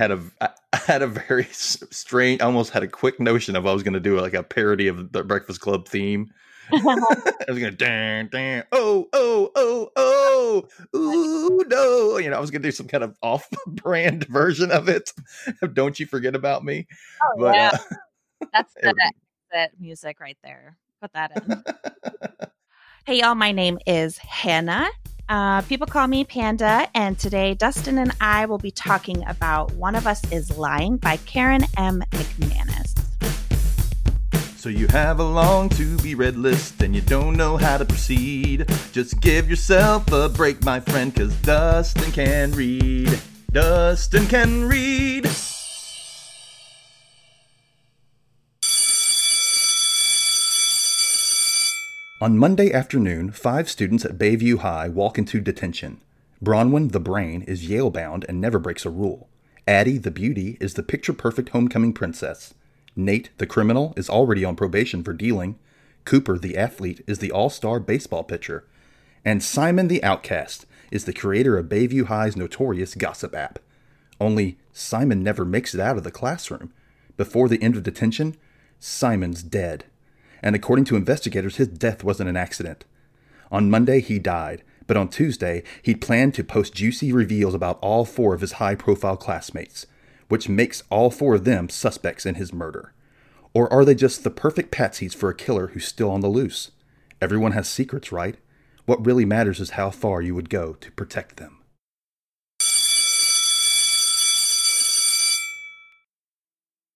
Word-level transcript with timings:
had 0.00 0.10
a 0.12 0.20
I 0.72 0.76
had 0.86 1.02
a 1.02 1.06
very 1.06 1.46
strange, 1.50 2.40
almost 2.40 2.70
had 2.70 2.82
a 2.82 2.88
quick 2.88 3.20
notion 3.20 3.54
of 3.54 3.66
I 3.66 3.72
was 3.74 3.82
going 3.82 3.92
to 3.94 4.00
do 4.00 4.18
like 4.18 4.32
a 4.32 4.42
parody 4.42 4.88
of 4.88 5.12
the 5.12 5.22
Breakfast 5.22 5.60
Club 5.60 5.86
theme. 5.86 6.32
I 6.72 6.78
was 7.48 7.58
going 7.58 7.70
to 7.70 7.70
dan 7.72 8.28
dan 8.28 8.64
oh 8.72 9.08
oh 9.12 9.50
oh 9.54 9.90
oh 9.96 10.68
ooh 10.96 11.64
no, 11.68 12.16
you 12.16 12.30
know, 12.30 12.36
I 12.36 12.40
was 12.40 12.50
going 12.50 12.62
to 12.62 12.68
do 12.68 12.72
some 12.72 12.88
kind 12.88 13.04
of 13.04 13.14
off-brand 13.22 14.24
version 14.28 14.70
of 14.70 14.88
it. 14.88 15.12
Don't 15.74 16.00
you 16.00 16.06
forget 16.06 16.34
about 16.34 16.64
me? 16.64 16.86
Oh 17.22 17.40
but, 17.40 17.54
yeah, 17.54 17.72
uh, 17.74 18.46
that's 18.54 18.72
the 18.74 19.12
exit 19.52 19.78
music 19.78 20.18
right 20.18 20.38
there. 20.42 20.78
Put 21.02 21.12
that 21.12 21.32
in. 21.36 21.62
hey 23.04 23.20
y'all, 23.20 23.34
my 23.34 23.52
name 23.52 23.78
is 23.86 24.16
Hannah. 24.16 24.88
Uh, 25.30 25.62
people 25.62 25.86
call 25.86 26.08
me 26.08 26.24
Panda, 26.24 26.88
and 26.92 27.16
today 27.16 27.54
Dustin 27.54 27.98
and 27.98 28.12
I 28.20 28.46
will 28.46 28.58
be 28.58 28.72
talking 28.72 29.24
about 29.28 29.72
One 29.74 29.94
of 29.94 30.04
Us 30.04 30.20
is 30.32 30.58
Lying 30.58 30.96
by 30.96 31.18
Karen 31.18 31.62
M. 31.76 32.02
McManus. 32.10 32.98
So 34.56 34.68
you 34.68 34.88
have 34.88 35.20
a 35.20 35.24
long 35.24 35.68
to 35.70 35.96
be 35.98 36.16
read 36.16 36.34
list 36.34 36.82
and 36.82 36.96
you 36.96 37.00
don't 37.00 37.36
know 37.36 37.56
how 37.56 37.78
to 37.78 37.84
proceed. 37.84 38.68
Just 38.90 39.20
give 39.20 39.48
yourself 39.48 40.10
a 40.10 40.28
break, 40.28 40.64
my 40.64 40.80
friend, 40.80 41.14
cause 41.14 41.32
Dustin 41.42 42.10
can 42.10 42.50
read. 42.50 43.16
Dustin 43.52 44.26
can 44.26 44.64
read. 44.64 45.28
On 52.22 52.36
Monday 52.36 52.70
afternoon, 52.70 53.30
five 53.30 53.70
students 53.70 54.04
at 54.04 54.18
Bayview 54.18 54.58
High 54.58 54.90
walk 54.90 55.16
into 55.16 55.40
detention. 55.40 56.02
Bronwyn, 56.44 56.92
the 56.92 57.00
brain, 57.00 57.40
is 57.40 57.66
Yale 57.66 57.88
bound 57.88 58.26
and 58.28 58.38
never 58.38 58.58
breaks 58.58 58.84
a 58.84 58.90
rule. 58.90 59.30
Addie, 59.66 59.96
the 59.96 60.10
beauty, 60.10 60.58
is 60.60 60.74
the 60.74 60.82
picture 60.82 61.14
perfect 61.14 61.48
homecoming 61.48 61.94
princess. 61.94 62.52
Nate, 62.94 63.30
the 63.38 63.46
criminal, 63.46 63.94
is 63.96 64.10
already 64.10 64.44
on 64.44 64.54
probation 64.54 65.02
for 65.02 65.14
dealing. 65.14 65.58
Cooper, 66.04 66.36
the 66.36 66.58
athlete, 66.58 67.02
is 67.06 67.20
the 67.20 67.32
all 67.32 67.48
star 67.48 67.80
baseball 67.80 68.22
pitcher. 68.22 68.66
And 69.24 69.42
Simon, 69.42 69.88
the 69.88 70.04
outcast, 70.04 70.66
is 70.90 71.06
the 71.06 71.14
creator 71.14 71.56
of 71.56 71.70
Bayview 71.70 72.04
High's 72.04 72.36
notorious 72.36 72.94
gossip 72.94 73.34
app. 73.34 73.60
Only 74.20 74.58
Simon 74.74 75.22
never 75.22 75.46
makes 75.46 75.74
it 75.74 75.80
out 75.80 75.96
of 75.96 76.04
the 76.04 76.10
classroom. 76.10 76.70
Before 77.16 77.48
the 77.48 77.62
end 77.62 77.76
of 77.76 77.82
detention, 77.82 78.36
Simon's 78.78 79.42
dead 79.42 79.86
and 80.42 80.56
according 80.56 80.84
to 80.86 80.96
investigators, 80.96 81.56
his 81.56 81.68
death 81.68 82.02
wasn't 82.02 82.28
an 82.28 82.36
accident. 82.36 82.84
On 83.50 83.70
Monday, 83.70 84.00
he 84.00 84.18
died, 84.18 84.62
but 84.86 84.96
on 84.96 85.08
Tuesday, 85.08 85.62
he'd 85.82 86.00
planned 86.00 86.34
to 86.34 86.44
post 86.44 86.74
juicy 86.74 87.12
reveals 87.12 87.54
about 87.54 87.78
all 87.80 88.04
four 88.04 88.34
of 88.34 88.40
his 88.40 88.52
high 88.52 88.74
profile 88.74 89.16
classmates, 89.16 89.86
which 90.28 90.48
makes 90.48 90.82
all 90.90 91.10
four 91.10 91.34
of 91.34 91.44
them 91.44 91.68
suspects 91.68 92.26
in 92.26 92.36
his 92.36 92.52
murder. 92.52 92.92
Or 93.52 93.72
are 93.72 93.84
they 93.84 93.94
just 93.94 94.24
the 94.24 94.30
perfect 94.30 94.72
patsies 94.72 95.14
for 95.14 95.28
a 95.28 95.34
killer 95.34 95.68
who's 95.68 95.84
still 95.84 96.10
on 96.10 96.20
the 96.20 96.28
loose? 96.28 96.70
Everyone 97.20 97.52
has 97.52 97.68
secrets, 97.68 98.12
right? 98.12 98.36
What 98.86 99.04
really 99.04 99.24
matters 99.24 99.60
is 99.60 99.70
how 99.70 99.90
far 99.90 100.22
you 100.22 100.34
would 100.34 100.50
go 100.50 100.74
to 100.74 100.92
protect 100.92 101.36
them. 101.36 101.59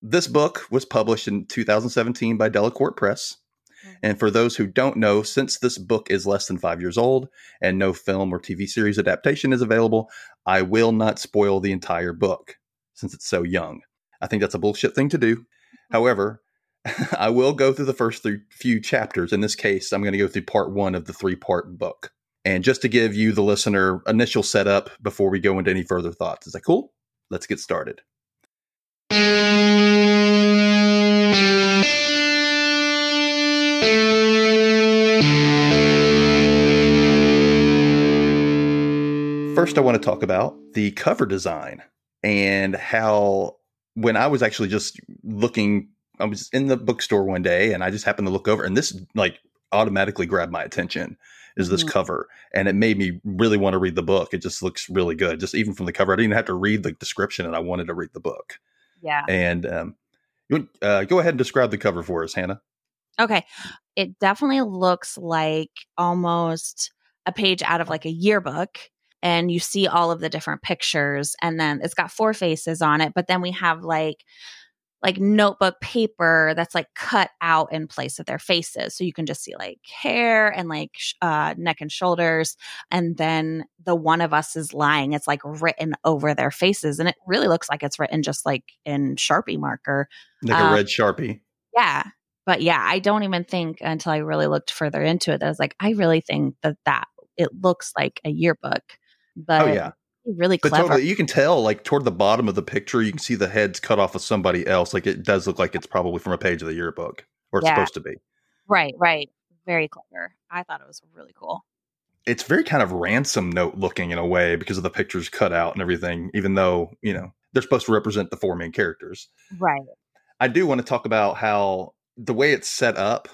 This 0.06 0.26
book 0.26 0.66
was 0.70 0.84
published 0.84 1.28
in 1.28 1.46
2017 1.46 2.36
by 2.36 2.50
Delacorte 2.50 2.94
Press. 2.94 3.38
Mm-hmm. 3.86 3.94
And 4.02 4.18
for 4.18 4.30
those 4.30 4.54
who 4.54 4.66
don't 4.66 4.98
know, 4.98 5.22
since 5.22 5.58
this 5.58 5.78
book 5.78 6.10
is 6.10 6.26
less 6.26 6.46
than 6.46 6.58
five 6.58 6.78
years 6.78 6.98
old 6.98 7.30
and 7.62 7.78
no 7.78 7.94
film 7.94 8.30
or 8.30 8.38
TV 8.38 8.68
series 8.68 8.98
adaptation 8.98 9.50
is 9.50 9.62
available, 9.62 10.10
I 10.44 10.60
will 10.60 10.92
not 10.92 11.18
spoil 11.18 11.58
the 11.58 11.72
entire 11.72 12.12
book 12.12 12.56
since 12.92 13.14
it's 13.14 13.26
so 13.26 13.44
young. 13.44 13.80
I 14.20 14.26
think 14.26 14.42
that's 14.42 14.54
a 14.54 14.58
bullshit 14.58 14.94
thing 14.94 15.08
to 15.08 15.16
do. 15.16 15.36
Mm-hmm. 15.36 15.94
However, 15.94 16.42
I 17.18 17.30
will 17.30 17.54
go 17.54 17.72
through 17.72 17.86
the 17.86 17.94
first 17.94 18.26
few 18.50 18.82
chapters. 18.82 19.32
In 19.32 19.40
this 19.40 19.56
case, 19.56 19.90
I'm 19.90 20.02
going 20.02 20.12
to 20.12 20.18
go 20.18 20.28
through 20.28 20.42
part 20.42 20.70
one 20.70 20.94
of 20.94 21.06
the 21.06 21.14
three 21.14 21.36
part 21.36 21.78
book. 21.78 22.10
And 22.44 22.62
just 22.62 22.82
to 22.82 22.88
give 22.88 23.14
you, 23.14 23.32
the 23.32 23.42
listener, 23.42 24.02
initial 24.06 24.42
setup 24.42 24.90
before 25.00 25.30
we 25.30 25.40
go 25.40 25.58
into 25.58 25.70
any 25.70 25.82
further 25.82 26.12
thoughts. 26.12 26.46
Is 26.46 26.52
that 26.52 26.60
cool? 26.60 26.92
Let's 27.30 27.46
get 27.46 27.58
started. 27.58 28.02
First, 39.54 39.78
I 39.78 39.80
want 39.80 40.00
to 40.00 40.04
talk 40.04 40.22
about 40.22 40.56
the 40.74 40.90
cover 40.92 41.26
design 41.26 41.82
and 42.22 42.74
how 42.74 43.56
when 43.94 44.16
I 44.16 44.26
was 44.26 44.42
actually 44.42 44.68
just 44.68 45.00
looking, 45.22 45.88
I 46.18 46.24
was 46.24 46.48
in 46.52 46.66
the 46.66 46.76
bookstore 46.76 47.24
one 47.24 47.42
day 47.42 47.72
and 47.72 47.84
I 47.84 47.90
just 47.90 48.04
happened 48.04 48.26
to 48.26 48.32
look 48.32 48.48
over 48.48 48.64
and 48.64 48.76
this 48.76 48.98
like 49.14 49.38
automatically 49.72 50.26
grabbed 50.26 50.52
my 50.52 50.62
attention 50.62 51.16
is 51.56 51.68
this 51.68 51.82
mm-hmm. 51.82 51.90
cover 51.90 52.28
and 52.52 52.66
it 52.66 52.74
made 52.74 52.98
me 52.98 53.20
really 53.24 53.56
want 53.56 53.74
to 53.74 53.78
read 53.78 53.94
the 53.94 54.02
book. 54.02 54.34
It 54.34 54.42
just 54.42 54.62
looks 54.62 54.88
really 54.90 55.14
good. 55.14 55.38
Just 55.38 55.54
even 55.54 55.74
from 55.74 55.86
the 55.86 55.92
cover, 55.92 56.12
I 56.12 56.16
didn't 56.16 56.32
have 56.32 56.46
to 56.46 56.54
read 56.54 56.82
the 56.82 56.92
description 56.92 57.46
and 57.46 57.54
I 57.54 57.60
wanted 57.60 57.86
to 57.86 57.94
read 57.94 58.10
the 58.12 58.20
book. 58.20 58.58
Yeah. 59.02 59.24
And 59.28 59.66
um, 59.66 59.94
you, 60.48 60.68
uh, 60.82 61.04
go 61.04 61.20
ahead 61.20 61.34
and 61.34 61.38
describe 61.38 61.70
the 61.70 61.78
cover 61.78 62.02
for 62.02 62.24
us, 62.24 62.34
Hannah. 62.34 62.60
Okay. 63.20 63.44
It 63.94 64.18
definitely 64.18 64.62
looks 64.62 65.16
like 65.16 65.70
almost 65.96 66.92
a 67.26 67.32
page 67.32 67.62
out 67.62 67.80
of 67.80 67.88
like 67.88 68.04
a 68.04 68.10
yearbook 68.10 68.78
and 69.24 69.50
you 69.50 69.58
see 69.58 69.88
all 69.88 70.12
of 70.12 70.20
the 70.20 70.28
different 70.28 70.62
pictures 70.62 71.34
and 71.42 71.58
then 71.58 71.80
it's 71.82 71.94
got 71.94 72.12
four 72.12 72.32
faces 72.32 72.80
on 72.80 73.00
it 73.00 73.12
but 73.14 73.26
then 73.26 73.40
we 73.40 73.50
have 73.50 73.82
like 73.82 74.24
like 75.04 75.20
notebook 75.20 75.78
paper 75.82 76.54
that's 76.56 76.74
like 76.74 76.86
cut 76.94 77.30
out 77.42 77.70
in 77.70 77.86
place 77.86 78.18
of 78.18 78.24
their 78.24 78.38
faces. 78.38 78.96
So 78.96 79.04
you 79.04 79.12
can 79.12 79.26
just 79.26 79.44
see 79.44 79.54
like 79.58 79.78
hair 79.84 80.48
and 80.48 80.66
like 80.66 80.92
sh- 80.94 81.12
uh, 81.20 81.54
neck 81.58 81.82
and 81.82 81.92
shoulders 81.92 82.56
and 82.90 83.14
then 83.18 83.66
the 83.84 83.94
one 83.94 84.22
of 84.22 84.32
us 84.32 84.56
is 84.56 84.72
lying. 84.72 85.12
It's 85.12 85.26
like 85.26 85.42
written 85.44 85.92
over 86.04 86.34
their 86.34 86.50
faces 86.50 86.98
and 86.98 87.08
it 87.08 87.16
really 87.26 87.48
looks 87.48 87.68
like 87.68 87.82
it's 87.82 87.98
written 87.98 88.22
just 88.22 88.46
like 88.46 88.64
in 88.86 89.16
sharpie 89.16 89.58
marker 89.58 90.08
like 90.42 90.58
um, 90.58 90.72
a 90.72 90.74
red 90.74 90.86
sharpie. 90.86 91.40
yeah. 91.76 92.04
But 92.46 92.60
yeah 92.60 92.80
i 92.82 92.98
don't 92.98 93.22
even 93.22 93.44
think 93.44 93.78
until 93.80 94.12
i 94.12 94.18
really 94.18 94.46
looked 94.46 94.70
further 94.70 95.02
into 95.02 95.32
it 95.32 95.40
that 95.40 95.46
i 95.46 95.48
was 95.48 95.58
like 95.58 95.74
i 95.80 95.92
really 95.92 96.20
think 96.20 96.56
that 96.62 96.76
that 96.84 97.06
it 97.38 97.48
looks 97.62 97.92
like 97.96 98.20
a 98.22 98.28
yearbook 98.30 98.82
Oh, 99.36 99.42
but 99.46 99.62
oh 99.62 99.72
yeah, 99.72 99.90
really 100.26 100.58
clever. 100.58 100.88
Totally, 100.88 101.08
you 101.08 101.16
can 101.16 101.26
tell 101.26 101.62
like 101.62 101.84
toward 101.84 102.04
the 102.04 102.12
bottom 102.12 102.48
of 102.48 102.54
the 102.54 102.62
picture, 102.62 103.02
you 103.02 103.10
can 103.10 103.18
see 103.18 103.34
the 103.34 103.48
heads 103.48 103.80
cut 103.80 103.98
off 103.98 104.14
of 104.14 104.22
somebody 104.22 104.66
else. 104.66 104.94
Like 104.94 105.06
it 105.06 105.22
does 105.22 105.46
look 105.46 105.58
like 105.58 105.74
it's 105.74 105.86
probably 105.86 106.18
from 106.18 106.32
a 106.32 106.38
page 106.38 106.62
of 106.62 106.68
the 106.68 106.74
yearbook, 106.74 107.26
or 107.52 107.60
it's 107.60 107.66
yeah. 107.66 107.74
supposed 107.74 107.94
to 107.94 108.00
be. 108.00 108.16
Right, 108.68 108.94
right. 108.98 109.30
Very 109.66 109.88
clever. 109.88 110.34
I 110.50 110.62
thought 110.62 110.80
it 110.80 110.86
was 110.86 111.00
really 111.14 111.32
cool. 111.34 111.64
It's 112.26 112.42
very 112.42 112.64
kind 112.64 112.82
of 112.82 112.92
ransom 112.92 113.50
note 113.50 113.76
looking 113.76 114.10
in 114.10 114.18
a 114.18 114.26
way 114.26 114.56
because 114.56 114.76
of 114.76 114.82
the 114.82 114.90
pictures 114.90 115.28
cut 115.28 115.52
out 115.52 115.74
and 115.74 115.82
everything, 115.82 116.30
even 116.32 116.54
though, 116.54 116.92
you 117.02 117.12
know, 117.12 117.32
they're 117.52 117.62
supposed 117.62 117.86
to 117.86 117.92
represent 117.92 118.30
the 118.30 118.36
four 118.36 118.56
main 118.56 118.72
characters. 118.72 119.28
Right. 119.58 119.82
I 120.40 120.48
do 120.48 120.66
want 120.66 120.80
to 120.80 120.86
talk 120.86 121.04
about 121.04 121.36
how 121.36 121.92
the 122.16 122.34
way 122.34 122.52
it's 122.52 122.68
set 122.68 122.96
up, 122.96 123.28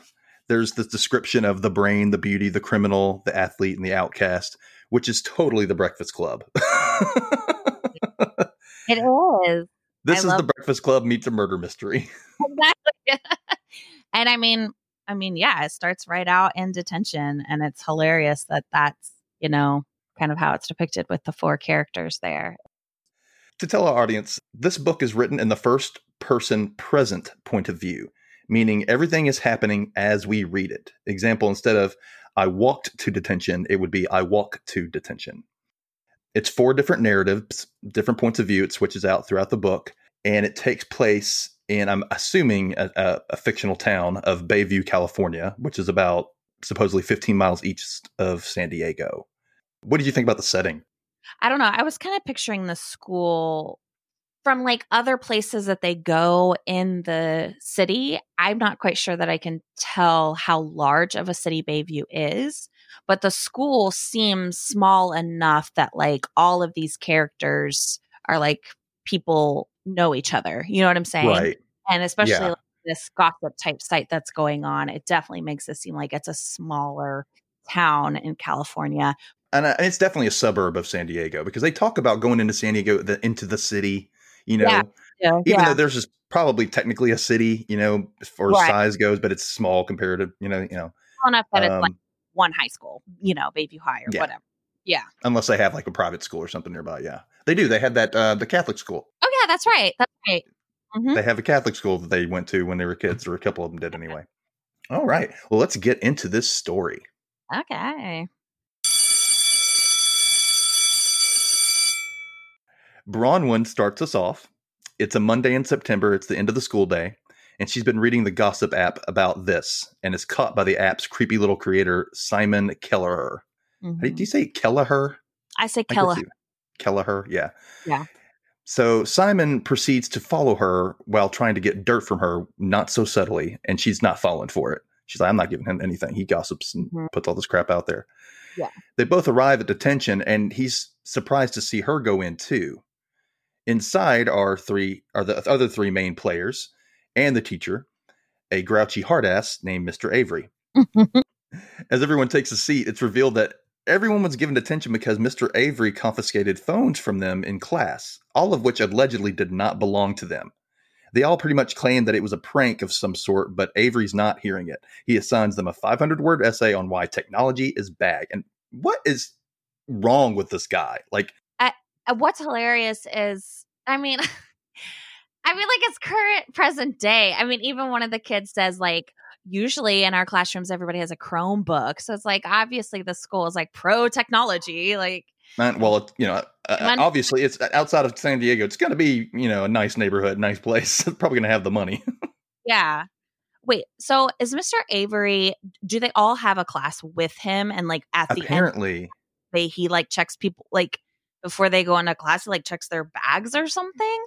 there's 0.48 0.72
this 0.72 0.88
description 0.88 1.44
of 1.44 1.62
the 1.62 1.70
brain, 1.70 2.10
the 2.10 2.18
beauty, 2.18 2.48
the 2.48 2.60
criminal, 2.60 3.22
the 3.24 3.36
athlete, 3.36 3.76
and 3.76 3.86
the 3.86 3.94
outcast 3.94 4.56
which 4.90 5.08
is 5.08 5.22
totally 5.22 5.64
the 5.64 5.74
Breakfast 5.74 6.12
Club. 6.12 6.44
it 8.88 8.98
is. 9.48 9.66
This 10.04 10.24
I 10.24 10.28
is 10.28 10.36
the 10.36 10.50
Breakfast 10.54 10.82
Club 10.82 11.04
meets 11.04 11.26
a 11.26 11.30
murder 11.30 11.58
mystery. 11.58 12.10
exactly. 12.40 13.30
and 14.12 14.28
I 14.28 14.36
mean, 14.36 14.70
I 15.08 15.14
mean, 15.14 15.36
yeah, 15.36 15.64
it 15.64 15.72
starts 15.72 16.06
right 16.08 16.28
out 16.28 16.52
in 16.56 16.72
detention, 16.72 17.44
and 17.48 17.62
it's 17.62 17.84
hilarious 17.84 18.44
that 18.48 18.64
that's 18.72 19.12
you 19.40 19.48
know 19.48 19.84
kind 20.18 20.32
of 20.32 20.38
how 20.38 20.52
it's 20.52 20.68
depicted 20.68 21.06
with 21.08 21.24
the 21.24 21.32
four 21.32 21.56
characters 21.56 22.18
there. 22.22 22.56
To 23.58 23.66
tell 23.66 23.86
our 23.86 24.02
audience, 24.02 24.40
this 24.54 24.78
book 24.78 25.02
is 25.02 25.14
written 25.14 25.38
in 25.38 25.48
the 25.48 25.56
first 25.56 26.00
person 26.18 26.74
present 26.76 27.32
point 27.44 27.68
of 27.68 27.78
view, 27.78 28.10
meaning 28.48 28.88
everything 28.88 29.26
is 29.26 29.38
happening 29.38 29.92
as 29.96 30.26
we 30.26 30.44
read 30.44 30.70
it. 30.70 30.92
Example, 31.06 31.48
instead 31.48 31.76
of 31.76 31.94
I 32.40 32.46
walked 32.46 32.96
to 33.00 33.10
detention, 33.10 33.66
it 33.68 33.76
would 33.76 33.90
be 33.90 34.08
I 34.08 34.22
walk 34.22 34.62
to 34.68 34.88
detention. 34.88 35.44
It's 36.34 36.48
four 36.48 36.72
different 36.72 37.02
narratives, 37.02 37.66
different 37.86 38.18
points 38.18 38.38
of 38.38 38.46
view. 38.46 38.64
It 38.64 38.72
switches 38.72 39.04
out 39.04 39.28
throughout 39.28 39.50
the 39.50 39.58
book, 39.58 39.92
and 40.24 40.46
it 40.46 40.56
takes 40.56 40.82
place 40.82 41.50
in, 41.68 41.90
I'm 41.90 42.02
assuming, 42.10 42.72
a, 42.78 42.90
a, 42.96 43.20
a 43.28 43.36
fictional 43.36 43.76
town 43.76 44.16
of 44.18 44.48
Bayview, 44.48 44.86
California, 44.86 45.54
which 45.58 45.78
is 45.78 45.90
about 45.90 46.28
supposedly 46.64 47.02
15 47.02 47.36
miles 47.36 47.62
east 47.62 48.08
of 48.18 48.42
San 48.42 48.70
Diego. 48.70 49.26
What 49.82 49.98
did 49.98 50.06
you 50.06 50.12
think 50.12 50.24
about 50.24 50.38
the 50.38 50.42
setting? 50.42 50.80
I 51.42 51.50
don't 51.50 51.58
know. 51.58 51.70
I 51.70 51.82
was 51.82 51.98
kind 51.98 52.16
of 52.16 52.24
picturing 52.24 52.64
the 52.64 52.74
school 52.76 53.80
from 54.44 54.64
like 54.64 54.86
other 54.90 55.16
places 55.18 55.66
that 55.66 55.82
they 55.82 55.94
go 55.94 56.56
in 56.66 57.02
the 57.02 57.54
city, 57.60 58.18
I'm 58.38 58.58
not 58.58 58.78
quite 58.78 58.96
sure 58.96 59.16
that 59.16 59.28
I 59.28 59.38
can 59.38 59.60
tell 59.78 60.34
how 60.34 60.60
large 60.60 61.14
of 61.14 61.28
a 61.28 61.34
city 61.34 61.62
Bayview 61.62 62.04
is, 62.10 62.68
but 63.06 63.20
the 63.20 63.30
school 63.30 63.90
seems 63.90 64.58
small 64.58 65.12
enough 65.12 65.70
that 65.74 65.90
like 65.94 66.26
all 66.36 66.62
of 66.62 66.72
these 66.74 66.96
characters 66.96 68.00
are 68.28 68.38
like 68.38 68.60
people 69.04 69.68
know 69.84 70.14
each 70.14 70.32
other. 70.32 70.64
You 70.68 70.80
know 70.82 70.88
what 70.88 70.96
I'm 70.96 71.04
saying? 71.04 71.28
Right. 71.28 71.58
And 71.88 72.02
especially 72.02 72.32
Yeah. 72.32 72.48
like 72.50 72.58
this 72.86 73.10
gossip 73.16 73.54
type 73.62 73.82
site 73.82 74.08
that's 74.08 74.30
going 74.30 74.64
on, 74.64 74.88
it 74.88 75.04
definitely 75.04 75.42
makes 75.42 75.68
it 75.68 75.76
seem 75.76 75.94
like 75.94 76.12
it's 76.12 76.28
a 76.28 76.34
smaller 76.34 77.26
town 77.70 78.16
in 78.16 78.34
California. 78.36 79.14
and 79.52 79.66
uh, 79.66 79.74
it's 79.80 79.98
definitely 79.98 80.28
a 80.28 80.30
suburb 80.30 80.76
of 80.76 80.86
San 80.86 81.06
Diego 81.06 81.44
because 81.44 81.60
they 81.62 81.70
talk 81.72 81.98
about 81.98 82.20
going 82.20 82.40
into 82.40 82.54
San 82.54 82.74
Diego, 82.74 83.02
the, 83.02 83.22
into 83.24 83.44
the 83.46 83.58
city. 83.58 84.10
You 84.50 84.58
know, 84.58 84.64
Yeah. 84.66 84.82
Yeah. 85.20 85.40
even 85.46 85.64
though 85.64 85.74
there's 85.74 86.06
probably 86.28 86.66
technically 86.66 87.10
a 87.12 87.18
city, 87.18 87.64
you 87.68 87.76
know, 87.76 88.10
as 88.20 88.28
far 88.28 88.50
as 88.50 88.54
Right. 88.54 88.66
size 88.68 88.96
goes, 88.96 89.20
but 89.20 89.30
it's 89.32 89.44
small 89.44 89.84
compared 89.84 90.18
to 90.20 90.30
you 90.40 90.48
know, 90.48 90.62
you 90.62 90.76
know, 90.76 90.92
Well 91.22 91.28
enough 91.28 91.46
that 91.52 91.62
it's 91.62 91.70
like 91.80 91.92
um, 91.92 91.98
one 92.32 92.52
high 92.52 92.66
school, 92.68 93.02
you 93.20 93.34
know, 93.34 93.50
Bayview 93.56 93.78
High 93.80 94.00
or 94.00 94.08
Yeah. 94.12 94.20
whatever. 94.20 94.42
Yeah. 94.84 95.02
unless 95.24 95.46
they 95.46 95.56
have 95.58 95.74
like 95.74 95.86
a 95.86 95.92
private 95.92 96.22
school 96.22 96.40
or 96.40 96.48
something 96.48 96.72
nearby. 96.72 97.00
Yeah, 97.00 97.20
they 97.46 97.54
do. 97.54 97.68
They 97.68 97.78
had 97.78 97.94
that 97.94 98.14
uh, 98.16 98.34
the 98.34 98.46
Catholic 98.46 98.78
school. 98.78 99.06
Oh 99.22 99.30
yeah, 99.40 99.46
that's 99.46 99.66
right. 99.66 99.94
That's 99.98 100.12
right. 100.26 100.42
Mhm. 100.96 101.14
They 101.14 101.22
have 101.22 101.38
a 101.38 101.42
Catholic 101.42 101.76
school 101.76 101.98
that 101.98 102.10
they 102.10 102.26
went 102.26 102.48
to 102.48 102.64
when 102.66 102.78
they 102.78 102.86
were 102.86 102.96
kids, 102.96 103.26
or 103.28 103.34
a 103.34 103.38
couple 103.38 103.64
of 103.64 103.70
them 103.70 103.78
did 103.78 103.94
anyway. 103.94 104.24
All 104.88 105.04
right. 105.06 105.30
Well, 105.50 105.60
let's 105.60 105.76
get 105.76 106.00
into 106.02 106.26
this 106.28 106.50
story. 106.50 107.02
Okay. 107.54 108.26
Bronwyn 113.10 113.66
starts 113.66 114.00
us 114.02 114.14
off. 114.14 114.46
It's 114.98 115.14
a 115.16 115.20
Monday 115.20 115.54
in 115.54 115.64
September. 115.64 116.14
It's 116.14 116.26
the 116.26 116.36
end 116.36 116.48
of 116.48 116.54
the 116.54 116.60
school 116.60 116.86
day. 116.86 117.14
And 117.58 117.68
she's 117.68 117.84
been 117.84 118.00
reading 118.00 118.24
the 118.24 118.30
gossip 118.30 118.72
app 118.72 118.98
about 119.06 119.44
this 119.46 119.92
and 120.02 120.14
is 120.14 120.24
caught 120.24 120.56
by 120.56 120.64
the 120.64 120.78
app's 120.78 121.06
creepy 121.06 121.36
little 121.36 121.56
creator, 121.56 122.08
Simon 122.14 122.74
Kelleher. 122.80 123.42
How 123.82 123.90
Do 123.92 124.14
you 124.16 124.26
say 124.26 124.46
Kelleher? 124.46 125.16
I 125.58 125.66
say 125.66 125.84
Kella. 125.84 126.16
Kelleher, 126.78 127.26
yeah. 127.28 127.50
Yeah. 127.86 128.04
So 128.64 129.04
Simon 129.04 129.60
proceeds 129.60 130.08
to 130.10 130.20
follow 130.20 130.54
her 130.54 130.96
while 131.00 131.28
trying 131.28 131.54
to 131.54 131.60
get 131.60 131.84
dirt 131.84 132.02
from 132.06 132.18
her, 132.20 132.46
not 132.58 132.88
so 132.88 133.04
subtly, 133.04 133.58
and 133.64 133.80
she's 133.80 134.00
not 134.02 134.18
falling 134.20 134.48
for 134.48 134.72
it. 134.72 134.82
She's 135.06 135.20
like, 135.20 135.28
I'm 135.28 135.36
not 135.36 135.50
giving 135.50 135.66
him 135.66 135.80
anything. 135.82 136.14
He 136.14 136.24
gossips 136.24 136.74
and 136.74 136.90
Mhm. 136.92 137.10
puts 137.12 137.26
all 137.26 137.34
this 137.34 137.46
crap 137.46 137.70
out 137.70 137.86
there. 137.86 138.06
Yeah. 138.56 138.70
They 138.96 139.04
both 139.04 139.26
arrive 139.28 139.60
at 139.60 139.66
detention, 139.66 140.22
and 140.22 140.52
he's 140.52 140.90
surprised 141.04 141.54
to 141.54 141.60
see 141.60 141.80
her 141.80 142.00
go 142.00 142.20
in 142.22 142.36
too. 142.36 142.82
Inside 143.70 144.28
are 144.28 144.56
three 144.56 145.04
are 145.14 145.22
the 145.22 145.48
other 145.48 145.68
three 145.68 145.92
main 145.92 146.16
players 146.16 146.70
and 147.14 147.36
the 147.36 147.40
teacher, 147.40 147.86
a 148.50 148.62
grouchy 148.62 149.00
hardass 149.00 149.62
named 149.62 149.88
Mr. 149.88 150.12
Avery. 150.12 150.48
As 151.88 152.02
everyone 152.02 152.26
takes 152.26 152.50
a 152.50 152.56
seat, 152.56 152.88
it's 152.88 153.00
revealed 153.00 153.36
that 153.36 153.54
everyone 153.86 154.24
was 154.24 154.34
given 154.34 154.56
detention 154.56 154.92
because 154.92 155.18
Mr. 155.18 155.50
Avery 155.54 155.92
confiscated 155.92 156.58
phones 156.58 156.98
from 156.98 157.20
them 157.20 157.44
in 157.44 157.60
class, 157.60 158.18
all 158.34 158.52
of 158.52 158.64
which 158.64 158.80
allegedly 158.80 159.30
did 159.30 159.52
not 159.52 159.78
belong 159.78 160.16
to 160.16 160.26
them. 160.26 160.50
They 161.12 161.22
all 161.22 161.36
pretty 161.36 161.54
much 161.54 161.76
claim 161.76 162.06
that 162.06 162.16
it 162.16 162.24
was 162.24 162.32
a 162.32 162.38
prank 162.38 162.82
of 162.82 162.92
some 162.92 163.14
sort, 163.14 163.54
but 163.54 163.70
Avery's 163.76 164.14
not 164.14 164.40
hearing 164.40 164.68
it. 164.68 164.84
He 165.06 165.16
assigns 165.16 165.54
them 165.54 165.68
a 165.68 165.72
500 165.72 166.20
word 166.20 166.44
essay 166.44 166.74
on 166.74 166.88
why 166.88 167.06
technology 167.06 167.72
is 167.76 167.88
bad. 167.88 168.26
And 168.32 168.42
what 168.72 168.98
is 169.04 169.30
wrong 169.86 170.34
with 170.34 170.50
this 170.50 170.66
guy? 170.66 170.98
Like, 171.12 171.32
Uh, 172.10 172.14
what's 172.14 172.38
hilarious 172.38 173.06
is 173.14 173.64
i 173.86 173.96
mean 173.96 174.18
i 175.44 175.54
mean 175.54 175.66
like 175.68 175.80
it's 175.82 175.98
current 175.98 176.54
present 176.54 176.98
day 176.98 177.34
i 177.38 177.44
mean 177.44 177.60
even 177.62 177.90
one 177.90 178.02
of 178.02 178.10
the 178.10 178.18
kids 178.18 178.52
says 178.52 178.80
like 178.80 179.12
usually 179.48 180.04
in 180.04 180.12
our 180.12 180.26
classrooms 180.26 180.70
everybody 180.70 180.98
has 180.98 181.10
a 181.10 181.16
chromebook 181.16 182.00
so 182.00 182.12
it's 182.12 182.24
like 182.24 182.42
obviously 182.44 183.02
the 183.02 183.14
school 183.14 183.46
is 183.46 183.54
like 183.54 183.72
pro 183.72 184.08
technology 184.08 184.96
like 184.96 185.24
not, 185.58 185.80
well, 185.80 185.96
it, 185.96 186.12
you 186.16 186.28
know, 186.28 186.34
uh, 186.34 186.44
uh 186.68 186.96
obviously 187.00 187.42
it's 187.42 187.60
uh, 187.60 187.68
outside 187.72 188.04
of 188.04 188.16
San 188.16 188.38
Diego. 188.38 188.64
It's 188.64 188.76
going 188.76 188.90
to 188.90 188.96
be, 188.96 189.28
you 189.32 189.48
know, 189.48 189.64
a 189.64 189.68
nice 189.68 189.96
neighborhood, 189.96 190.38
nice 190.38 190.60
place. 190.60 191.02
Probably 191.18 191.40
going 191.40 191.42
to 191.42 191.48
have 191.48 191.64
the 191.64 191.72
money. 191.72 192.04
yeah 192.66 193.04
wait 193.64 193.84
so 193.98 194.28
is 194.38 194.54
mr 194.54 194.74
avery 194.90 195.54
do 195.84 196.00
they 196.00 196.10
all 196.14 196.34
have 196.34 196.58
a 196.58 196.64
class 196.64 197.02
with 197.02 197.36
him 197.36 197.70
and 197.70 197.88
like 197.88 198.02
at 198.12 198.28
the 198.34 198.40
Apparently, 198.40 199.10
they 199.52 199.66
he 199.66 199.88
like 199.88 200.08
checks 200.08 200.36
people 200.36 200.66
like 200.72 200.98
before 201.42 201.68
they 201.68 201.84
go 201.84 201.98
into 201.98 202.14
class 202.14 202.44
he 202.44 202.50
like 202.50 202.64
checks 202.64 202.88
their 202.88 203.04
bags 203.04 203.54
or 203.54 203.66
something 203.66 204.24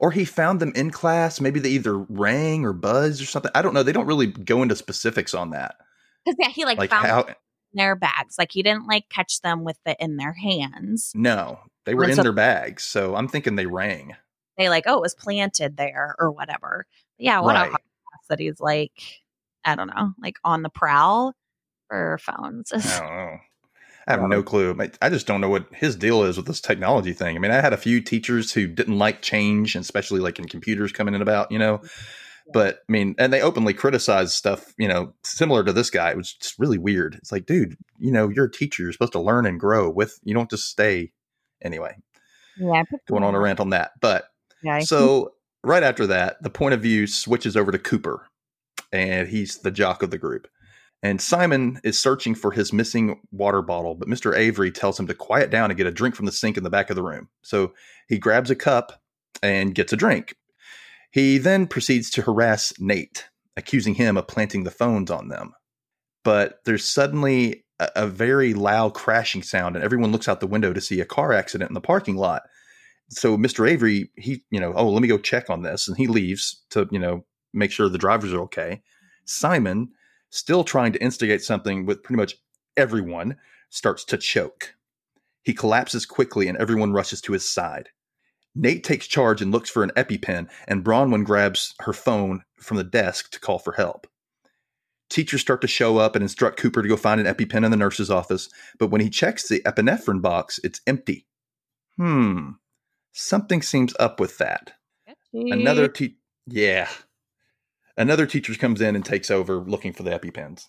or 0.00 0.12
he 0.12 0.24
found 0.24 0.60
them 0.60 0.72
in 0.76 0.90
class. 0.92 1.40
Maybe 1.40 1.58
they 1.58 1.70
either 1.70 1.98
rang 1.98 2.64
or 2.64 2.72
buzzed 2.72 3.20
or 3.20 3.24
something. 3.24 3.50
I 3.54 3.62
don't 3.62 3.74
know. 3.74 3.82
They 3.82 3.90
don't 3.92 4.06
really 4.06 4.28
go 4.28 4.62
into 4.62 4.76
specifics 4.76 5.34
on 5.34 5.50
that. 5.50 5.74
because 6.24 6.36
yeah 6.38 6.50
he 6.50 6.64
like, 6.64 6.78
Like 6.78 6.90
found 6.90 7.06
how? 7.06 7.26
their 7.72 7.96
bags 7.96 8.36
like 8.38 8.52
he 8.52 8.62
didn't 8.62 8.86
like 8.86 9.08
catch 9.08 9.40
them 9.40 9.64
with 9.64 9.76
it 9.86 9.96
in 10.00 10.16
their 10.16 10.32
hands 10.34 11.10
No, 11.16 11.58
they 11.84 11.94
were 11.94 12.02
Well, 12.02 12.10
in 12.10 12.16
so- 12.16 12.22
their 12.22 12.32
bags. 12.32 12.84
So 12.84 13.16
I'm 13.16 13.26
thinking 13.28 13.56
they 13.56 13.66
rang. 13.66 14.14
they 14.56 14.68
like, 14.68 14.84
oh, 14.86 14.94
it 14.98 15.00
was 15.02 15.14
planted 15.16 15.76
there 15.76 16.14
or 16.18 16.30
whatever. 16.30 16.86
But 17.18 17.24
yeah, 17.24 17.40
what 17.40 17.56
Right. 17.56 17.66
a 17.68 17.70
hot 17.72 17.80
that 18.28 18.38
he's 18.40 18.60
like, 18.60 18.92
I 19.64 19.74
don't 19.74 19.88
know, 19.88 20.12
like 20.22 20.36
on 20.44 20.62
the 20.62 20.68
prowl 20.70 21.34
for 21.88 22.18
phones. 22.22 22.70
I 22.72 22.76
don't 22.98 23.16
know. 23.16 23.36
I 24.08 24.12
have 24.12 24.22
no 24.22 24.42
clue. 24.42 24.74
I- 25.02 25.10
just 25.10 25.26
don't 25.26 25.40
know 25.40 25.50
what 25.50 25.66
his 25.72 25.94
deal 25.94 26.22
is 26.24 26.36
with 26.38 26.46
this 26.46 26.60
technology 26.62 27.12
thing. 27.12 27.36
I 27.36 27.38
mean, 27.38 27.50
I 27.50 27.60
had 27.60 27.72
a 27.74 27.76
few 27.76 28.00
teachers 28.00 28.52
who 28.52 28.66
didn't 28.66 28.98
like 28.98 29.20
change, 29.22 29.74
and 29.74 29.82
especially 29.82 30.20
like 30.20 30.38
in 30.38 30.46
computers 30.46 30.92
coming 30.92 31.14
in 31.14 31.22
about, 31.22 31.52
you 31.52 31.58
know. 31.58 31.82
But 32.52 32.80
I 32.88 32.92
mean, 32.92 33.14
and 33.18 33.30
they 33.32 33.42
openly 33.42 33.74
criticize 33.74 34.34
stuff, 34.34 34.72
you 34.78 34.88
know, 34.88 35.12
similar 35.22 35.62
to 35.64 35.72
this 35.74 35.90
guy. 35.90 36.10
It 36.10 36.16
was 36.16 36.32
just 36.32 36.58
really 36.58 36.78
weird. 36.78 37.16
It's 37.16 37.30
like, 37.30 37.44
dude, 37.44 37.76
you 37.98 38.10
know, 38.10 38.30
you're 38.30 38.46
a 38.46 38.50
teacher. 38.50 38.82
You're 38.84 38.92
supposed 38.92 39.12
to 39.12 39.20
learn 39.20 39.44
and 39.44 39.60
grow 39.60 39.90
with. 39.90 40.18
You 40.24 40.32
don't 40.32 40.48
just 40.48 40.64
stay. 40.70 41.12
Anyway, 41.60 41.94
yeah, 42.58 42.84
going 43.08 43.24
on 43.24 43.34
a 43.34 43.40
rant 43.40 43.60
on 43.60 43.70
that. 43.70 43.92
But 44.00 44.28
Okay. 44.66 44.80
so 44.84 45.34
right 45.62 45.82
after 45.82 46.06
that, 46.06 46.42
the 46.42 46.50
point 46.50 46.72
of 46.72 46.80
view 46.80 47.06
switches 47.06 47.56
over 47.56 47.70
to 47.70 47.78
Cooper, 47.78 48.26
and 48.92 49.28
he's 49.28 49.58
the 49.58 49.70
jock 49.70 50.02
of 50.02 50.10
the 50.10 50.18
group. 50.18 50.48
And 51.02 51.20
Simon 51.20 51.80
is 51.84 51.98
searching 51.98 52.34
for 52.34 52.50
his 52.50 52.72
missing 52.72 53.20
water 53.30 53.62
bottle, 53.62 53.94
but 53.94 54.08
Mr. 54.08 54.36
Avery 54.36 54.72
tells 54.72 54.98
him 54.98 55.06
to 55.06 55.14
quiet 55.14 55.50
down 55.50 55.70
and 55.70 55.76
get 55.76 55.86
a 55.86 55.92
drink 55.92 56.16
from 56.16 56.26
the 56.26 56.32
sink 56.32 56.56
in 56.56 56.64
the 56.64 56.70
back 56.70 56.90
of 56.90 56.96
the 56.96 57.02
room. 57.02 57.28
So 57.42 57.72
he 58.08 58.18
grabs 58.18 58.50
a 58.50 58.56
cup 58.56 59.00
and 59.42 59.74
gets 59.74 59.92
a 59.92 59.96
drink. 59.96 60.34
He 61.12 61.38
then 61.38 61.68
proceeds 61.68 62.10
to 62.10 62.22
harass 62.22 62.72
Nate, 62.80 63.28
accusing 63.56 63.94
him 63.94 64.16
of 64.16 64.26
planting 64.26 64.64
the 64.64 64.70
phones 64.70 65.10
on 65.10 65.28
them. 65.28 65.52
But 66.24 66.58
there's 66.64 66.84
suddenly 66.84 67.64
a, 67.78 67.90
a 67.94 68.06
very 68.08 68.52
loud 68.52 68.94
crashing 68.94 69.44
sound, 69.44 69.76
and 69.76 69.84
everyone 69.84 70.10
looks 70.10 70.28
out 70.28 70.40
the 70.40 70.46
window 70.48 70.72
to 70.72 70.80
see 70.80 71.00
a 71.00 71.06
car 71.06 71.32
accident 71.32 71.70
in 71.70 71.74
the 71.74 71.80
parking 71.80 72.16
lot 72.16 72.42
so 73.10 73.36
Mr. 73.36 73.68
Avery, 73.68 74.10
he, 74.16 74.44
you 74.50 74.60
know, 74.60 74.72
oh, 74.74 74.88
let 74.88 75.02
me 75.02 75.08
go 75.08 75.18
check 75.18 75.48
on 75.48 75.62
this. 75.62 75.88
And 75.88 75.96
he 75.96 76.06
leaves 76.06 76.62
to, 76.70 76.86
you 76.90 76.98
know, 76.98 77.24
make 77.54 77.72
sure 77.72 77.88
the 77.88 77.98
drivers 77.98 78.32
are 78.32 78.42
okay. 78.42 78.82
Simon, 79.24 79.88
still 80.30 80.64
trying 80.64 80.92
to 80.92 81.02
instigate 81.02 81.42
something 81.42 81.86
with 81.86 82.02
pretty 82.02 82.18
much 82.18 82.36
everyone, 82.76 83.36
starts 83.70 84.04
to 84.04 84.16
choke. 84.16 84.74
He 85.42 85.54
collapses 85.54 86.06
quickly 86.06 86.48
and 86.48 86.58
everyone 86.58 86.92
rushes 86.92 87.20
to 87.22 87.32
his 87.32 87.48
side. 87.48 87.90
Nate 88.54 88.82
takes 88.82 89.06
charge 89.06 89.40
and 89.40 89.52
looks 89.52 89.70
for 89.70 89.82
an 89.82 89.92
EpiPen, 89.96 90.48
and 90.66 90.84
Bronwyn 90.84 91.24
grabs 91.24 91.74
her 91.80 91.92
phone 91.92 92.42
from 92.58 92.76
the 92.76 92.84
desk 92.84 93.30
to 93.30 93.40
call 93.40 93.58
for 93.58 93.72
help. 93.72 94.06
Teachers 95.08 95.40
start 95.40 95.60
to 95.60 95.68
show 95.68 95.98
up 95.98 96.16
and 96.16 96.22
instruct 96.22 96.58
Cooper 96.58 96.82
to 96.82 96.88
go 96.88 96.96
find 96.96 97.20
an 97.20 97.32
EpiPen 97.32 97.64
in 97.64 97.70
the 97.70 97.76
nurse's 97.76 98.10
office, 98.10 98.48
but 98.78 98.88
when 98.90 99.00
he 99.00 99.08
checks 99.08 99.48
the 99.48 99.60
epinephrine 99.60 100.20
box, 100.20 100.58
it's 100.64 100.80
empty. 100.86 101.26
Hmm 101.96 102.50
something 103.18 103.62
seems 103.62 103.94
up 103.98 104.20
with 104.20 104.38
that. 104.38 104.72
Another 105.32 105.88
te- 105.88 106.16
yeah. 106.46 106.88
Another 107.98 108.26
teacher 108.26 108.54
comes 108.54 108.80
in 108.80 108.94
and 108.94 109.04
takes 109.04 109.28
over 109.28 109.56
looking 109.58 109.92
for 109.92 110.04
the 110.04 110.16
EpiPens. 110.16 110.66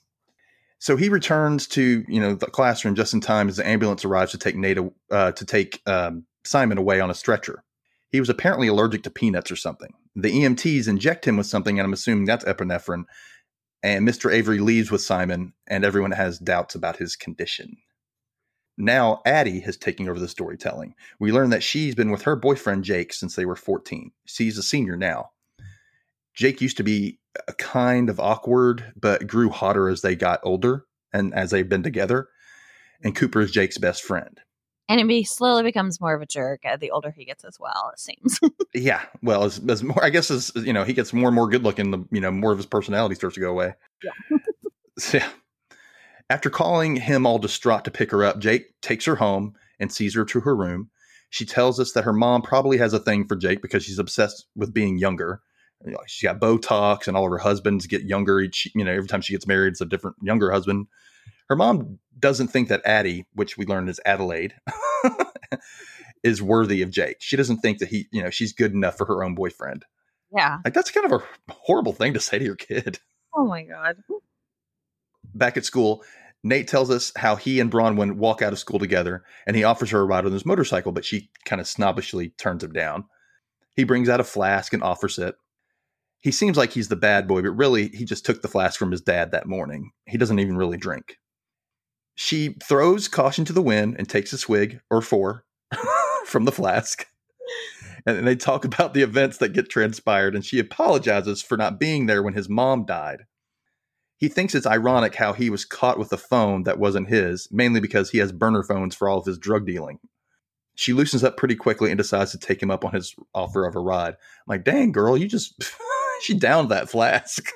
So 0.80 0.98
he 0.98 1.10
returns 1.10 1.68
to 1.68 2.04
you 2.08 2.20
know 2.20 2.34
the 2.34 2.48
classroom 2.48 2.96
just 2.96 3.14
in 3.14 3.22
time 3.22 3.48
as 3.48 3.58
the 3.58 3.68
ambulance 3.68 4.04
arrives 4.04 4.32
to 4.32 4.38
take 4.38 4.56
Nate 4.56 4.80
uh, 5.12 5.32
to 5.34 5.46
take 5.46 5.82
um, 5.86 6.26
Simon 6.44 6.80
away 6.80 7.00
on 7.00 7.12
a 7.12 7.14
stretcher. 7.14 7.64
He 8.12 8.20
was 8.20 8.30
apparently 8.30 8.68
allergic 8.68 9.04
to 9.04 9.12
peanuts 9.12 9.52
or 9.52 9.56
something. 9.56 9.94
The 10.16 10.32
EMTs 10.32 10.88
inject 10.88 11.28
him 11.28 11.38
with 11.38 11.46
something, 11.46 11.78
and 11.78 11.86
I'm 11.86 11.94
assuming 11.94 12.26
that's 12.26 12.46
epinephrine. 12.46 13.04
And 13.84 14.08
Mr. 14.08 14.34
Avery 14.34 14.60
leaves 14.60 14.90
with 14.90 15.02
Simon, 15.02 15.54
and 15.68 15.86
everyone 15.86 16.12
has 16.12 16.40
doubts 16.40 16.74
about 16.74 16.98
his 16.98 17.16
condition. 17.16 17.78
Now, 18.78 19.22
Addie 19.26 19.60
has 19.62 19.78
taken 19.78 20.10
over 20.10 20.20
the 20.20 20.28
storytelling. 20.28 20.96
We 21.20 21.32
learn 21.32 21.52
that 21.52 21.64
she's 21.64 21.96
been 21.96 22.12
with 22.12 22.24
her 22.24 22.36
boyfriend 22.36 22.84
Jake 22.84 23.14
since 23.14 23.36
they 23.36 23.46
were 23.46 23.56
14. 23.56 24.12
She's 24.26 24.58
a 24.58 24.64
senior 24.64 24.98
now. 24.98 25.32
Jake 26.34 26.62
used 26.62 26.78
to 26.78 26.84
be 26.84 27.19
kind 27.58 28.10
of 28.10 28.20
awkward, 28.20 28.94
but 29.00 29.28
grew 29.28 29.50
hotter 29.50 29.90
as 29.90 30.02
they 30.02 30.16
got 30.16 30.40
older 30.44 30.86
and 31.14 31.34
as 31.34 31.52
they've 31.52 31.68
been 31.70 31.84
together. 31.84 32.28
And 33.04 33.16
Cooper 33.16 33.42
is 33.42 33.52
Jake's 33.52 33.78
best 33.78 34.04
friend. 34.04 34.40
and 34.90 35.10
he 35.10 35.24
slowly 35.24 35.64
becomes 35.64 36.02
more 36.02 36.14
of 36.16 36.22
a 36.22 36.26
jerk 36.26 36.62
uh, 36.66 36.76
the 36.78 36.92
older 36.92 37.12
he 37.16 37.24
gets 37.26 37.44
as 37.46 37.58
well. 37.60 37.92
It 37.94 38.00
seems. 38.00 38.40
Yeah, 38.76 39.02
well, 39.24 39.46
as, 39.46 39.60
as 39.68 39.82
more, 39.84 40.04
I 40.04 40.12
guess 40.12 40.30
as 40.30 40.52
you 40.56 40.74
know, 40.74 40.84
he 40.84 40.94
gets 40.94 41.12
more 41.12 41.30
and 41.30 41.36
more 41.36 41.50
good 41.50 41.64
looking. 41.64 41.90
The 41.90 42.06
you 42.12 42.22
know 42.22 42.30
more 42.30 42.52
of 42.52 42.60
his 42.60 42.68
personality 42.68 43.16
starts 43.16 43.34
to 43.34 43.42
go 43.42 43.50
away. 43.52 43.74
Yeah. 44.04 44.38
So, 45.00 45.18
yeah. 45.18 45.30
After 46.30 46.50
calling 46.52 46.98
him 46.98 47.26
all 47.26 47.40
distraught 47.40 47.86
to 47.86 47.92
pick 47.92 48.12
her 48.12 48.24
up, 48.24 48.38
Jake 48.40 48.80
takes 48.82 49.06
her 49.06 49.16
home 49.16 49.54
and 49.80 49.92
sees 49.92 50.14
her 50.14 50.26
to 50.26 50.42
her 50.42 50.56
room. 50.56 50.90
She 51.32 51.46
tells 51.46 51.80
us 51.80 51.94
that 51.94 52.04
her 52.04 52.14
mom 52.14 52.42
probably 52.42 52.78
has 52.78 52.94
a 52.94 53.00
thing 53.00 53.26
for 53.28 53.36
Jake 53.38 53.62
because 53.62 53.84
she's 53.84 53.98
obsessed 53.98 54.46
with 54.56 54.74
being 54.74 54.98
younger. 55.00 55.42
She's 56.08 56.28
got 56.28 56.40
Botox, 56.40 57.08
and 57.08 57.16
all 57.16 57.26
of 57.26 57.32
her 57.32 57.38
husbands 57.38 57.88
get 57.88 58.04
younger 58.04 58.40
each. 58.42 58.70
You 58.76 58.84
know, 58.84 58.92
every 58.92 59.08
time 59.08 59.22
she 59.22 59.34
gets 59.34 59.48
married, 59.48 59.72
it's 59.72 59.82
a 59.82 59.86
different 59.86 60.18
younger 60.22 60.52
husband. 60.52 60.88
Her 61.48 61.56
mom 61.56 62.00
doesn't 62.20 62.50
think 62.50 62.68
that 62.68 62.86
Addie, 62.86 63.26
which 63.34 63.58
we 63.58 63.66
learned 63.66 63.90
is 63.90 64.00
Adelaide, 64.06 64.54
is 66.24 66.42
worthy 66.42 66.82
of 66.82 66.92
Jake. 66.92 67.18
She 67.20 67.38
doesn't 67.38 67.60
think 67.60 67.80
that 67.80 67.90
he, 67.90 68.08
you 68.12 68.22
know, 68.22 68.30
she's 68.30 68.54
good 68.54 68.74
enough 68.74 68.98
for 68.98 69.06
her 69.06 69.24
own 69.24 69.36
boyfriend. 69.36 69.86
Yeah. 70.36 70.58
Like 70.64 70.74
that's 70.74 70.92
kind 70.92 71.12
of 71.12 71.22
a 71.22 71.54
horrible 71.54 71.94
thing 71.94 72.14
to 72.14 72.20
say 72.20 72.40
to 72.40 72.46
your 72.46 72.56
kid. 72.56 73.00
Oh 73.32 73.46
my 73.46 73.62
god. 73.62 73.98
Back 75.36 75.56
at 75.56 75.64
school, 75.64 76.04
Nate 76.44 76.68
tells 76.68 76.90
us 76.90 77.12
how 77.16 77.36
he 77.36 77.60
and 77.60 77.72
Bronwyn 77.72 78.14
walk 78.14 78.42
out 78.42 78.54
of 78.54 78.60
school 78.60 78.80
together, 78.80 79.24
and 79.46 79.56
he 79.56 79.64
offers 79.64 79.92
her 79.92 80.00
a 80.00 80.04
ride 80.04 80.26
on 80.26 80.32
his 80.32 80.48
motorcycle, 80.48 80.92
but 80.92 81.06
she 81.06 81.30
kind 81.46 81.62
of 81.62 81.68
snobbishly 81.68 82.36
turns 82.40 82.64
him 82.64 82.74
down. 82.74 83.06
He 83.76 83.84
brings 83.84 84.10
out 84.10 84.20
a 84.20 84.24
flask 84.24 84.74
and 84.74 84.82
offers 84.82 85.20
it. 85.20 85.36
He 86.22 86.32
seems 86.32 86.58
like 86.58 86.72
he's 86.72 86.90
the 86.90 86.96
bad 86.96 87.28
boy, 87.28 87.42
but 87.42 87.52
really, 87.52 87.88
he 87.90 88.04
just 88.04 88.26
took 88.26 88.42
the 88.42 88.48
flask 88.48 88.78
from 88.78 88.92
his 88.92 89.02
dad 89.02 89.32
that 89.32 89.48
morning. 89.48 89.92
He 90.06 90.18
doesn't 90.18 90.40
even 90.40 90.58
really 90.58 90.78
drink. 90.78 91.18
She 92.16 92.58
throws 92.62 93.08
caution 93.08 93.46
to 93.46 93.54
the 93.54 93.62
wind 93.62 93.96
and 93.98 94.10
takes 94.10 94.34
a 94.34 94.38
swig 94.38 94.82
or 94.90 95.02
four 95.02 95.46
from 96.26 96.44
the 96.44 96.52
flask. 96.52 97.08
And 98.06 98.28
they 98.28 98.36
talk 98.36 98.66
about 98.66 98.94
the 98.94 99.02
events 99.02 99.38
that 99.38 99.54
get 99.54 99.70
transpired, 99.70 100.36
and 100.36 100.44
she 100.44 100.60
apologizes 100.60 101.42
for 101.42 101.58
not 101.58 101.80
being 101.80 102.06
there 102.06 102.22
when 102.22 102.34
his 102.34 102.50
mom 102.50 102.86
died. 102.86 103.24
He 104.18 104.28
thinks 104.28 104.54
it's 104.54 104.68
ironic 104.68 105.16
how 105.16 105.32
he 105.32 105.50
was 105.50 105.64
caught 105.64 105.98
with 105.98 106.12
a 106.12 106.18
phone 106.18 106.64
that 106.64 106.80
wasn't 106.80 107.08
his, 107.08 107.48
mainly 107.52 107.80
because 107.80 108.10
he 108.10 108.18
has 108.18 108.34
burner 108.34 108.64
phones 108.64 108.94
for 108.94 109.08
all 109.08 109.20
of 109.20 109.26
his 109.26 109.38
drug 109.38 109.66
dealing. 109.66 110.00
She 110.76 110.92
loosens 110.92 111.24
up 111.24 111.38
pretty 111.38 111.56
quickly 111.56 111.90
and 111.90 111.98
decides 111.98 112.32
to 112.32 112.38
take 112.38 112.62
him 112.62 112.72
up 112.72 112.84
on 112.84 112.94
his 112.94 113.16
offer 113.34 113.66
of 113.66 113.76
a 113.76 113.80
ride. 113.80 114.16
I'm 114.16 114.46
like, 114.48 114.66
dang, 114.66 114.92
girl, 114.92 115.18
you 115.18 115.28
just. 115.28 115.62
She 116.22 116.34
downed 116.34 116.70
that 116.70 116.90
flask. 116.90 117.52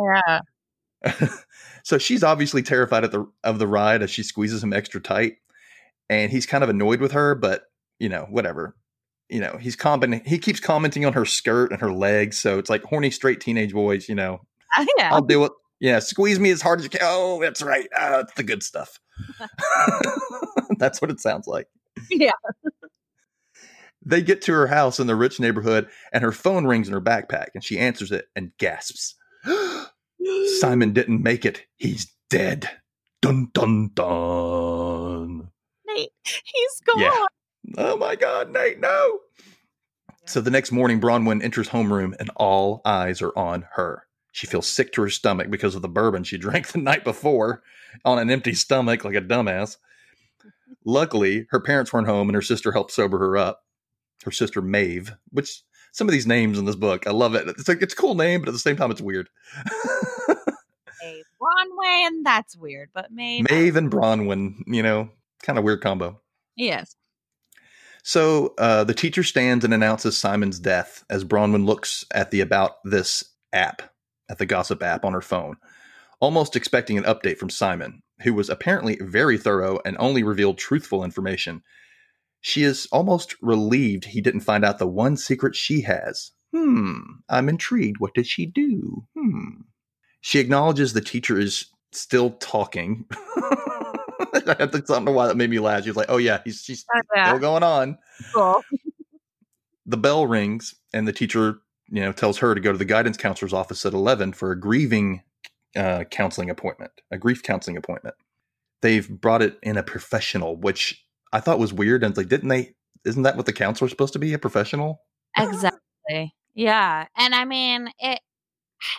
Yeah. 0.00 0.40
so 1.84 1.98
she's 1.98 2.22
obviously 2.22 2.62
terrified 2.62 3.04
of 3.04 3.12
the 3.12 3.26
of 3.44 3.58
the 3.58 3.66
ride 3.66 4.02
as 4.02 4.10
she 4.10 4.22
squeezes 4.22 4.62
him 4.62 4.72
extra 4.72 5.00
tight, 5.00 5.36
and 6.08 6.30
he's 6.30 6.46
kind 6.46 6.64
of 6.64 6.70
annoyed 6.70 7.00
with 7.00 7.12
her. 7.12 7.34
But 7.34 7.64
you 7.98 8.08
know, 8.08 8.26
whatever. 8.30 8.76
You 9.28 9.40
know, 9.40 9.58
he's 9.60 9.76
comment 9.76 10.26
he 10.26 10.38
keeps 10.38 10.58
commenting 10.58 11.04
on 11.04 11.12
her 11.12 11.24
skirt 11.24 11.70
and 11.70 11.80
her 11.80 11.92
legs. 11.92 12.36
So 12.38 12.58
it's 12.58 12.70
like 12.70 12.82
horny 12.82 13.10
straight 13.10 13.40
teenage 13.40 13.72
boys. 13.72 14.08
You 14.08 14.16
know, 14.16 14.40
yeah. 14.98 15.10
I'll 15.12 15.22
do 15.22 15.44
it. 15.44 15.52
Yeah, 15.78 16.00
squeeze 16.00 16.38
me 16.38 16.50
as 16.50 16.60
hard 16.60 16.80
as 16.80 16.84
you 16.84 16.90
can. 16.90 17.00
Oh, 17.02 17.40
that's 17.40 17.62
right. 17.62 17.88
Uh, 17.96 18.18
that's 18.18 18.34
the 18.34 18.42
good 18.42 18.62
stuff. 18.62 18.98
that's 20.78 21.00
what 21.00 21.10
it 21.10 21.20
sounds 21.20 21.46
like. 21.46 21.66
Yeah. 22.10 22.32
They 24.04 24.22
get 24.22 24.42
to 24.42 24.52
her 24.52 24.66
house 24.66 24.98
in 24.98 25.06
the 25.06 25.16
rich 25.16 25.38
neighborhood, 25.40 25.88
and 26.12 26.24
her 26.24 26.32
phone 26.32 26.66
rings 26.66 26.88
in 26.88 26.94
her 26.94 27.00
backpack, 27.00 27.48
and 27.54 27.62
she 27.62 27.78
answers 27.78 28.12
it 28.12 28.26
and 28.34 28.52
gasps. 28.58 29.14
Simon 30.60 30.92
didn't 30.92 31.22
make 31.22 31.44
it. 31.44 31.66
He's 31.76 32.12
dead. 32.30 32.70
Dun 33.20 33.50
dun 33.52 33.90
dun. 33.94 35.50
Nate, 35.86 36.12
he's 36.24 36.80
gone. 36.86 37.00
Yeah. 37.00 37.26
Oh 37.76 37.96
my 37.96 38.16
God, 38.16 38.50
Nate, 38.50 38.80
no. 38.80 39.18
So 40.24 40.40
the 40.40 40.50
next 40.50 40.72
morning, 40.72 41.00
Bronwyn 41.00 41.42
enters 41.42 41.68
homeroom, 41.68 42.14
and 42.18 42.30
all 42.36 42.80
eyes 42.84 43.20
are 43.20 43.36
on 43.36 43.66
her. 43.72 44.06
She 44.32 44.46
feels 44.46 44.66
sick 44.66 44.92
to 44.92 45.02
her 45.02 45.10
stomach 45.10 45.50
because 45.50 45.74
of 45.74 45.82
the 45.82 45.88
bourbon 45.88 46.24
she 46.24 46.38
drank 46.38 46.68
the 46.68 46.78
night 46.78 47.04
before 47.04 47.62
on 48.04 48.18
an 48.18 48.30
empty 48.30 48.54
stomach 48.54 49.04
like 49.04 49.16
a 49.16 49.20
dumbass. 49.20 49.76
Luckily, 50.84 51.46
her 51.50 51.60
parents 51.60 51.92
weren't 51.92 52.06
home 52.06 52.28
and 52.28 52.34
her 52.34 52.42
sister 52.42 52.72
helped 52.72 52.92
sober 52.92 53.18
her 53.18 53.36
up. 53.36 53.64
Her 54.24 54.30
sister 54.30 54.60
Maeve, 54.60 55.12
which 55.30 55.62
some 55.92 56.08
of 56.08 56.12
these 56.12 56.26
names 56.26 56.58
in 56.58 56.64
this 56.66 56.76
book, 56.76 57.06
I 57.06 57.10
love 57.10 57.34
it. 57.34 57.48
It's 57.48 57.68
like 57.68 57.82
it's 57.82 57.94
a 57.94 57.96
cool 57.96 58.14
name, 58.14 58.40
but 58.40 58.48
at 58.48 58.52
the 58.52 58.58
same 58.58 58.76
time, 58.76 58.90
it's 58.90 59.00
weird. 59.00 59.28
Bronway, 61.40 62.06
and 62.06 62.24
that's 62.24 62.56
weird, 62.56 62.90
but 62.92 63.10
Maeve. 63.10 63.46
Maeve 63.50 63.76
and 63.76 63.90
Bronwyn, 63.90 64.56
you 64.66 64.82
know, 64.82 65.08
kind 65.42 65.58
of 65.58 65.64
weird 65.64 65.80
combo. 65.80 66.20
Yes. 66.56 66.94
So 68.02 68.54
uh, 68.58 68.84
the 68.84 68.94
teacher 68.94 69.22
stands 69.22 69.64
and 69.64 69.74
announces 69.74 70.16
Simon's 70.16 70.58
death 70.58 71.04
as 71.10 71.24
Bronwyn 71.24 71.66
looks 71.66 72.04
at 72.12 72.30
the 72.30 72.40
About 72.40 72.76
This 72.84 73.24
app, 73.52 73.82
at 74.28 74.38
the 74.38 74.46
gossip 74.46 74.82
app 74.82 75.04
on 75.04 75.12
her 75.12 75.20
phone, 75.20 75.56
almost 76.20 76.56
expecting 76.56 76.98
an 76.98 77.04
update 77.04 77.38
from 77.38 77.50
Simon, 77.50 78.02
who 78.22 78.34
was 78.34 78.50
apparently 78.50 78.96
very 79.00 79.38
thorough 79.38 79.80
and 79.84 79.96
only 79.98 80.22
revealed 80.22 80.58
truthful 80.58 81.04
information. 81.04 81.62
She 82.40 82.62
is 82.62 82.86
almost 82.90 83.36
relieved 83.42 84.04
he 84.06 84.20
didn't 84.20 84.40
find 84.40 84.64
out 84.64 84.78
the 84.78 84.86
one 84.86 85.16
secret 85.16 85.54
she 85.54 85.82
has. 85.82 86.32
Hmm, 86.54 87.00
I'm 87.28 87.48
intrigued. 87.48 88.00
What 88.00 88.14
did 88.14 88.26
she 88.26 88.46
do? 88.46 89.04
Hmm. 89.16 89.62
She 90.20 90.38
acknowledges 90.38 90.92
the 90.92 91.00
teacher 91.00 91.38
is 91.38 91.66
still 91.92 92.30
talking. 92.32 93.04
I 93.10 94.68
don't 94.86 95.04
know 95.04 95.12
why 95.12 95.26
that 95.28 95.36
made 95.36 95.50
me 95.50 95.58
laugh. 95.58 95.82
She 95.84 95.90
was 95.90 95.96
like, 95.96 96.10
"Oh 96.10 96.16
yeah, 96.18 96.40
he's 96.44 96.62
she's 96.62 96.84
Yeah. 97.14 97.28
still 97.28 97.38
going 97.38 97.62
on." 97.62 97.98
Cool. 98.34 98.62
the 99.86 99.96
bell 99.96 100.26
rings 100.26 100.74
and 100.92 101.06
the 101.08 101.12
teacher 101.12 101.58
you 101.88 102.00
know 102.00 102.12
tells 102.12 102.38
her 102.38 102.54
to 102.54 102.60
go 102.60 102.70
to 102.72 102.78
the 102.78 102.84
guidance 102.84 103.16
counselor's 103.16 103.52
office 103.52 103.84
at 103.86 103.92
11 103.94 104.32
for 104.34 104.52
a 104.52 104.60
grieving 104.60 105.22
uh, 105.74 106.04
counseling 106.04 106.50
appointment 106.50 106.92
a 107.10 107.18
grief 107.18 107.42
counseling 107.42 107.76
appointment 107.76 108.14
they've 108.82 109.08
brought 109.08 109.42
it 109.42 109.58
in 109.62 109.76
a 109.78 109.82
professional 109.82 110.54
which 110.56 111.04
i 111.32 111.40
thought 111.40 111.58
was 111.58 111.72
weird 111.72 112.02
and 112.02 112.10
it's 112.12 112.18
like 112.18 112.28
didn't 112.28 112.48
they 112.48 112.74
isn't 113.04 113.22
that 113.22 113.36
what 113.36 113.46
the 113.46 113.52
counselor's 113.52 113.90
supposed 113.90 114.12
to 114.12 114.18
be 114.18 114.32
a 114.34 114.38
professional 114.38 115.00
Exactly. 115.36 116.34
Yeah. 116.54 117.06
And 117.16 117.34
I 117.34 117.44
mean, 117.44 117.88
it, 117.98 118.20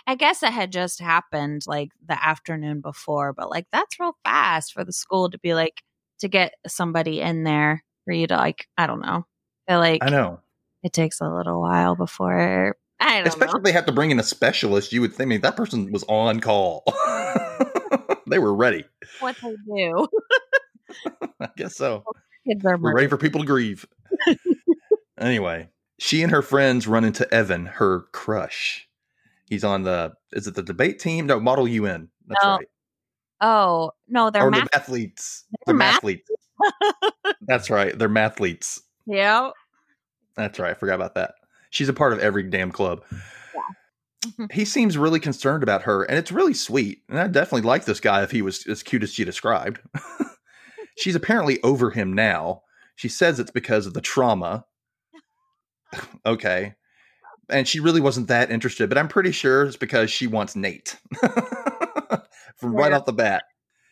I 0.06 0.14
guess 0.14 0.42
it 0.42 0.52
had 0.52 0.72
just 0.72 1.00
happened 1.00 1.62
like 1.66 1.90
the 2.06 2.22
afternoon 2.24 2.80
before, 2.80 3.32
but 3.32 3.50
like 3.50 3.66
that's 3.72 3.98
real 3.98 4.16
fast 4.24 4.72
for 4.72 4.84
the 4.84 4.92
school 4.92 5.30
to 5.30 5.38
be 5.38 5.54
like, 5.54 5.82
to 6.20 6.28
get 6.28 6.54
somebody 6.66 7.20
in 7.20 7.42
there 7.44 7.82
for 8.04 8.14
you 8.14 8.26
to 8.28 8.36
like, 8.36 8.66
I 8.78 8.86
don't 8.86 9.00
know. 9.00 9.26
I 9.68 9.72
feel 9.72 9.78
like 9.80 10.04
i 10.04 10.10
know 10.10 10.40
it 10.82 10.92
takes 10.92 11.20
a 11.20 11.28
little 11.28 11.60
while 11.60 11.94
before, 11.94 12.76
I 12.98 13.18
don't 13.18 13.28
especially 13.28 13.54
know. 13.54 13.58
if 13.58 13.64
they 13.64 13.72
have 13.72 13.86
to 13.86 13.92
bring 13.92 14.10
in 14.10 14.18
a 14.18 14.24
specialist 14.24 14.92
you 14.92 15.00
would 15.00 15.12
think 15.14 15.28
I 15.28 15.30
mean, 15.30 15.40
that 15.42 15.56
person 15.56 15.92
was 15.92 16.04
on 16.08 16.40
call 16.40 16.82
they 18.26 18.38
were 18.40 18.54
ready 18.54 18.84
What 19.20 19.36
they 19.42 19.54
do. 19.76 20.08
i 21.40 21.48
guess 21.56 21.76
so 21.76 22.04
Kids 22.48 22.64
are 22.64 22.76
We're 22.76 22.94
ready 22.94 23.06
for 23.08 23.16
people 23.16 23.40
to 23.40 23.46
grieve. 23.46 23.86
anyway, 25.18 25.68
she 25.98 26.22
and 26.22 26.32
her 26.32 26.42
friends 26.42 26.88
run 26.88 27.04
into 27.04 27.32
Evan, 27.32 27.66
her 27.66 28.00
crush. 28.12 28.88
He's 29.48 29.62
on 29.64 29.82
the 29.84 30.14
is 30.32 30.46
it 30.48 30.54
the 30.56 30.62
debate 30.62 30.98
team? 30.98 31.26
No, 31.26 31.38
Model 31.38 31.68
UN. 31.68 32.08
That's 32.26 32.42
No, 32.42 32.56
right. 32.56 32.68
Oh, 33.40 33.90
no, 34.08 34.30
they're 34.30 34.42
or 34.44 34.50
math. 34.50 34.70
the 34.70 34.78
mathletes. 34.78 35.42
They're 35.66 35.76
They're 35.76 35.86
mathletes. 35.92 36.22
That's 37.42 37.70
right. 37.70 37.96
They're 37.98 38.08
mathletes. 38.08 38.80
yeah. 39.06 39.50
That's 40.36 40.58
right. 40.58 40.70
I 40.70 40.74
forgot 40.74 40.94
about 40.94 41.14
that. 41.16 41.34
She's 41.70 41.88
a 41.88 41.92
part 41.92 42.12
of 42.12 42.18
every 42.20 42.42
damn 42.44 42.72
club. 42.72 43.02
Mm-hmm. 44.24 44.44
he 44.52 44.64
seems 44.64 44.96
really 44.96 45.18
concerned 45.20 45.64
about 45.64 45.82
her, 45.82 46.04
and 46.04 46.16
it's 46.16 46.30
really 46.32 46.54
sweet. 46.54 47.02
And 47.08 47.18
I 47.18 47.26
definitely 47.26 47.66
like 47.68 47.84
this 47.84 47.98
guy 48.00 48.22
if 48.22 48.30
he 48.30 48.40
was 48.40 48.64
as 48.68 48.82
cute 48.82 49.02
as 49.02 49.12
she 49.12 49.24
described. 49.24 49.80
She's 50.96 51.14
apparently 51.14 51.60
over 51.62 51.90
him 51.90 52.12
now. 52.12 52.62
She 52.96 53.08
says 53.08 53.40
it's 53.40 53.50
because 53.50 53.86
of 53.86 53.94
the 53.94 54.00
trauma. 54.00 54.64
okay. 56.26 56.74
And 57.48 57.66
she 57.66 57.80
really 57.80 58.00
wasn't 58.00 58.28
that 58.28 58.50
interested, 58.50 58.88
but 58.88 58.98
I'm 58.98 59.08
pretty 59.08 59.32
sure 59.32 59.64
it's 59.64 59.76
because 59.76 60.10
she 60.10 60.26
wants 60.26 60.56
Nate. 60.56 60.96
From 62.56 62.74
right 62.74 62.92
off 62.92 63.06
the 63.06 63.12
bat. 63.12 63.44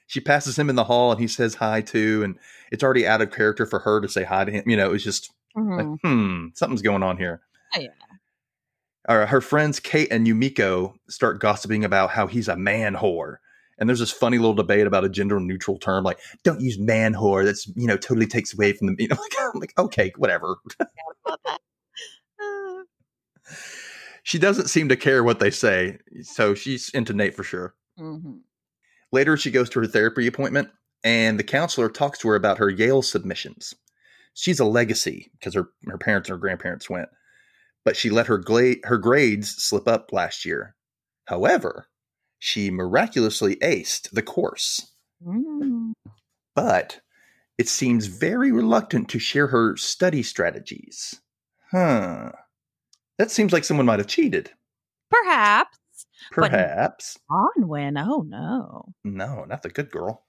She 0.06 0.20
passes 0.20 0.58
him 0.58 0.68
in 0.70 0.76
the 0.76 0.84
hall 0.84 1.12
and 1.12 1.20
he 1.20 1.28
says 1.28 1.54
hi 1.54 1.80
too, 1.80 2.22
and 2.24 2.36
it's 2.72 2.82
already 2.82 3.06
out 3.06 3.20
of 3.22 3.30
character 3.30 3.66
for 3.66 3.78
her 3.80 4.00
to 4.00 4.08
say 4.08 4.24
hi 4.24 4.44
to 4.44 4.50
him. 4.52 4.64
You 4.66 4.76
know, 4.76 4.92
it's 4.92 5.04
just 5.04 5.32
like, 5.54 5.86
Mhm. 5.86 5.98
hmm, 6.02 6.46
something's 6.54 6.82
going 6.82 7.02
on 7.02 7.16
here. 7.16 7.40
Oh, 7.76 7.80
yeah. 7.80 7.88
Uh, 9.08 9.26
her 9.26 9.40
friends 9.40 9.80
Kate 9.80 10.08
and 10.10 10.26
Yumiko 10.26 10.94
start 11.08 11.40
gossiping 11.40 11.84
about 11.84 12.10
how 12.10 12.26
he's 12.26 12.48
a 12.48 12.56
man 12.56 12.94
whore. 12.94 13.36
And 13.80 13.88
there's 13.88 13.98
this 13.98 14.12
funny 14.12 14.38
little 14.38 14.54
debate 14.54 14.86
about 14.86 15.04
a 15.04 15.08
gender 15.08 15.40
neutral 15.40 15.78
term, 15.78 16.04
like 16.04 16.18
"don't 16.44 16.60
use 16.60 16.78
man 16.78 17.14
whore." 17.14 17.44
That's 17.44 17.66
you 17.74 17.86
know 17.86 17.96
totally 17.96 18.26
takes 18.26 18.54
away 18.54 18.72
from 18.74 18.88
the. 18.88 18.96
You 18.98 19.08
know, 19.08 19.16
like, 19.20 19.32
I'm 19.40 19.60
like 19.60 19.74
okay, 19.78 20.12
whatever. 20.16 20.56
Uh, 20.78 20.84
she 24.22 24.38
doesn't 24.38 24.68
seem 24.68 24.88
to 24.88 24.96
care 24.96 25.24
what 25.24 25.40
they 25.40 25.50
say, 25.50 25.98
so 26.22 26.54
she's 26.54 26.88
into 26.90 27.12
Nate 27.12 27.34
for 27.34 27.42
sure. 27.42 27.74
mhm. 27.98 28.40
Later, 29.12 29.36
she 29.36 29.50
goes 29.50 29.68
to 29.70 29.80
her 29.80 29.86
therapy 29.86 30.26
appointment, 30.28 30.68
and 31.02 31.38
the 31.38 31.42
counselor 31.44 31.88
talks 31.88 32.18
to 32.20 32.28
her 32.28 32.36
about 32.36 32.58
her 32.58 32.70
Yale 32.70 33.02
submissions. 33.02 33.74
She's 34.34 34.60
a 34.60 34.64
legacy 34.64 35.32
because 35.32 35.54
her, 35.54 35.70
her 35.86 35.98
parents 35.98 36.28
and 36.28 36.36
her 36.36 36.40
grandparents 36.40 36.88
went, 36.88 37.08
but 37.84 37.96
she 37.96 38.10
let 38.10 38.28
her 38.28 38.38
gla- 38.38 38.76
her 38.84 38.98
grades 38.98 39.50
slip 39.56 39.88
up 39.88 40.12
last 40.12 40.44
year. 40.44 40.76
However, 41.24 41.88
she 42.40 42.70
miraculously 42.70 43.56
aced 43.56 44.10
the 44.10 44.22
course. 44.22 44.92
Mm. 45.24 45.92
But 46.56 47.00
it 47.58 47.68
seems 47.68 48.06
very 48.06 48.50
reluctant 48.50 49.08
to 49.10 49.18
share 49.18 49.48
her 49.48 49.76
study 49.76 50.22
strategies. 50.22 51.20
Huh. 51.70 52.32
That 53.18 53.30
seems 53.30 53.52
like 53.52 53.64
someone 53.64 53.86
might 53.86 54.00
have 54.00 54.08
cheated. 54.08 54.50
Perhaps. 55.10 55.78
Perhaps. 56.32 57.18
Bronwyn, 57.30 58.02
oh 58.02 58.24
no. 58.26 58.86
No, 59.04 59.44
not 59.44 59.62
the 59.62 59.68
good 59.68 59.90
girl. 59.90 60.24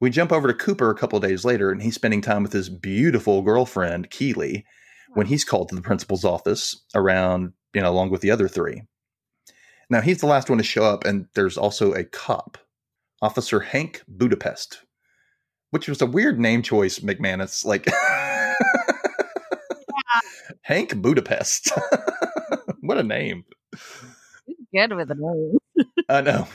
We 0.00 0.10
jump 0.10 0.32
over 0.32 0.46
to 0.46 0.54
Cooper 0.54 0.90
a 0.90 0.94
couple 0.94 1.16
of 1.16 1.22
days 1.22 1.46
later, 1.46 1.70
and 1.70 1.80
he's 1.80 1.94
spending 1.94 2.20
time 2.20 2.42
with 2.42 2.52
his 2.52 2.68
beautiful 2.68 3.40
girlfriend, 3.40 4.10
Keeley, 4.10 4.66
when 5.14 5.26
he's 5.26 5.44
called 5.44 5.70
to 5.70 5.74
the 5.74 5.80
principal's 5.80 6.24
office 6.24 6.84
around, 6.94 7.54
you 7.72 7.80
know, 7.80 7.90
along 7.90 8.10
with 8.10 8.20
the 8.20 8.30
other 8.30 8.48
three. 8.48 8.82
Now, 9.90 10.00
he's 10.00 10.20
the 10.20 10.26
last 10.26 10.48
one 10.48 10.58
to 10.58 10.64
show 10.64 10.84
up, 10.84 11.04
and 11.04 11.26
there's 11.34 11.58
also 11.58 11.92
a 11.92 12.04
cop, 12.04 12.58
Officer 13.22 13.60
Hank 13.60 14.02
Budapest, 14.08 14.82
which 15.70 15.88
was 15.88 16.00
a 16.00 16.06
weird 16.06 16.40
name 16.40 16.62
choice, 16.62 17.00
McManus. 17.00 17.64
Like, 17.64 17.88
Hank 20.62 20.96
Budapest. 20.96 21.70
what 22.80 22.98
a 22.98 23.02
name. 23.02 23.44
Good 24.74 24.92
with 24.94 25.08
the 25.08 25.14
name. 25.16 25.58
I 26.08 26.20
know. 26.22 26.48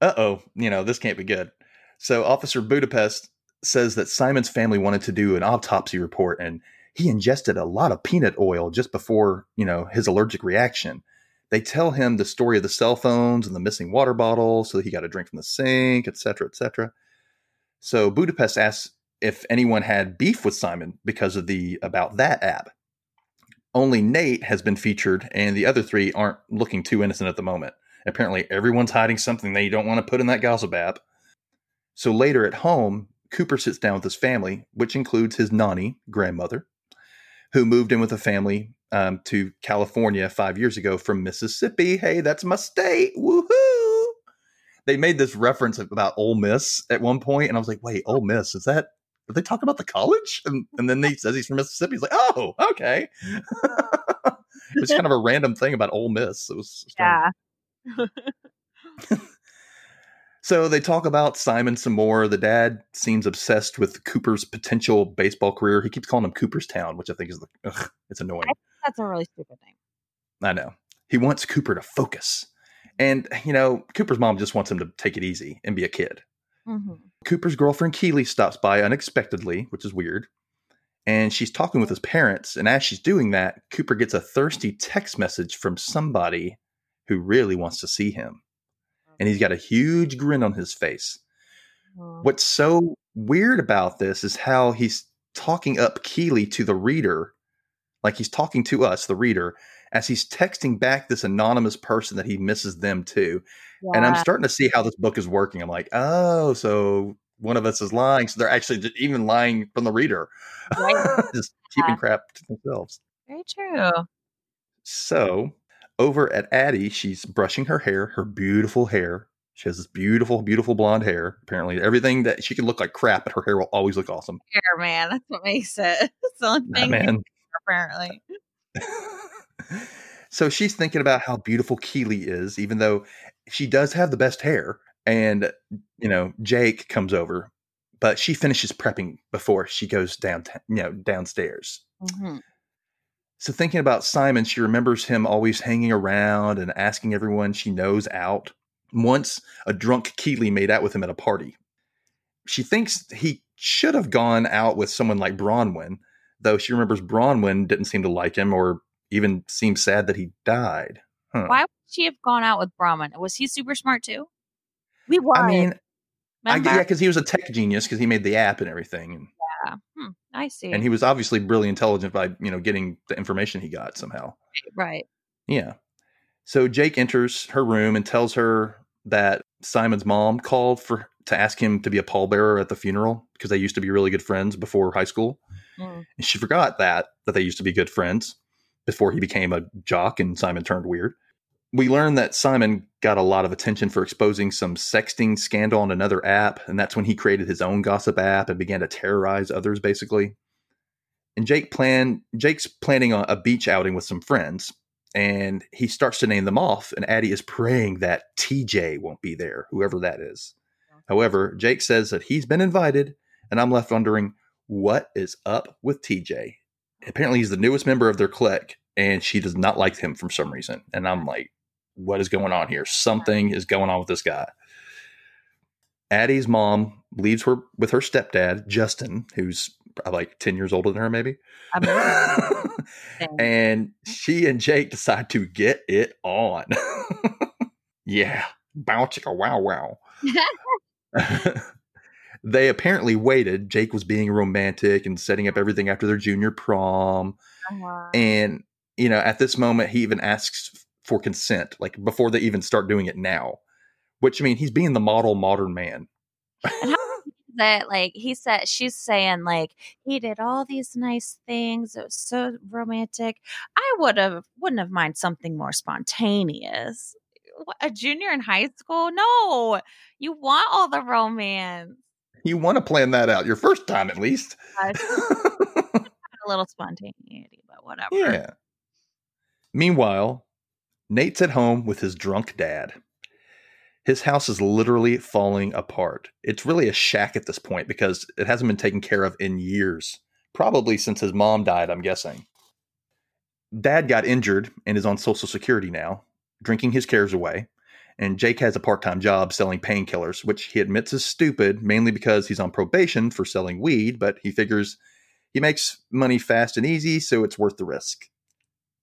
Uh 0.00 0.14
oh, 0.16 0.42
you 0.54 0.70
know, 0.70 0.84
this 0.84 0.98
can't 0.98 1.18
be 1.18 1.24
good. 1.24 1.50
So, 1.98 2.24
Officer 2.24 2.60
Budapest 2.60 3.28
says 3.64 3.96
that 3.96 4.08
Simon's 4.08 4.48
family 4.48 4.78
wanted 4.78 5.02
to 5.02 5.12
do 5.12 5.36
an 5.36 5.42
autopsy 5.42 5.98
report 5.98 6.40
and 6.40 6.60
he 6.94 7.08
ingested 7.08 7.56
a 7.56 7.64
lot 7.64 7.92
of 7.92 8.02
peanut 8.02 8.36
oil 8.38 8.70
just 8.70 8.90
before, 8.90 9.46
you 9.56 9.64
know, 9.64 9.88
his 9.92 10.06
allergic 10.06 10.42
reaction. 10.42 11.02
They 11.50 11.60
tell 11.60 11.92
him 11.92 12.16
the 12.16 12.24
story 12.24 12.58
of 12.58 12.62
the 12.62 12.68
cell 12.68 12.94
phones 12.94 13.46
and 13.46 13.56
the 13.56 13.60
missing 13.60 13.90
water 13.90 14.12
bottle, 14.12 14.64
so 14.64 14.80
he 14.80 14.90
got 14.90 15.04
a 15.04 15.08
drink 15.08 15.28
from 15.28 15.38
the 15.38 15.42
sink, 15.42 16.06
etc., 16.06 16.46
etc. 16.46 16.92
So 17.80 18.10
Budapest 18.10 18.58
asks 18.58 18.90
if 19.20 19.44
anyone 19.48 19.82
had 19.82 20.18
beef 20.18 20.44
with 20.44 20.54
Simon 20.54 20.98
because 21.04 21.36
of 21.36 21.46
the 21.46 21.78
About 21.82 22.16
That 22.16 22.42
app. 22.42 22.70
Only 23.74 24.02
Nate 24.02 24.44
has 24.44 24.62
been 24.62 24.76
featured, 24.76 25.28
and 25.32 25.56
the 25.56 25.66
other 25.66 25.82
three 25.82 26.12
aren't 26.12 26.38
looking 26.50 26.82
too 26.82 27.02
innocent 27.02 27.28
at 27.28 27.36
the 27.36 27.42
moment. 27.42 27.74
Apparently, 28.06 28.50
everyone's 28.50 28.90
hiding 28.90 29.18
something 29.18 29.52
they 29.52 29.68
don't 29.68 29.86
want 29.86 29.98
to 29.98 30.10
put 30.10 30.20
in 30.20 30.26
that 30.26 30.40
gossip 30.40 30.74
app. 30.74 30.98
So 31.94 32.12
later 32.12 32.46
at 32.46 32.54
home, 32.54 33.08
Cooper 33.30 33.58
sits 33.58 33.78
down 33.78 33.94
with 33.94 34.04
his 34.04 34.14
family, 34.14 34.64
which 34.72 34.96
includes 34.96 35.36
his 35.36 35.52
nanny, 35.52 35.98
grandmother, 36.10 36.66
who 37.52 37.66
moved 37.66 37.92
in 37.92 38.00
with 38.00 38.12
a 38.12 38.18
family 38.18 38.72
um, 38.92 39.20
to 39.24 39.52
California 39.62 40.28
five 40.28 40.58
years 40.58 40.76
ago 40.76 40.98
from 40.98 41.22
Mississippi. 41.22 41.96
Hey, 41.96 42.20
that's 42.20 42.44
my 42.44 42.56
state. 42.56 43.12
Woohoo! 43.16 44.04
They 44.86 44.96
made 44.96 45.18
this 45.18 45.36
reference 45.36 45.78
about 45.78 46.14
Ole 46.16 46.34
Miss 46.34 46.82
at 46.90 47.00
one 47.00 47.20
point, 47.20 47.48
and 47.48 47.56
I 47.56 47.60
was 47.60 47.68
like, 47.68 47.82
wait, 47.82 48.02
Ole 48.06 48.24
Miss, 48.24 48.54
is 48.54 48.64
that 48.64 48.88
did 49.26 49.34
they 49.34 49.42
talk 49.42 49.62
about 49.62 49.76
the 49.76 49.84
college? 49.84 50.40
And, 50.46 50.64
and 50.78 50.88
then 50.88 51.02
he 51.02 51.14
says 51.14 51.34
he's 51.34 51.46
from 51.46 51.56
Mississippi. 51.56 51.92
He's 51.92 52.02
like, 52.02 52.14
oh, 52.14 52.54
okay. 52.70 53.08
it 53.22 54.80
was 54.80 54.88
kind 54.88 55.04
of 55.04 55.12
a 55.12 55.18
random 55.18 55.54
thing 55.54 55.74
about 55.74 55.90
Ole 55.92 56.08
Miss. 56.08 56.48
It 56.48 56.56
was 56.56 56.86
Yeah. 56.98 57.30
So 60.48 60.66
they 60.66 60.80
talk 60.80 61.04
about 61.04 61.36
Simon 61.36 61.76
some 61.76 61.92
more. 61.92 62.26
The 62.26 62.38
dad 62.38 62.78
seems 62.94 63.26
obsessed 63.26 63.78
with 63.78 64.02
Cooper's 64.04 64.46
potential 64.46 65.04
baseball 65.04 65.52
career. 65.52 65.82
He 65.82 65.90
keeps 65.90 66.06
calling 66.06 66.24
him 66.24 66.32
Cooperstown, 66.32 66.96
which 66.96 67.10
I 67.10 67.12
think 67.12 67.28
is 67.28 67.44
ugh, 67.66 67.90
it's 68.08 68.22
annoying. 68.22 68.44
That's 68.88 68.98
a 69.00 69.04
really 69.06 69.26
stupid 69.34 69.58
name. 69.66 69.74
I 70.42 70.54
know. 70.54 70.72
He 71.10 71.18
wants 71.18 71.44
Cooper 71.44 71.74
to 71.74 71.82
focus. 71.82 72.46
And, 72.98 73.28
you 73.44 73.52
know, 73.52 73.84
Cooper's 73.94 74.18
mom 74.18 74.38
just 74.38 74.54
wants 74.54 74.70
him 74.70 74.78
to 74.78 74.90
take 74.96 75.18
it 75.18 75.24
easy 75.24 75.60
and 75.62 75.76
be 75.76 75.84
a 75.84 75.88
kid. 75.88 76.22
Mm-hmm. 76.66 76.94
Cooper's 77.26 77.54
girlfriend 77.54 77.92
Keeley 77.92 78.24
stops 78.24 78.56
by 78.56 78.82
unexpectedly, 78.82 79.66
which 79.68 79.84
is 79.84 79.92
weird. 79.92 80.26
And 81.06 81.30
she's 81.30 81.50
talking 81.50 81.82
with 81.82 81.90
his 81.90 81.98
parents. 81.98 82.56
And 82.56 82.66
as 82.66 82.82
she's 82.82 82.98
doing 82.98 83.30
that, 83.32 83.60
Cooper 83.70 83.94
gets 83.94 84.14
a 84.14 84.20
thirsty 84.20 84.72
text 84.72 85.18
message 85.18 85.56
from 85.56 85.76
somebody 85.76 86.56
who 87.08 87.18
really 87.18 87.56
wants 87.56 87.80
to 87.80 87.88
see 87.88 88.10
him. 88.10 88.40
And 89.20 89.28
he's 89.28 89.38
got 89.38 89.52
a 89.52 89.56
huge 89.56 90.16
grin 90.16 90.42
on 90.42 90.54
his 90.54 90.72
face. 90.72 91.18
Mm. 91.98 92.24
What's 92.24 92.44
so 92.44 92.94
weird 93.14 93.60
about 93.60 93.98
this 93.98 94.24
is 94.24 94.36
how 94.36 94.72
he's 94.72 95.04
talking 95.34 95.78
up 95.78 96.02
Keeley 96.04 96.46
to 96.46 96.64
the 96.64 96.74
reader, 96.74 97.34
like 98.02 98.16
he's 98.16 98.28
talking 98.28 98.64
to 98.64 98.84
us, 98.84 99.06
the 99.06 99.16
reader, 99.16 99.56
as 99.92 100.06
he's 100.06 100.28
texting 100.28 100.78
back 100.78 101.08
this 101.08 101.24
anonymous 101.24 101.76
person 101.76 102.16
that 102.16 102.26
he 102.26 102.36
misses 102.36 102.78
them 102.78 103.04
too. 103.04 103.42
And 103.94 104.04
I'm 104.04 104.16
starting 104.16 104.42
to 104.42 104.48
see 104.48 104.70
how 104.74 104.82
this 104.82 104.96
book 104.96 105.18
is 105.18 105.28
working. 105.28 105.62
I'm 105.62 105.68
like, 105.68 105.88
oh, 105.92 106.52
so 106.52 107.16
one 107.38 107.56
of 107.56 107.64
us 107.64 107.80
is 107.80 107.92
lying. 107.92 108.28
So 108.28 108.38
they're 108.38 108.50
actually 108.50 108.78
just 108.78 108.96
even 108.96 109.26
lying 109.26 109.70
from 109.74 109.84
the 109.84 109.92
reader, 109.92 110.28
Right. 110.76 111.24
just 111.34 111.54
keeping 111.74 111.96
crap 111.96 112.20
to 112.34 112.44
themselves. 112.48 113.00
Very 113.28 113.42
true. 113.48 113.90
So 114.82 115.52
over 115.98 116.32
at 116.32 116.52
Addie, 116.52 116.88
she's 116.88 117.24
brushing 117.24 117.66
her 117.66 117.78
hair, 117.78 118.06
her 118.16 118.24
beautiful 118.24 118.86
hair. 118.86 119.28
She 119.54 119.68
has 119.68 119.76
this 119.76 119.88
beautiful, 119.88 120.42
beautiful 120.42 120.76
blonde 120.76 121.02
hair. 121.02 121.38
Apparently, 121.42 121.80
everything 121.80 122.22
that 122.22 122.44
she 122.44 122.54
can 122.54 122.64
look 122.64 122.78
like 122.78 122.92
crap, 122.92 123.24
but 123.24 123.32
her 123.32 123.42
hair 123.42 123.56
will 123.56 123.68
always 123.72 123.96
look 123.96 124.08
awesome. 124.08 124.38
Hair, 124.52 124.78
man. 124.78 125.10
That's 125.10 125.24
what 125.26 125.42
makes 125.42 125.76
it. 125.78 126.10
It's 126.22 126.38
the 126.40 126.46
only 126.46 126.72
thing, 126.72 126.90
man. 126.90 127.22
Apparently. 127.68 128.22
so 130.30 130.48
she's 130.48 130.74
thinking 130.74 131.00
about 131.00 131.22
how 131.22 131.36
beautiful 131.36 131.76
Keeley 131.76 132.22
is, 132.22 132.58
even 132.58 132.78
though 132.78 133.04
she 133.48 133.66
does 133.66 133.92
have 133.92 134.10
the 134.10 134.16
best 134.16 134.42
hair. 134.42 134.78
And, 135.06 135.52
you 135.98 136.08
know, 136.08 136.32
Jake 136.42 136.88
comes 136.88 137.14
over, 137.14 137.50
but 138.00 138.18
she 138.18 138.34
finishes 138.34 138.72
prepping 138.72 139.18
before 139.32 139.66
she 139.66 139.86
goes 139.86 140.16
down, 140.16 140.44
you 140.68 140.76
know, 140.76 140.92
downstairs. 140.92 141.84
Mhm. 142.02 142.40
So 143.38 143.52
thinking 143.52 143.80
about 143.80 144.04
Simon, 144.04 144.44
she 144.44 144.60
remembers 144.60 145.04
him 145.04 145.26
always 145.26 145.60
hanging 145.60 145.92
around 145.92 146.58
and 146.58 146.76
asking 146.76 147.14
everyone 147.14 147.52
she 147.52 147.70
knows 147.70 148.08
out. 148.08 148.52
Once 148.92 149.40
a 149.66 149.72
drunk 149.72 150.14
Keeley 150.16 150.50
made 150.50 150.70
out 150.70 150.82
with 150.82 150.94
him 150.94 151.04
at 151.04 151.10
a 151.10 151.14
party. 151.14 151.56
She 152.46 152.62
thinks 152.62 153.08
he 153.12 153.42
should 153.54 153.94
have 153.94 154.10
gone 154.10 154.46
out 154.46 154.76
with 154.76 154.90
someone 154.90 155.18
like 155.18 155.36
Bronwyn, 155.36 155.98
though 156.40 156.58
she 156.58 156.72
remembers 156.72 157.00
Bronwyn 157.00 157.66
didn't 157.66 157.86
seem 157.86 158.02
to 158.02 158.08
like 158.08 158.36
him 158.36 158.52
or 158.52 158.80
even 159.10 159.44
seem 159.48 159.76
sad 159.76 160.06
that 160.06 160.16
he 160.16 160.30
died. 160.44 161.00
Huh. 161.32 161.46
Why 161.46 161.60
would 161.62 161.68
she 161.88 162.04
have 162.04 162.20
gone 162.24 162.42
out 162.44 162.58
with 162.58 162.70
Bronwyn? 162.80 163.18
Was 163.18 163.34
he 163.34 163.46
super 163.46 163.74
smart 163.74 164.02
too? 164.02 164.26
We 165.08 165.18
was. 165.18 165.38
I 165.38 165.46
mean, 165.46 165.74
I, 166.46 166.56
yeah, 166.56 166.78
because 166.78 167.00
he 167.00 167.06
was 167.06 167.16
a 167.16 167.22
tech 167.22 167.50
genius 167.50 167.84
because 167.84 167.98
he 167.98 168.06
made 168.06 168.24
the 168.24 168.36
app 168.36 168.60
and 168.60 168.68
everything, 168.68 169.14
and, 169.14 169.26
Yeah. 169.66 169.74
Hmm, 169.98 170.10
I 170.32 170.48
see. 170.48 170.72
and 170.72 170.82
he 170.82 170.88
was 170.88 171.02
obviously 171.02 171.40
really 171.40 171.68
intelligent 171.68 172.12
by 172.12 172.30
you 172.40 172.50
know 172.50 172.60
getting 172.60 172.96
the 173.08 173.16
information 173.16 173.60
he 173.60 173.68
got 173.68 173.98
somehow. 173.98 174.34
right. 174.76 175.06
Yeah. 175.46 175.74
So 176.44 176.68
Jake 176.68 176.96
enters 176.96 177.46
her 177.50 177.64
room 177.64 177.96
and 177.96 178.06
tells 178.06 178.34
her 178.34 178.76
that 179.06 179.42
Simon's 179.62 180.06
mom 180.06 180.40
called 180.40 180.80
for 180.80 181.08
to 181.26 181.38
ask 181.38 181.62
him 181.62 181.80
to 181.80 181.90
be 181.90 181.98
a 181.98 182.02
pallbearer 182.02 182.58
at 182.60 182.68
the 182.70 182.76
funeral 182.76 183.26
because 183.34 183.50
they 183.50 183.56
used 183.56 183.74
to 183.74 183.80
be 183.82 183.90
really 183.90 184.10
good 184.10 184.22
friends 184.22 184.56
before 184.56 184.92
high 184.92 185.04
school. 185.04 185.38
Mm. 185.78 186.04
And 186.16 186.26
she 186.26 186.38
forgot 186.38 186.78
that 186.78 187.06
that 187.26 187.32
they 187.32 187.40
used 187.40 187.58
to 187.58 187.64
be 187.64 187.72
good 187.72 187.90
friends 187.90 188.36
before 188.86 189.12
he 189.12 189.20
became 189.20 189.52
a 189.52 189.62
jock 189.84 190.18
and 190.20 190.38
Simon 190.38 190.64
turned 190.64 190.86
weird. 190.86 191.14
We 191.72 191.90
learned 191.90 192.16
that 192.16 192.34
Simon 192.34 192.86
got 193.02 193.18
a 193.18 193.22
lot 193.22 193.44
of 193.44 193.52
attention 193.52 193.90
for 193.90 194.02
exposing 194.02 194.50
some 194.50 194.74
sexting 194.74 195.38
scandal 195.38 195.82
on 195.82 195.90
another 195.90 196.24
app, 196.24 196.60
and 196.66 196.80
that's 196.80 196.96
when 196.96 197.04
he 197.04 197.14
created 197.14 197.46
his 197.46 197.60
own 197.60 197.82
gossip 197.82 198.18
app 198.18 198.48
and 198.48 198.58
began 198.58 198.80
to 198.80 198.88
terrorize 198.88 199.50
others 199.50 199.78
basically. 199.78 200.34
And 201.36 201.46
Jake 201.46 201.70
plan 201.70 202.22
Jake's 202.36 202.66
planning 202.66 203.12
a 203.12 203.36
beach 203.36 203.68
outing 203.68 203.94
with 203.94 204.04
some 204.04 204.22
friends, 204.22 204.72
and 205.14 205.62
he 205.72 205.86
starts 205.86 206.18
to 206.20 206.26
name 206.26 206.46
them 206.46 206.58
off, 206.58 206.92
and 206.96 207.08
Addie 207.08 207.32
is 207.32 207.42
praying 207.42 207.98
that 207.98 208.34
TJ 208.38 209.00
won't 209.00 209.20
be 209.20 209.34
there, 209.34 209.66
whoever 209.70 210.00
that 210.00 210.20
is. 210.20 210.54
However, 211.08 211.54
Jake 211.54 211.82
says 211.82 212.10
that 212.10 212.24
he's 212.24 212.46
been 212.46 212.60
invited, 212.60 213.14
and 213.50 213.60
I'm 213.60 213.70
left 213.70 213.90
wondering 213.90 214.34
what 214.68 215.10
is 215.16 215.36
up 215.44 215.76
with 215.82 216.00
TJ. 216.02 216.54
Apparently, 217.06 217.38
he's 217.38 217.50
the 217.50 217.56
newest 217.56 217.86
member 217.86 218.08
of 218.08 218.16
their 218.16 218.28
clique, 218.28 218.76
and 218.96 219.22
she 219.22 219.40
does 219.40 219.56
not 219.56 219.78
like 219.78 219.96
him 219.98 220.14
for 220.14 220.30
some 220.30 220.52
reason. 220.52 220.82
And 220.94 221.08
I'm 221.08 221.26
like, 221.26 221.50
what 221.94 222.20
is 222.20 222.28
going 222.28 222.52
on 222.52 222.68
here? 222.68 222.84
Something 222.84 223.50
is 223.50 223.64
going 223.64 223.90
on 223.90 223.98
with 223.98 224.08
this 224.08 224.22
guy. 224.22 224.48
Addie's 226.10 226.48
mom 226.48 227.02
leaves 227.16 227.42
her 227.42 227.56
with 227.76 227.90
her 227.90 227.98
stepdad, 227.98 228.66
Justin, 228.66 229.26
who's 229.34 229.76
like 230.10 230.38
10 230.38 230.56
years 230.56 230.72
older 230.72 230.90
than 230.90 231.02
her, 231.02 231.10
maybe. 231.10 231.36
I 231.74 231.78
believe 231.80 232.80
it. 233.20 233.30
and 233.38 233.92
she 234.06 234.46
and 234.46 234.60
Jake 234.60 234.90
decide 234.90 235.28
to 235.30 235.46
get 235.46 235.82
it 235.88 236.14
on. 236.22 236.64
yeah. 238.06 238.44
Bow 238.74 239.06
chicka 239.06 239.34
wow 239.34 239.58
wow. 239.60 239.98
they 242.44 242.68
apparently 242.68 243.16
waited. 243.16 243.70
Jake 243.70 243.92
was 243.92 244.04
being 244.04 244.30
romantic 244.30 245.06
and 245.06 245.18
setting 245.18 245.48
up 245.48 245.56
everything 245.56 245.88
after 245.88 246.06
their 246.06 246.16
junior 246.16 246.50
prom. 246.50 247.36
Uh-huh. 247.70 248.10
And, 248.14 248.64
you 248.96 249.08
know, 249.08 249.18
at 249.18 249.38
this 249.38 249.58
moment, 249.58 249.90
he 249.90 250.00
even 250.00 250.20
asks 250.20 250.70
for 251.04 251.18
consent, 251.18 251.76
like 251.80 252.02
before 252.04 252.30
they 252.30 252.40
even 252.40 252.62
start 252.62 252.88
doing 252.88 253.06
it 253.06 253.16
now. 253.16 253.58
Which 254.20 254.42
I 254.42 254.44
mean, 254.44 254.56
he's 254.56 254.70
being 254.70 254.92
the 254.92 255.00
model 255.00 255.34
modern 255.34 255.74
man. 255.74 256.08
That 257.58 257.88
like 257.88 258.12
he 258.14 258.36
said 258.36 258.68
she's 258.68 258.94
saying 258.94 259.42
like 259.42 259.72
he 260.04 260.20
did 260.20 260.38
all 260.38 260.64
these 260.64 260.94
nice 260.94 261.40
things. 261.44 261.96
It 261.96 262.04
was 262.04 262.14
so 262.14 262.56
romantic. 262.70 263.38
I 263.76 263.96
would 263.98 264.16
have 264.16 264.44
wouldn't 264.60 264.78
have 264.78 264.92
mind 264.92 265.16
something 265.16 265.58
more 265.58 265.72
spontaneous. 265.72 267.16
A 267.80 267.90
junior 267.90 268.30
in 268.30 268.38
high 268.38 268.68
school? 268.76 269.10
No. 269.10 269.80
You 270.20 270.34
want 270.34 270.68
all 270.70 270.88
the 270.88 271.02
romance. 271.02 271.96
You 272.44 272.56
want 272.56 272.76
to 272.76 272.82
plan 272.82 273.10
that 273.12 273.28
out 273.28 273.46
your 273.46 273.56
first 273.56 273.86
time 273.86 274.10
at 274.10 274.18
least. 274.18 274.56
Uh, 274.82 274.92
a 275.94 276.48
little 276.48 276.66
spontaneity, 276.66 277.62
but 277.66 277.84
whatever. 277.84 278.08
yeah. 278.12 278.50
Meanwhile, 279.74 280.46
Nate's 281.10 281.42
at 281.42 281.50
home 281.50 281.84
with 281.84 282.00
his 282.00 282.14
drunk 282.14 282.56
dad. 282.56 282.94
His 284.04 284.22
house 284.22 284.48
is 284.48 284.60
literally 284.60 285.18
falling 285.18 285.74
apart. 285.74 286.30
It's 286.42 286.64
really 286.64 286.88
a 286.88 286.94
shack 286.94 287.36
at 287.36 287.46
this 287.46 287.58
point 287.58 287.88
because 287.88 288.26
it 288.38 288.46
hasn't 288.46 288.68
been 288.68 288.76
taken 288.76 289.00
care 289.02 289.24
of 289.24 289.36
in 289.38 289.58
years. 289.58 290.18
Probably 290.54 290.96
since 290.96 291.20
his 291.20 291.34
mom 291.34 291.64
died, 291.64 291.90
I'm 291.90 292.00
guessing. 292.00 292.46
Dad 293.78 294.08
got 294.08 294.24
injured 294.24 294.70
and 294.86 294.96
is 294.96 295.04
on 295.04 295.18
Social 295.18 295.46
Security 295.46 295.90
now, 295.90 296.24
drinking 296.62 296.92
his 296.92 297.04
cares 297.04 297.34
away. 297.34 297.68
And 298.18 298.38
Jake 298.38 298.58
has 298.60 298.74
a 298.74 298.80
part 298.80 299.02
time 299.02 299.20
job 299.20 299.52
selling 299.52 299.78
painkillers, 299.78 300.44
which 300.44 300.64
he 300.64 300.80
admits 300.80 301.12
is 301.12 301.24
stupid, 301.24 301.82
mainly 301.82 302.10
because 302.10 302.48
he's 302.48 302.60
on 302.60 302.70
probation 302.70 303.30
for 303.30 303.44
selling 303.44 303.80
weed, 303.80 304.18
but 304.18 304.38
he 304.42 304.50
figures 304.50 304.96
he 305.54 305.60
makes 305.60 306.02
money 306.10 306.38
fast 306.38 306.76
and 306.76 306.84
easy, 306.84 307.20
so 307.20 307.44
it's 307.44 307.58
worth 307.58 307.76
the 307.76 307.84
risk. 307.84 308.26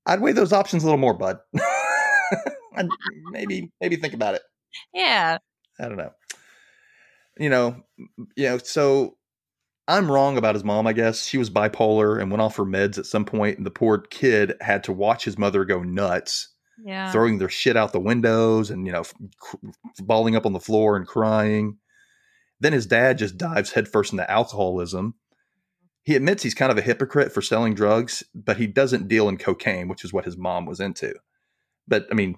I'd 0.05 0.21
weigh 0.21 0.33
those 0.33 0.53
options 0.53 0.83
a 0.83 0.85
little 0.85 0.99
more, 0.99 1.13
bud. 1.13 1.39
Maybe 3.31 3.71
maybe 3.79 3.95
think 3.95 4.13
about 4.13 4.35
it. 4.35 4.41
Yeah. 4.93 5.37
I 5.79 5.87
don't 5.87 5.97
know. 5.97 6.11
You 7.37 7.49
know, 7.49 7.83
you 8.35 8.49
know, 8.49 8.57
so 8.57 9.17
I'm 9.87 10.09
wrong 10.09 10.37
about 10.37 10.55
his 10.55 10.63
mom, 10.63 10.87
I 10.87 10.93
guess. 10.93 11.25
She 11.25 11.37
was 11.37 11.49
bipolar 11.49 12.19
and 12.19 12.31
went 12.31 12.41
off 12.41 12.55
her 12.55 12.65
meds 12.65 12.97
at 12.97 13.05
some 13.05 13.25
point, 13.25 13.57
and 13.57 13.65
the 13.65 13.71
poor 13.71 13.99
kid 13.99 14.53
had 14.61 14.83
to 14.85 14.93
watch 14.93 15.25
his 15.25 15.37
mother 15.37 15.65
go 15.65 15.83
nuts, 15.83 16.49
Yeah. 16.83 17.11
throwing 17.11 17.37
their 17.37 17.49
shit 17.49 17.77
out 17.77 17.93
the 17.93 17.99
windows 17.99 18.69
and, 18.69 18.85
you 18.85 18.91
know, 18.91 19.03
cr- 19.39 19.57
balling 19.99 20.35
up 20.35 20.45
on 20.45 20.53
the 20.53 20.59
floor 20.59 20.95
and 20.97 21.07
crying. 21.07 21.77
Then 22.59 22.73
his 22.73 22.85
dad 22.85 23.17
just 23.17 23.37
dives 23.37 23.71
headfirst 23.71 24.11
into 24.11 24.29
alcoholism. 24.29 25.15
He 26.03 26.15
admits 26.15 26.43
he's 26.43 26.53
kind 26.53 26.71
of 26.71 26.77
a 26.77 26.81
hypocrite 26.81 27.31
for 27.31 27.41
selling 27.41 27.73
drugs, 27.73 28.23
but 28.33 28.57
he 28.57 28.67
doesn't 28.67 29.07
deal 29.07 29.27
in 29.27 29.37
cocaine, 29.37 29.87
which 29.87 30.03
is 30.03 30.13
what 30.13 30.25
his 30.25 30.37
mom 30.37 30.65
was 30.65 30.79
into. 30.79 31.13
But 31.87 32.07
I 32.11 32.13
mean, 32.13 32.35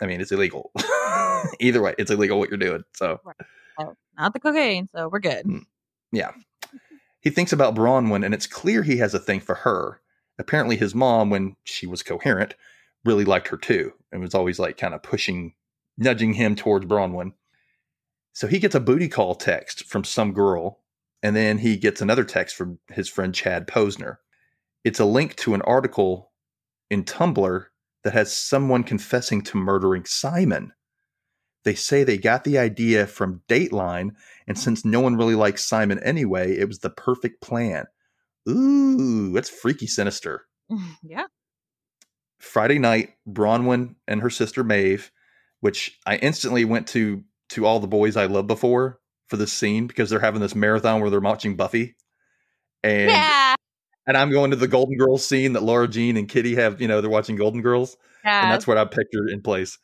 I 0.00 0.06
mean, 0.06 0.20
it's 0.20 0.32
illegal. 0.32 0.72
Either 1.60 1.82
way, 1.82 1.94
it's 1.98 2.10
illegal 2.10 2.38
what 2.38 2.48
you're 2.50 2.58
doing. 2.58 2.82
So 2.94 3.20
Not 4.18 4.32
the 4.32 4.40
cocaine, 4.40 4.88
so 4.88 5.08
we're 5.08 5.20
good. 5.20 5.46
Mm, 5.46 5.64
yeah. 6.12 6.32
He 7.20 7.30
thinks 7.30 7.52
about 7.52 7.74
Bronwyn, 7.74 8.24
and 8.24 8.32
it's 8.32 8.46
clear 8.46 8.82
he 8.82 8.98
has 8.98 9.14
a 9.14 9.18
thing 9.18 9.40
for 9.40 9.56
her. 9.56 10.00
Apparently, 10.38 10.76
his 10.76 10.94
mom, 10.94 11.30
when 11.30 11.56
she 11.64 11.86
was 11.86 12.02
coherent, 12.02 12.54
really 13.06 13.24
liked 13.24 13.48
her 13.48 13.56
too, 13.56 13.92
and 14.12 14.20
was 14.20 14.34
always 14.34 14.58
like 14.58 14.76
kind 14.76 14.94
of 14.94 15.02
pushing, 15.02 15.54
nudging 15.96 16.34
him 16.34 16.56
towards 16.56 16.86
Bronwyn. 16.86 17.32
So 18.32 18.46
he 18.46 18.58
gets 18.58 18.74
a 18.74 18.80
booty 18.80 19.08
call 19.08 19.34
text 19.34 19.84
from 19.84 20.04
some 20.04 20.32
girl, 20.32 20.80
and 21.22 21.34
then 21.34 21.58
he 21.58 21.76
gets 21.76 22.00
another 22.00 22.24
text 22.24 22.56
from 22.56 22.78
his 22.90 23.08
friend 23.08 23.34
Chad 23.34 23.66
Posner. 23.66 24.16
It's 24.84 25.00
a 25.00 25.04
link 25.04 25.36
to 25.36 25.54
an 25.54 25.62
article 25.62 26.32
in 26.90 27.04
Tumblr 27.04 27.64
that 28.04 28.12
has 28.12 28.36
someone 28.36 28.84
confessing 28.84 29.42
to 29.42 29.58
murdering 29.58 30.04
Simon. 30.04 30.72
They 31.64 31.74
say 31.74 32.04
they 32.04 32.18
got 32.18 32.44
the 32.44 32.58
idea 32.58 33.08
from 33.08 33.42
Dateline 33.48 34.10
and 34.46 34.56
since 34.56 34.84
no 34.84 35.00
one 35.00 35.16
really 35.16 35.34
likes 35.34 35.64
Simon 35.66 35.98
anyway, 36.04 36.56
it 36.56 36.68
was 36.68 36.78
the 36.78 36.90
perfect 36.90 37.40
plan. 37.42 37.86
Ooh, 38.48 39.32
that's 39.32 39.50
freaky 39.50 39.88
sinister. 39.88 40.46
yeah. 41.02 41.26
Friday 42.38 42.78
night, 42.78 43.14
Bronwyn 43.28 43.94
and 44.06 44.20
her 44.22 44.30
sister 44.30 44.62
Maeve, 44.62 45.10
which 45.60 45.98
I 46.06 46.16
instantly 46.16 46.64
went 46.64 46.86
to 46.88 47.24
to 47.50 47.64
all 47.64 47.80
the 47.80 47.86
boys 47.86 48.16
I 48.16 48.26
loved 48.26 48.48
before 48.48 49.00
for 49.28 49.36
this 49.36 49.52
scene 49.52 49.86
because 49.86 50.10
they're 50.10 50.20
having 50.20 50.40
this 50.40 50.54
marathon 50.54 51.00
where 51.00 51.10
they're 51.10 51.20
watching 51.20 51.56
Buffy. 51.56 51.96
And 52.82 53.10
yeah. 53.10 53.54
and 54.06 54.16
I'm 54.16 54.30
going 54.30 54.50
to 54.50 54.56
the 54.56 54.68
Golden 54.68 54.96
Girls 54.96 55.26
scene 55.26 55.52
that 55.54 55.62
Lara 55.62 55.88
Jean 55.88 56.16
and 56.16 56.28
Kitty 56.28 56.54
have, 56.56 56.80
you 56.80 56.88
know, 56.88 57.00
they're 57.00 57.10
watching 57.10 57.36
Golden 57.36 57.62
Girls. 57.62 57.96
And 58.24 58.52
that's 58.52 58.66
what 58.66 58.76
I 58.76 58.84
pictured 58.84 59.30
in 59.30 59.40
place. 59.40 59.78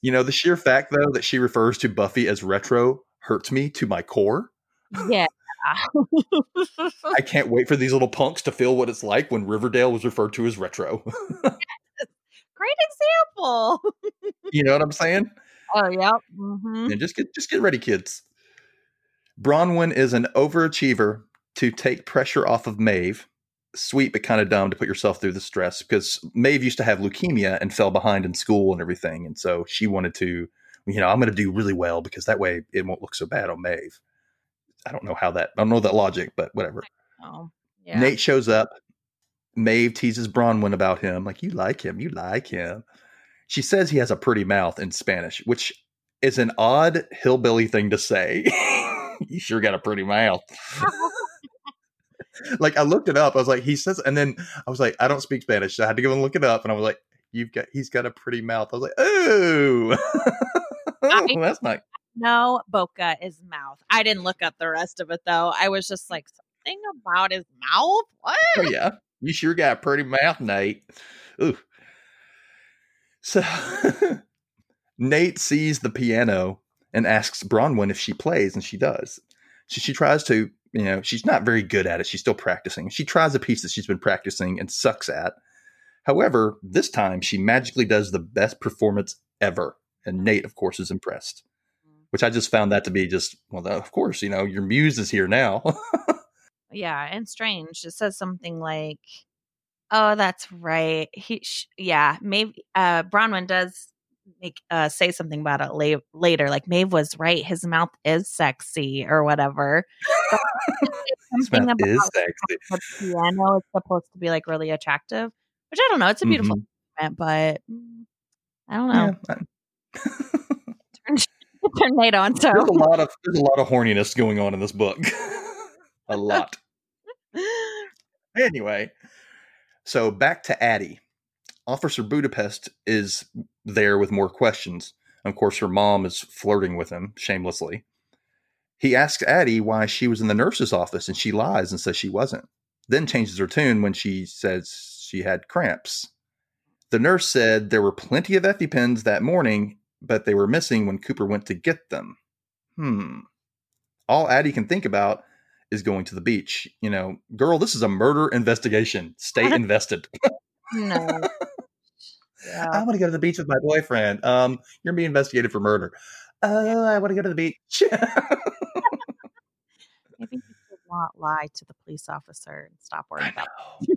You 0.00 0.12
know, 0.12 0.22
the 0.22 0.32
sheer 0.32 0.56
fact 0.56 0.90
though 0.90 1.10
that 1.12 1.24
she 1.24 1.38
refers 1.38 1.78
to 1.78 1.88
Buffy 1.88 2.28
as 2.28 2.42
retro 2.42 3.02
hurts 3.20 3.52
me 3.52 3.70
to 3.70 3.86
my 3.86 4.02
core. 4.02 4.50
yeah. 5.08 5.26
I 7.16 7.20
can't 7.26 7.48
wait 7.48 7.68
for 7.68 7.76
these 7.76 7.92
little 7.92 8.08
punks 8.08 8.42
to 8.42 8.52
feel 8.52 8.76
what 8.76 8.88
it's 8.88 9.02
like 9.02 9.30
when 9.30 9.46
Riverdale 9.46 9.92
was 9.92 10.04
referred 10.04 10.32
to 10.34 10.46
as 10.46 10.58
retro. 10.58 11.02
Great 12.54 12.76
example. 13.36 13.82
you 14.52 14.62
know 14.62 14.72
what 14.72 14.82
I'm 14.82 14.92
saying? 14.92 15.30
Oh, 15.74 15.88
yep. 15.90 16.14
hmm 16.36 16.90
And 16.90 17.00
just 17.00 17.16
get 17.16 17.34
just 17.34 17.50
get 17.50 17.60
ready, 17.60 17.78
kids. 17.78 18.22
Bronwyn 19.40 19.92
is 19.92 20.12
an 20.12 20.26
overachiever 20.34 21.22
to 21.56 21.70
take 21.70 22.06
pressure 22.06 22.46
off 22.46 22.66
of 22.66 22.78
Maeve. 22.80 23.28
Sweet 23.74 24.12
but 24.12 24.22
kind 24.22 24.40
of 24.40 24.48
dumb 24.48 24.70
to 24.70 24.76
put 24.76 24.88
yourself 24.88 25.20
through 25.20 25.32
the 25.32 25.40
stress 25.40 25.82
because 25.82 26.18
Maeve 26.34 26.64
used 26.64 26.78
to 26.78 26.84
have 26.84 26.98
leukemia 27.00 27.58
and 27.60 27.74
fell 27.74 27.90
behind 27.90 28.24
in 28.24 28.32
school 28.32 28.72
and 28.72 28.80
everything, 28.80 29.26
and 29.26 29.38
so 29.38 29.66
she 29.68 29.86
wanted 29.86 30.14
to, 30.14 30.48
you 30.86 31.00
know, 31.00 31.08
I'm 31.08 31.20
going 31.20 31.28
to 31.28 31.34
do 31.36 31.52
really 31.52 31.74
well 31.74 32.00
because 32.00 32.24
that 32.24 32.38
way 32.38 32.62
it 32.72 32.86
won't 32.86 33.02
look 33.02 33.14
so 33.14 33.26
bad 33.26 33.50
on 33.50 33.60
Maeve. 33.60 34.00
I 34.86 34.92
don't 34.92 35.04
know 35.04 35.16
how 35.18 35.30
that 35.32 35.50
I 35.56 35.60
don't 35.60 35.68
know 35.68 35.80
that 35.80 35.94
logic, 35.94 36.32
but 36.36 36.50
whatever. 36.54 36.82
Yeah. 37.84 38.00
Nate 38.00 38.20
shows 38.20 38.48
up. 38.48 38.70
Maeve 39.54 39.94
teases 39.94 40.28
Bronwyn 40.28 40.74
about 40.74 40.98
him, 41.00 41.24
like, 41.24 41.42
you 41.42 41.50
like 41.50 41.82
him, 41.82 41.98
you 41.98 42.10
like 42.10 42.46
him. 42.46 42.84
She 43.46 43.62
says 43.62 43.88
he 43.88 43.96
has 43.98 44.10
a 44.10 44.16
pretty 44.16 44.44
mouth 44.44 44.78
in 44.78 44.90
Spanish, 44.90 45.42
which 45.46 45.72
is 46.20 46.38
an 46.38 46.52
odd 46.58 47.04
hillbilly 47.10 47.66
thing 47.66 47.90
to 47.90 47.98
say. 47.98 48.44
you 49.20 49.40
sure 49.40 49.60
got 49.60 49.74
a 49.74 49.78
pretty 49.78 50.02
mouth. 50.02 50.42
like 52.60 52.76
I 52.76 52.82
looked 52.82 53.08
it 53.08 53.16
up. 53.16 53.34
I 53.34 53.38
was 53.38 53.48
like, 53.48 53.62
he 53.62 53.76
says, 53.76 53.98
and 54.00 54.16
then 54.16 54.36
I 54.66 54.70
was 54.70 54.80
like, 54.80 54.96
I 55.00 55.08
don't 55.08 55.22
speak 55.22 55.42
Spanish. 55.42 55.76
So 55.76 55.84
I 55.84 55.86
had 55.86 55.96
to 55.96 56.02
go 56.02 56.12
and 56.12 56.22
look 56.22 56.36
it 56.36 56.44
up. 56.44 56.64
And 56.64 56.72
I 56.72 56.74
was 56.74 56.82
like, 56.82 56.98
you've 57.32 57.52
got 57.52 57.66
he's 57.72 57.88
got 57.88 58.06
a 58.06 58.10
pretty 58.10 58.42
mouth. 58.42 58.68
I 58.72 58.76
was 58.76 58.82
like, 58.82 58.94
oh, 58.98 59.96
that's 61.40 61.62
not 61.62 61.80
no, 62.16 62.62
Boca 62.68 63.16
is 63.22 63.42
mouth. 63.48 63.82
I 63.90 64.02
didn't 64.02 64.24
look 64.24 64.42
up 64.42 64.54
the 64.58 64.68
rest 64.68 65.00
of 65.00 65.10
it 65.10 65.20
though. 65.26 65.52
I 65.58 65.68
was 65.68 65.86
just 65.86 66.10
like, 66.10 66.26
something 66.66 66.80
about 67.00 67.32
his 67.32 67.44
mouth? 67.60 68.04
What? 68.20 68.38
Oh 68.58 68.62
yeah, 68.70 68.90
you 69.20 69.32
sure 69.32 69.54
got 69.54 69.78
a 69.78 69.80
pretty 69.80 70.02
mouth, 70.02 70.40
Nate. 70.40 70.84
Ooh. 71.42 71.56
So 73.20 73.42
Nate 74.98 75.38
sees 75.38 75.80
the 75.80 75.90
piano 75.90 76.60
and 76.92 77.06
asks 77.06 77.42
Bronwyn 77.42 77.90
if 77.90 77.98
she 77.98 78.12
plays, 78.12 78.54
and 78.54 78.64
she 78.64 78.76
does. 78.76 79.20
So 79.68 79.80
she 79.80 79.92
tries 79.92 80.24
to, 80.24 80.50
you 80.72 80.84
know, 80.84 81.02
she's 81.02 81.26
not 81.26 81.44
very 81.44 81.62
good 81.62 81.86
at 81.86 82.00
it. 82.00 82.06
She's 82.06 82.20
still 82.20 82.34
practicing. 82.34 82.88
She 82.88 83.04
tries 83.04 83.34
a 83.34 83.40
piece 83.40 83.62
that 83.62 83.70
she's 83.70 83.86
been 83.86 83.98
practicing 83.98 84.60
and 84.60 84.70
sucks 84.70 85.08
at. 85.08 85.34
However, 86.04 86.58
this 86.62 86.88
time 86.88 87.20
she 87.20 87.36
magically 87.36 87.84
does 87.84 88.12
the 88.12 88.20
best 88.20 88.60
performance 88.60 89.16
ever, 89.40 89.76
and 90.04 90.22
Nate, 90.22 90.44
of 90.44 90.54
course, 90.54 90.78
is 90.78 90.90
impressed. 90.90 91.42
Which 92.16 92.22
I 92.22 92.30
just 92.30 92.50
found 92.50 92.72
that 92.72 92.82
to 92.84 92.90
be 92.90 93.06
just 93.06 93.36
well, 93.50 93.68
of 93.68 93.92
course, 93.92 94.22
you 94.22 94.30
know, 94.30 94.42
your 94.44 94.62
muse 94.62 94.98
is 94.98 95.10
here 95.10 95.28
now. 95.28 95.62
Yeah, 96.72 97.06
and 97.12 97.28
strange. 97.28 97.84
It 97.84 97.90
says 97.92 98.16
something 98.16 98.58
like, 98.58 98.98
"Oh, 99.90 100.14
that's 100.14 100.50
right." 100.50 101.08
He, 101.12 101.40
sh- 101.44 101.66
yeah, 101.76 102.16
maybe 102.22 102.64
uh, 102.74 103.02
Bronwyn 103.02 103.46
does 103.46 103.92
make 104.42 104.62
uh, 104.70 104.88
say 104.88 105.12
something 105.12 105.42
about 105.42 105.60
it 105.60 105.74
la- 105.74 106.00
later. 106.18 106.48
Like 106.48 106.66
Maeve 106.66 106.90
was 106.90 107.18
right; 107.18 107.44
his 107.44 107.66
mouth 107.66 107.90
is 108.02 108.30
sexy 108.30 109.04
or 109.06 109.22
whatever. 109.22 109.84
Something 111.32 111.66
mouth 111.66 111.74
about 111.78 111.88
is 111.88 112.10
sexy. 112.14 112.56
the 112.70 112.78
piano 112.98 113.56
is 113.58 113.62
supposed 113.76 114.06
to 114.14 114.18
be 114.18 114.30
like 114.30 114.46
really 114.46 114.70
attractive, 114.70 115.30
which 115.70 115.78
I 115.80 115.88
don't 115.90 116.00
know. 116.00 116.08
It's 116.08 116.22
a 116.22 116.26
beautiful 116.26 116.56
Mhm. 116.56 116.64
moment, 117.00 117.16
but 117.18 117.60
mm, 117.70 118.04
I 118.70 118.76
don't 118.76 118.88
know. 118.88 119.16
Yeah, 119.28 119.34
Turn, 121.78 121.96
Nate 121.96 122.14
on. 122.14 122.36
So 122.36 122.50
there's 122.52 122.68
a 122.68 122.72
lot 122.72 123.00
of 123.00 123.08
there's 123.24 123.38
a 123.38 123.44
lot 123.44 123.58
of 123.58 123.68
horniness 123.68 124.16
going 124.16 124.38
on 124.38 124.54
in 124.54 124.60
this 124.60 124.72
book. 124.72 124.98
a 126.08 126.16
lot. 126.16 126.56
Anyway, 128.36 128.90
so 129.84 130.10
back 130.10 130.42
to 130.44 130.62
Addie. 130.62 131.00
Officer 131.66 132.02
Budapest 132.02 132.68
is 132.86 133.24
there 133.64 133.98
with 133.98 134.12
more 134.12 134.28
questions. 134.28 134.92
Of 135.24 135.34
course, 135.34 135.58
her 135.58 135.68
mom 135.68 136.06
is 136.06 136.20
flirting 136.20 136.76
with 136.76 136.90
him 136.90 137.12
shamelessly. 137.16 137.84
He 138.78 138.94
asks 138.94 139.22
Addie 139.22 139.60
why 139.60 139.86
she 139.86 140.06
was 140.06 140.20
in 140.20 140.28
the 140.28 140.34
nurse's 140.34 140.72
office 140.72 141.08
and 141.08 141.16
she 141.16 141.32
lies 141.32 141.72
and 141.72 141.80
says 141.80 141.96
she 141.96 142.08
wasn't. 142.08 142.48
Then 142.88 143.06
changes 143.06 143.38
her 143.38 143.46
tune 143.46 143.82
when 143.82 143.94
she 143.94 144.26
says 144.26 145.00
she 145.00 145.22
had 145.22 145.48
cramps. 145.48 146.08
The 146.90 146.98
nurse 146.98 147.28
said 147.28 147.70
there 147.70 147.82
were 147.82 147.92
plenty 147.92 148.36
of 148.36 148.44
EpiPens 148.44 149.02
that 149.02 149.22
morning, 149.22 149.78
but 150.02 150.24
they 150.24 150.34
were 150.34 150.46
missing 150.46 150.86
when 150.86 150.98
Cooper 150.98 151.26
went 151.26 151.46
to 151.46 151.54
get 151.54 151.90
them. 151.90 152.16
Hmm. 152.76 153.20
all 154.08 154.28
Addie 154.28 154.52
can 154.52 154.66
think 154.68 154.84
about 154.84 155.24
is 155.70 155.82
going 155.82 156.04
to 156.06 156.14
the 156.14 156.20
beach. 156.20 156.68
You 156.80 156.90
know, 156.90 157.16
girl, 157.34 157.58
this 157.58 157.74
is 157.74 157.82
a 157.82 157.88
murder 157.88 158.28
investigation. 158.28 159.14
Stay 159.18 159.52
invested. 159.54 160.08
No. 160.74 160.96
I 160.98 161.26
Yeah. 162.46 162.84
want 162.84 162.92
to 162.92 162.98
go 162.98 163.06
to 163.06 163.12
the 163.12 163.18
beach 163.18 163.38
with 163.38 163.48
my 163.48 163.58
boyfriend. 163.62 164.24
Um, 164.24 164.60
you're 164.84 164.94
being 164.94 165.06
investigated 165.06 165.50
for 165.50 165.58
murder. 165.58 165.92
Oh, 166.42 166.84
I 166.84 166.98
want 166.98 167.10
to 167.10 167.14
go 167.16 167.22
to 167.22 167.28
the 167.30 167.34
beach. 167.34 167.82
Maybe 170.18 170.36
you 170.36 170.54
should 170.68 170.78
not 170.88 171.18
lie 171.18 171.48
to 171.54 171.64
the 171.64 171.74
police 171.84 172.08
officer 172.08 172.68
and 172.70 172.76
stop 172.78 173.06
worrying 173.10 173.32
about 173.32 173.48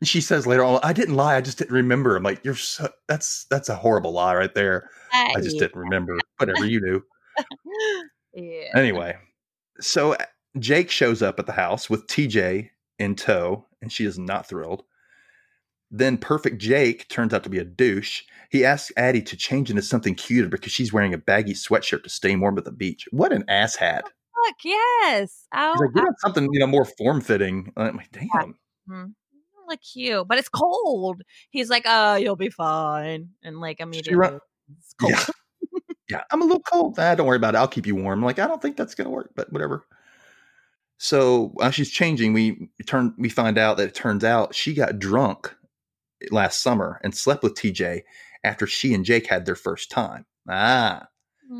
And 0.00 0.08
she 0.08 0.20
says 0.20 0.46
later 0.46 0.64
on, 0.64 0.80
I 0.82 0.92
didn't 0.92 1.14
lie. 1.16 1.36
I 1.36 1.40
just 1.42 1.58
didn't 1.58 1.74
remember. 1.74 2.16
I'm 2.16 2.22
like, 2.22 2.42
you're 2.44 2.54
so, 2.54 2.88
that's 3.06 3.46
that's 3.50 3.68
a 3.68 3.74
horrible 3.74 4.12
lie 4.12 4.34
right 4.34 4.54
there. 4.54 4.88
that. 5.12 5.34
I 5.36 5.40
just 5.40 5.58
didn't 5.58 5.76
remember. 5.78 6.16
Whatever 6.38 6.64
you 6.66 6.80
do. 6.80 7.02
Yeah. 8.32 8.68
Anyway, 8.76 9.16
so 9.80 10.12
uh, 10.12 10.18
Jake 10.60 10.88
shows 10.88 11.20
up 11.20 11.40
at 11.40 11.46
the 11.46 11.52
house 11.52 11.90
with 11.90 12.06
TJ 12.06 12.70
in 13.00 13.16
tow, 13.16 13.66
and 13.82 13.90
she 13.92 14.04
is 14.04 14.20
not 14.20 14.48
thrilled. 14.48 14.84
Then 15.90 16.16
Perfect 16.16 16.58
Jake 16.58 17.08
turns 17.08 17.34
out 17.34 17.42
to 17.42 17.50
be 17.50 17.58
a 17.58 17.64
douche. 17.64 18.22
He 18.50 18.64
asks 18.64 18.92
Addie 18.96 19.22
to 19.22 19.36
change 19.36 19.68
into 19.68 19.82
something 19.82 20.14
cuter 20.14 20.48
because 20.48 20.70
she's 20.72 20.92
wearing 20.92 21.12
a 21.12 21.18
baggy 21.18 21.54
sweatshirt 21.54 22.04
to 22.04 22.08
stay 22.08 22.36
warm 22.36 22.56
at 22.58 22.64
the 22.64 22.70
beach. 22.70 23.08
What 23.10 23.32
an 23.32 23.42
asshat. 23.50 24.02
Look, 24.04 24.56
yes. 24.64 25.46
Oh, 25.52 25.72
He's 25.72 25.80
like, 25.80 25.94
get 25.94 26.04
on 26.06 26.16
something, 26.18 26.48
you 26.52 26.60
know, 26.60 26.68
more 26.68 26.84
form 26.84 27.20
fitting. 27.20 27.72
I'm 27.76 27.96
like, 27.96 28.12
damn. 28.12 28.54
mhm. 28.88 29.14
Look 29.70 29.80
cute, 29.80 30.28
but 30.28 30.38
it's 30.38 30.48
cold. 30.48 31.22
He's 31.50 31.70
like, 31.70 31.84
"Oh, 31.86 32.16
you'll 32.16 32.36
be 32.36 32.50
fine," 32.50 33.30
and 33.42 33.60
like 33.60 33.80
immediately, 33.80 34.16
run- 34.16 34.40
it's 34.78 34.94
cold. 34.94 35.12
Yeah. 35.12 35.24
yeah, 36.10 36.24
I'm 36.30 36.42
a 36.42 36.44
little 36.44 36.62
cold. 36.62 36.98
Ah, 36.98 37.14
don't 37.14 37.26
worry 37.26 37.36
about 37.36 37.54
it. 37.54 37.58
I'll 37.58 37.68
keep 37.68 37.86
you 37.86 37.94
warm. 37.96 38.22
Like, 38.22 38.38
I 38.38 38.46
don't 38.46 38.60
think 38.60 38.76
that's 38.76 38.94
gonna 38.94 39.10
work, 39.10 39.30
but 39.34 39.52
whatever. 39.52 39.84
So 40.98 41.50
while 41.54 41.70
she's 41.70 41.90
changing, 41.90 42.32
we 42.34 42.68
turn 42.86 43.14
we 43.16 43.30
find 43.30 43.56
out 43.56 43.78
that 43.78 43.88
it 43.88 43.94
turns 43.94 44.22
out 44.24 44.54
she 44.54 44.74
got 44.74 44.98
drunk 44.98 45.54
last 46.30 46.62
summer 46.62 47.00
and 47.02 47.14
slept 47.14 47.42
with 47.42 47.54
TJ 47.54 48.02
after 48.44 48.66
she 48.66 48.92
and 48.92 49.04
Jake 49.04 49.26
had 49.26 49.46
their 49.46 49.54
first 49.54 49.90
time. 49.90 50.26
Ah, 50.48 51.06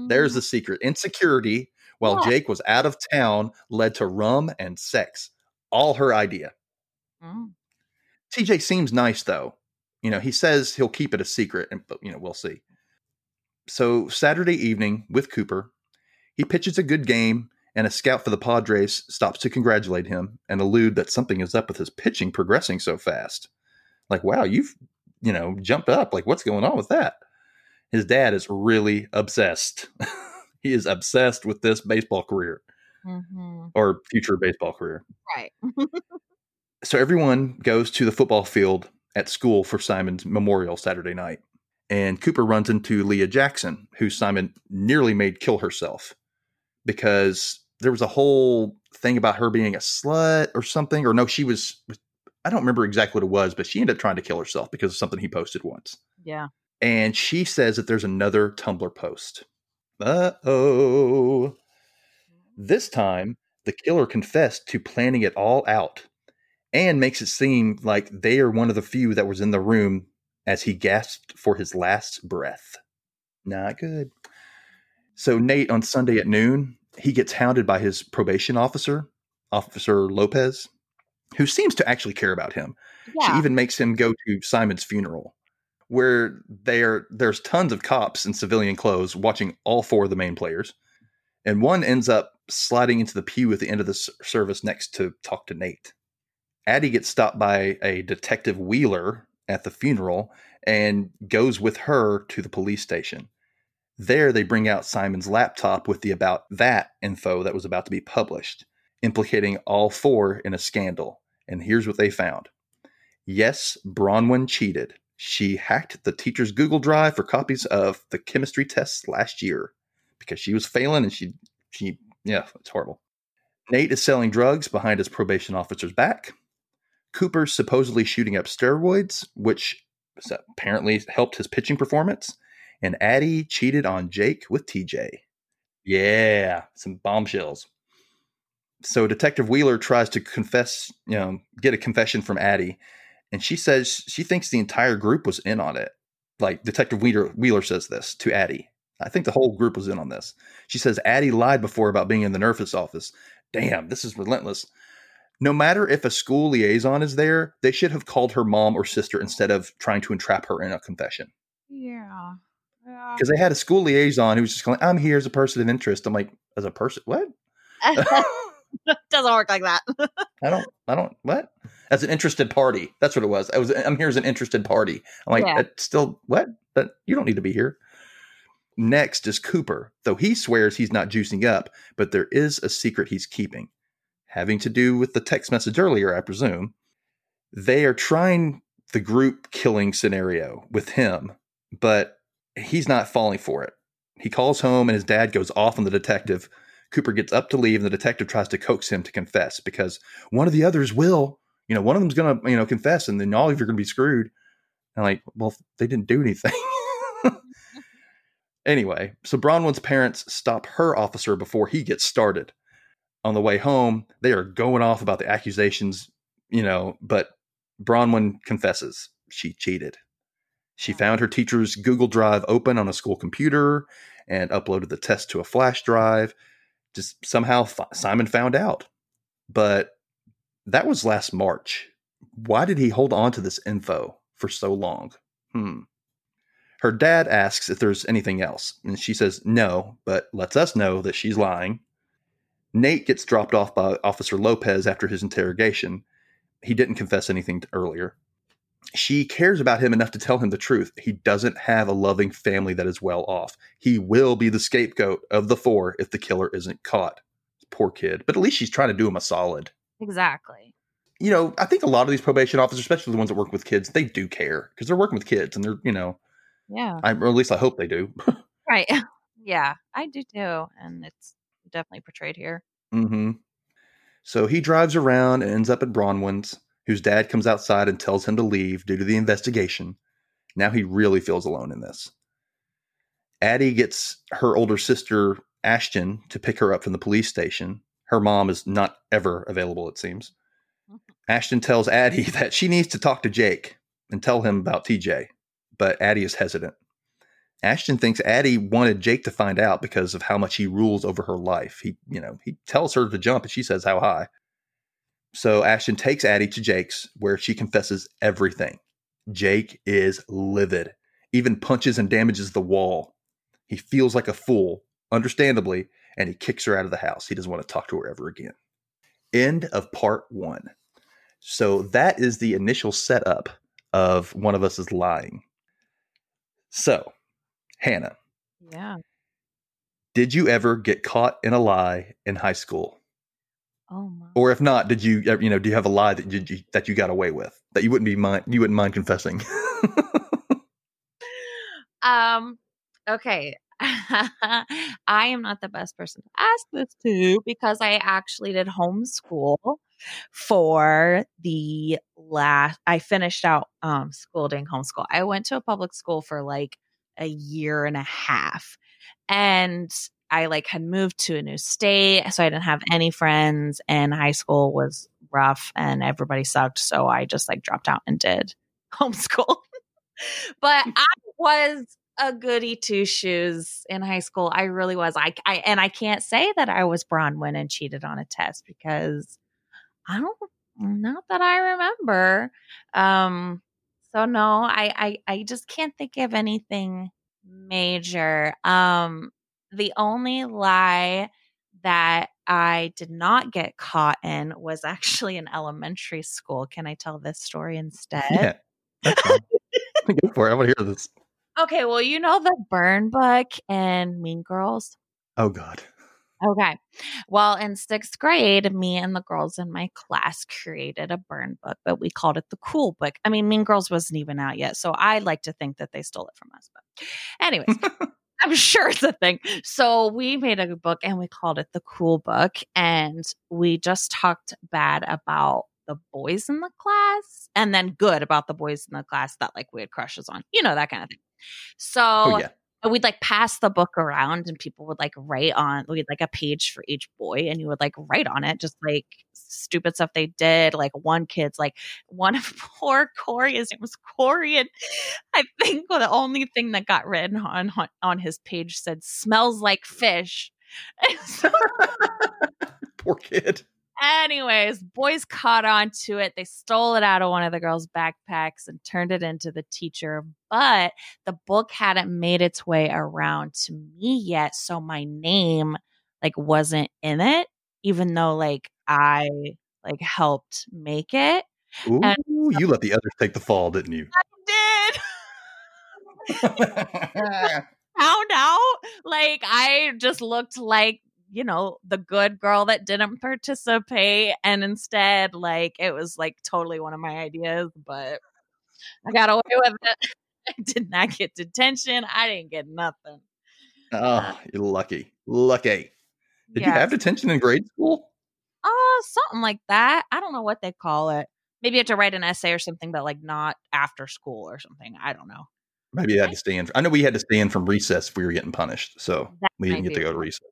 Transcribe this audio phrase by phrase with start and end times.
[0.09, 0.81] there's the secret.
[0.83, 2.31] Insecurity while Yeah.
[2.31, 5.31] Jake was out of town led to rum and sex.
[5.71, 6.53] All her idea.
[7.23, 7.53] Mm.
[8.35, 9.55] TJ seems nice though.
[10.03, 12.63] You know, he says he'll keep it a secret, and but you know, we'll see.
[13.69, 15.73] So Saturday evening with Cooper,
[16.37, 20.39] he pitches a good game, and a scout for the Padres stops to congratulate him
[20.49, 23.49] and allude that something is up with his pitching progressing so fast.
[24.09, 24.75] Like, wow, you've
[25.23, 26.15] you know jumped up.
[26.15, 27.15] Like, what's going on with that?
[27.93, 29.89] His dad is really obsessed.
[30.63, 32.63] he is obsessed with this baseball career
[33.07, 33.71] Mhm.
[33.75, 35.05] or future baseball career.
[35.37, 35.53] Right.
[36.83, 41.41] so everyone goes to the football field at school for Simon's memorial Saturday night.
[41.89, 46.15] And Cooper runs into Leah Jackson, who Simon nearly made kill herself
[46.87, 51.05] because there was a whole thing about her being a slut or something.
[51.05, 51.83] Or no, she was,
[52.45, 54.71] I don't remember exactly what it was, but she ended up trying to kill herself
[54.71, 55.97] because of something he posted once.
[56.25, 56.49] Yeah.
[56.81, 59.45] And she says that there's another Tumblr post.
[60.01, 61.57] Uh oh.
[62.57, 66.05] This time, the killer confessed to planning it all out
[66.73, 69.61] and makes it seem like they are one of the few that was in the
[69.61, 70.07] room
[70.47, 72.77] as he gasped for his last breath.
[73.45, 74.11] Not good.
[75.15, 79.09] So, Nate, on Sunday at noon, he gets hounded by his probation officer,
[79.53, 80.69] Officer Lopez,
[81.37, 82.75] who seems to actually care about him.
[83.07, 85.35] She even makes him go to Simon's funeral,
[85.89, 90.37] where there there's tons of cops in civilian clothes watching all four of the main
[90.37, 90.75] players,
[91.45, 94.95] and one ends up sliding into the pew at the end of the service next
[94.95, 95.93] to talk to Nate.
[96.71, 100.31] Addie gets stopped by a detective Wheeler at the funeral
[100.63, 103.29] and goes with her to the police station.
[103.99, 107.91] There, they bring out Simon's laptop with the about that info that was about to
[107.91, 108.67] be published,
[109.03, 111.21] implicating all four in a scandal.
[111.49, 112.49] And here's what they found.
[113.27, 114.95] Yes, Bronwyn cheated.
[115.17, 119.73] She hacked the teacher's Google Drive for copies of the chemistry tests last year
[120.21, 121.35] because she was failing and she,
[121.73, 123.01] she, yeah, it's horrible.
[123.73, 126.35] Nate is selling drugs behind his probation officer's back.
[127.13, 129.85] Cooper's supposedly shooting up steroids, which
[130.51, 132.37] apparently helped his pitching performance.
[132.83, 135.09] And Addie cheated on Jake with TJ.
[135.85, 137.67] Yeah, some bombshells.
[138.83, 142.79] So Detective Wheeler tries to confess, you know, get a confession from Addie,
[143.31, 145.91] and she says she thinks the entire group was in on it.
[146.39, 148.71] Like Detective Wheeler, Wheeler says this to Addie.
[149.01, 150.35] I think the whole group was in on this.
[150.67, 153.13] She says Addie lied before about being in the nurse's office.
[153.53, 154.67] Damn, this is relentless.
[155.41, 158.85] No matter if a school liaison is there, they should have called her mom or
[158.85, 161.33] sister instead of trying to entrap her in a confession.
[161.69, 162.35] Yeah.
[162.87, 163.15] Yeah.
[163.17, 165.63] Because they had a school liaison who was just going, I'm here as a person
[165.63, 166.07] of interest.
[166.07, 167.29] I'm like, as a person, what?
[169.11, 169.81] Doesn't work like that.
[170.45, 171.53] I don't, I don't, what?
[171.91, 172.93] As an interested party.
[173.01, 173.51] That's what it was.
[173.51, 175.03] I was, I'm here as an interested party.
[175.27, 175.61] I'm like, Yeah.
[175.61, 176.49] "It's still, what?
[176.75, 177.79] But you don't need to be here.
[178.77, 183.09] Next is Cooper, though he swears he's not juicing up, but there is a secret
[183.09, 183.69] he's keeping,
[184.31, 186.75] having to do with the text message earlier, I presume.
[187.53, 188.63] They are trying
[188.93, 191.33] the group killing scenario with him,
[191.81, 192.19] but
[192.57, 193.73] he's not falling for it.
[194.21, 196.49] He calls home and his dad goes off on the detective.
[196.93, 199.99] Cooper gets up to leave and the detective tries to coax him to confess because
[200.31, 201.41] one of the others will.
[201.67, 203.65] You know, one of them's going to, you know, confess and then all of you
[203.65, 204.31] are going to be screwed.
[204.95, 206.53] And like, well, they didn't do anything.
[208.67, 212.53] anyway, so Bronwyn's parents stop her officer before he gets started.
[213.23, 216.11] On the way home, they are going off about the accusations,
[216.49, 217.31] you know, but
[217.83, 219.97] Bronwyn confesses she cheated.
[220.77, 223.87] She found her teacher's Google Drive open on a school computer
[224.27, 226.35] and uploaded the test to a flash drive.
[226.95, 228.87] Just somehow Simon found out.
[229.49, 229.91] But
[230.65, 231.89] that was last March.
[232.35, 235.13] Why did he hold on to this info for so long?
[235.53, 235.81] Hmm.
[236.81, 241.03] Her dad asks if there's anything else, and she says no, but lets us know
[241.03, 241.81] that she's lying.
[242.73, 246.05] Nate gets dropped off by Officer Lopez after his interrogation.
[246.63, 248.17] He didn't confess anything earlier.
[248.95, 250.93] She cares about him enough to tell him the truth.
[251.01, 253.57] He doesn't have a loving family that is well off.
[253.79, 257.21] He will be the scapegoat of the four if the killer isn't caught.
[257.71, 258.25] Poor kid.
[258.27, 259.71] But at least she's trying to do him a solid.
[260.01, 260.75] Exactly.
[261.21, 263.53] You know, I think a lot of these probation officers, especially the ones that work
[263.53, 266.19] with kids, they do care because they're working with kids and they're, you know,
[266.69, 266.99] yeah.
[267.05, 268.13] I, or at least I hope they do.
[268.69, 268.91] right.
[269.43, 270.67] Yeah, I do too.
[270.83, 271.35] And it's
[271.71, 272.63] definitely portrayed here.
[272.95, 273.33] Mm-hmm.
[274.23, 278.27] So he drives around and ends up at Bronwyn's, whose dad comes outside and tells
[278.27, 279.97] him to leave due to the investigation.
[280.57, 282.11] Now he really feels alone in this.
[283.41, 287.81] Addie gets her older sister, Ashton, to pick her up from the police station.
[288.05, 290.33] Her mom is not ever available, it seems.
[290.91, 291.33] Mm-hmm.
[291.33, 293.79] Ashton tells Addie that she needs to talk to Jake
[294.11, 295.29] and tell him about TJ
[295.81, 296.75] but Addie is hesitant.
[297.63, 301.23] Ashton thinks Addie wanted Jake to find out because of how much he rules over
[301.25, 301.81] her life.
[301.83, 304.29] He, you know, he tells her to jump and she says how high.
[305.35, 308.79] So Ashton takes Addie to Jake's where she confesses everything.
[309.31, 310.93] Jake is livid,
[311.33, 313.15] even punches and damages the wall.
[313.67, 317.29] He feels like a fool, understandably, and he kicks her out of the house.
[317.29, 318.55] He doesn't want to talk to her ever again.
[319.33, 320.65] End of part one.
[321.39, 323.49] So that is the initial setup
[323.93, 325.43] of one of us is lying.
[326.71, 327.13] So,
[327.81, 328.17] Hannah.
[328.71, 328.99] Yeah.
[330.15, 333.01] Did you ever get caught in a lie in high school?
[333.91, 334.27] Oh my.
[334.35, 336.89] Or if not, did you you know, do you have a lie that you that
[336.89, 339.43] you got away with that you wouldn't be mind you wouldn't mind confessing?
[342.03, 342.59] um
[343.09, 343.57] okay.
[343.81, 344.65] I
[345.09, 349.57] am not the best person to ask this to because I actually did homeschool
[350.33, 355.07] for the last I finished out um school doing homeschool.
[355.11, 356.77] I went to a public school for like
[357.21, 358.77] a year and a half.
[359.29, 359.93] And
[360.31, 364.15] I like had moved to a new state, so I didn't have any friends and
[364.15, 368.55] high school was rough and everybody sucked, so I just like dropped out and did
[368.95, 369.57] homeschool.
[370.61, 371.07] but I
[371.39, 371.85] was
[372.19, 374.53] a goody two shoes in high school.
[374.55, 375.15] I really was.
[375.17, 378.65] I, I and I can't say that I was Bronwyn and cheated on a test
[378.67, 379.39] because
[380.09, 380.37] I don't
[380.79, 382.53] not that I remember.
[382.95, 383.63] Um
[384.15, 387.11] so no, I I I just can't think of anything
[387.45, 388.55] major.
[388.65, 389.31] Um
[389.73, 391.31] the only lie
[391.83, 396.67] that I did not get caught in was actually in elementary school.
[396.67, 398.59] Can I tell this story instead?
[399.05, 399.13] Yeah.
[400.07, 400.53] Go for it.
[400.53, 401.09] I want to hear this.
[401.59, 404.97] Okay, well, you know the burn book and Mean Girls?
[405.37, 405.83] Oh God.
[406.47, 406.79] Okay.
[407.29, 411.77] Well, in sixth grade, me and the girls in my class created a burn book,
[411.85, 413.15] but we called it the cool book.
[413.25, 414.77] I mean, Mean Girls wasn't even out yet.
[414.77, 416.71] So I like to think that they stole it from us.
[416.75, 417.77] But, anyways,
[418.43, 419.39] I'm sure it's a thing.
[419.65, 422.57] So we made a book and we called it the cool book.
[422.75, 428.47] And we just talked bad about the boys in the class and then good about
[428.47, 431.03] the boys in the class that like we had crushes on, you know, that kind
[431.03, 431.19] of thing.
[432.25, 432.49] Oh, so, oh, yeah
[432.89, 436.21] we'd like pass the book around and people would like write on we had like
[436.21, 439.95] a page for each boy and you would like write on it just like stupid
[439.95, 441.75] stuff they did like one kid's like
[442.09, 444.69] one of poor corey his name was corey and
[445.35, 447.71] i think the only thing that got written on
[448.03, 450.51] on his page said smells like fish.
[452.99, 453.63] Poor kid
[454.03, 456.33] Anyways, boys caught on to it.
[456.35, 459.65] They stole it out of one of the girls' backpacks and turned it into the
[459.71, 460.25] teacher.
[460.51, 460.93] But
[461.27, 464.55] the book hadn't made its way around to me yet.
[464.55, 465.77] So my name
[466.23, 467.47] like wasn't in it,
[467.83, 469.29] even though like I
[469.85, 471.45] like helped make it.
[471.87, 474.09] Ooh, and so you let the others take the fall, didn't you?
[474.17, 474.23] I
[476.33, 477.67] did.
[477.99, 481.03] Found out like I just looked like
[481.33, 484.35] you know, the good girl that didn't participate.
[484.43, 488.21] And instead, like, it was like totally one of my ideas, but
[489.07, 490.11] I got away with it.
[490.49, 492.05] I did not get detention.
[492.13, 493.21] I didn't get nothing.
[493.93, 495.13] Oh, you're lucky.
[495.27, 495.91] Lucky.
[496.53, 496.67] Did yes.
[496.67, 498.09] you have detention in grade school?
[498.65, 500.05] Oh, uh, something like that.
[500.11, 501.27] I don't know what they call it.
[501.63, 504.59] Maybe you have to write an essay or something, but like not after school or
[504.59, 504.95] something.
[505.01, 505.45] I don't know.
[505.93, 506.69] Maybe you had to stay in.
[506.75, 509.31] I know we had to stay in from recess if we were getting punished, so
[509.41, 510.47] that we didn't get to go to recess.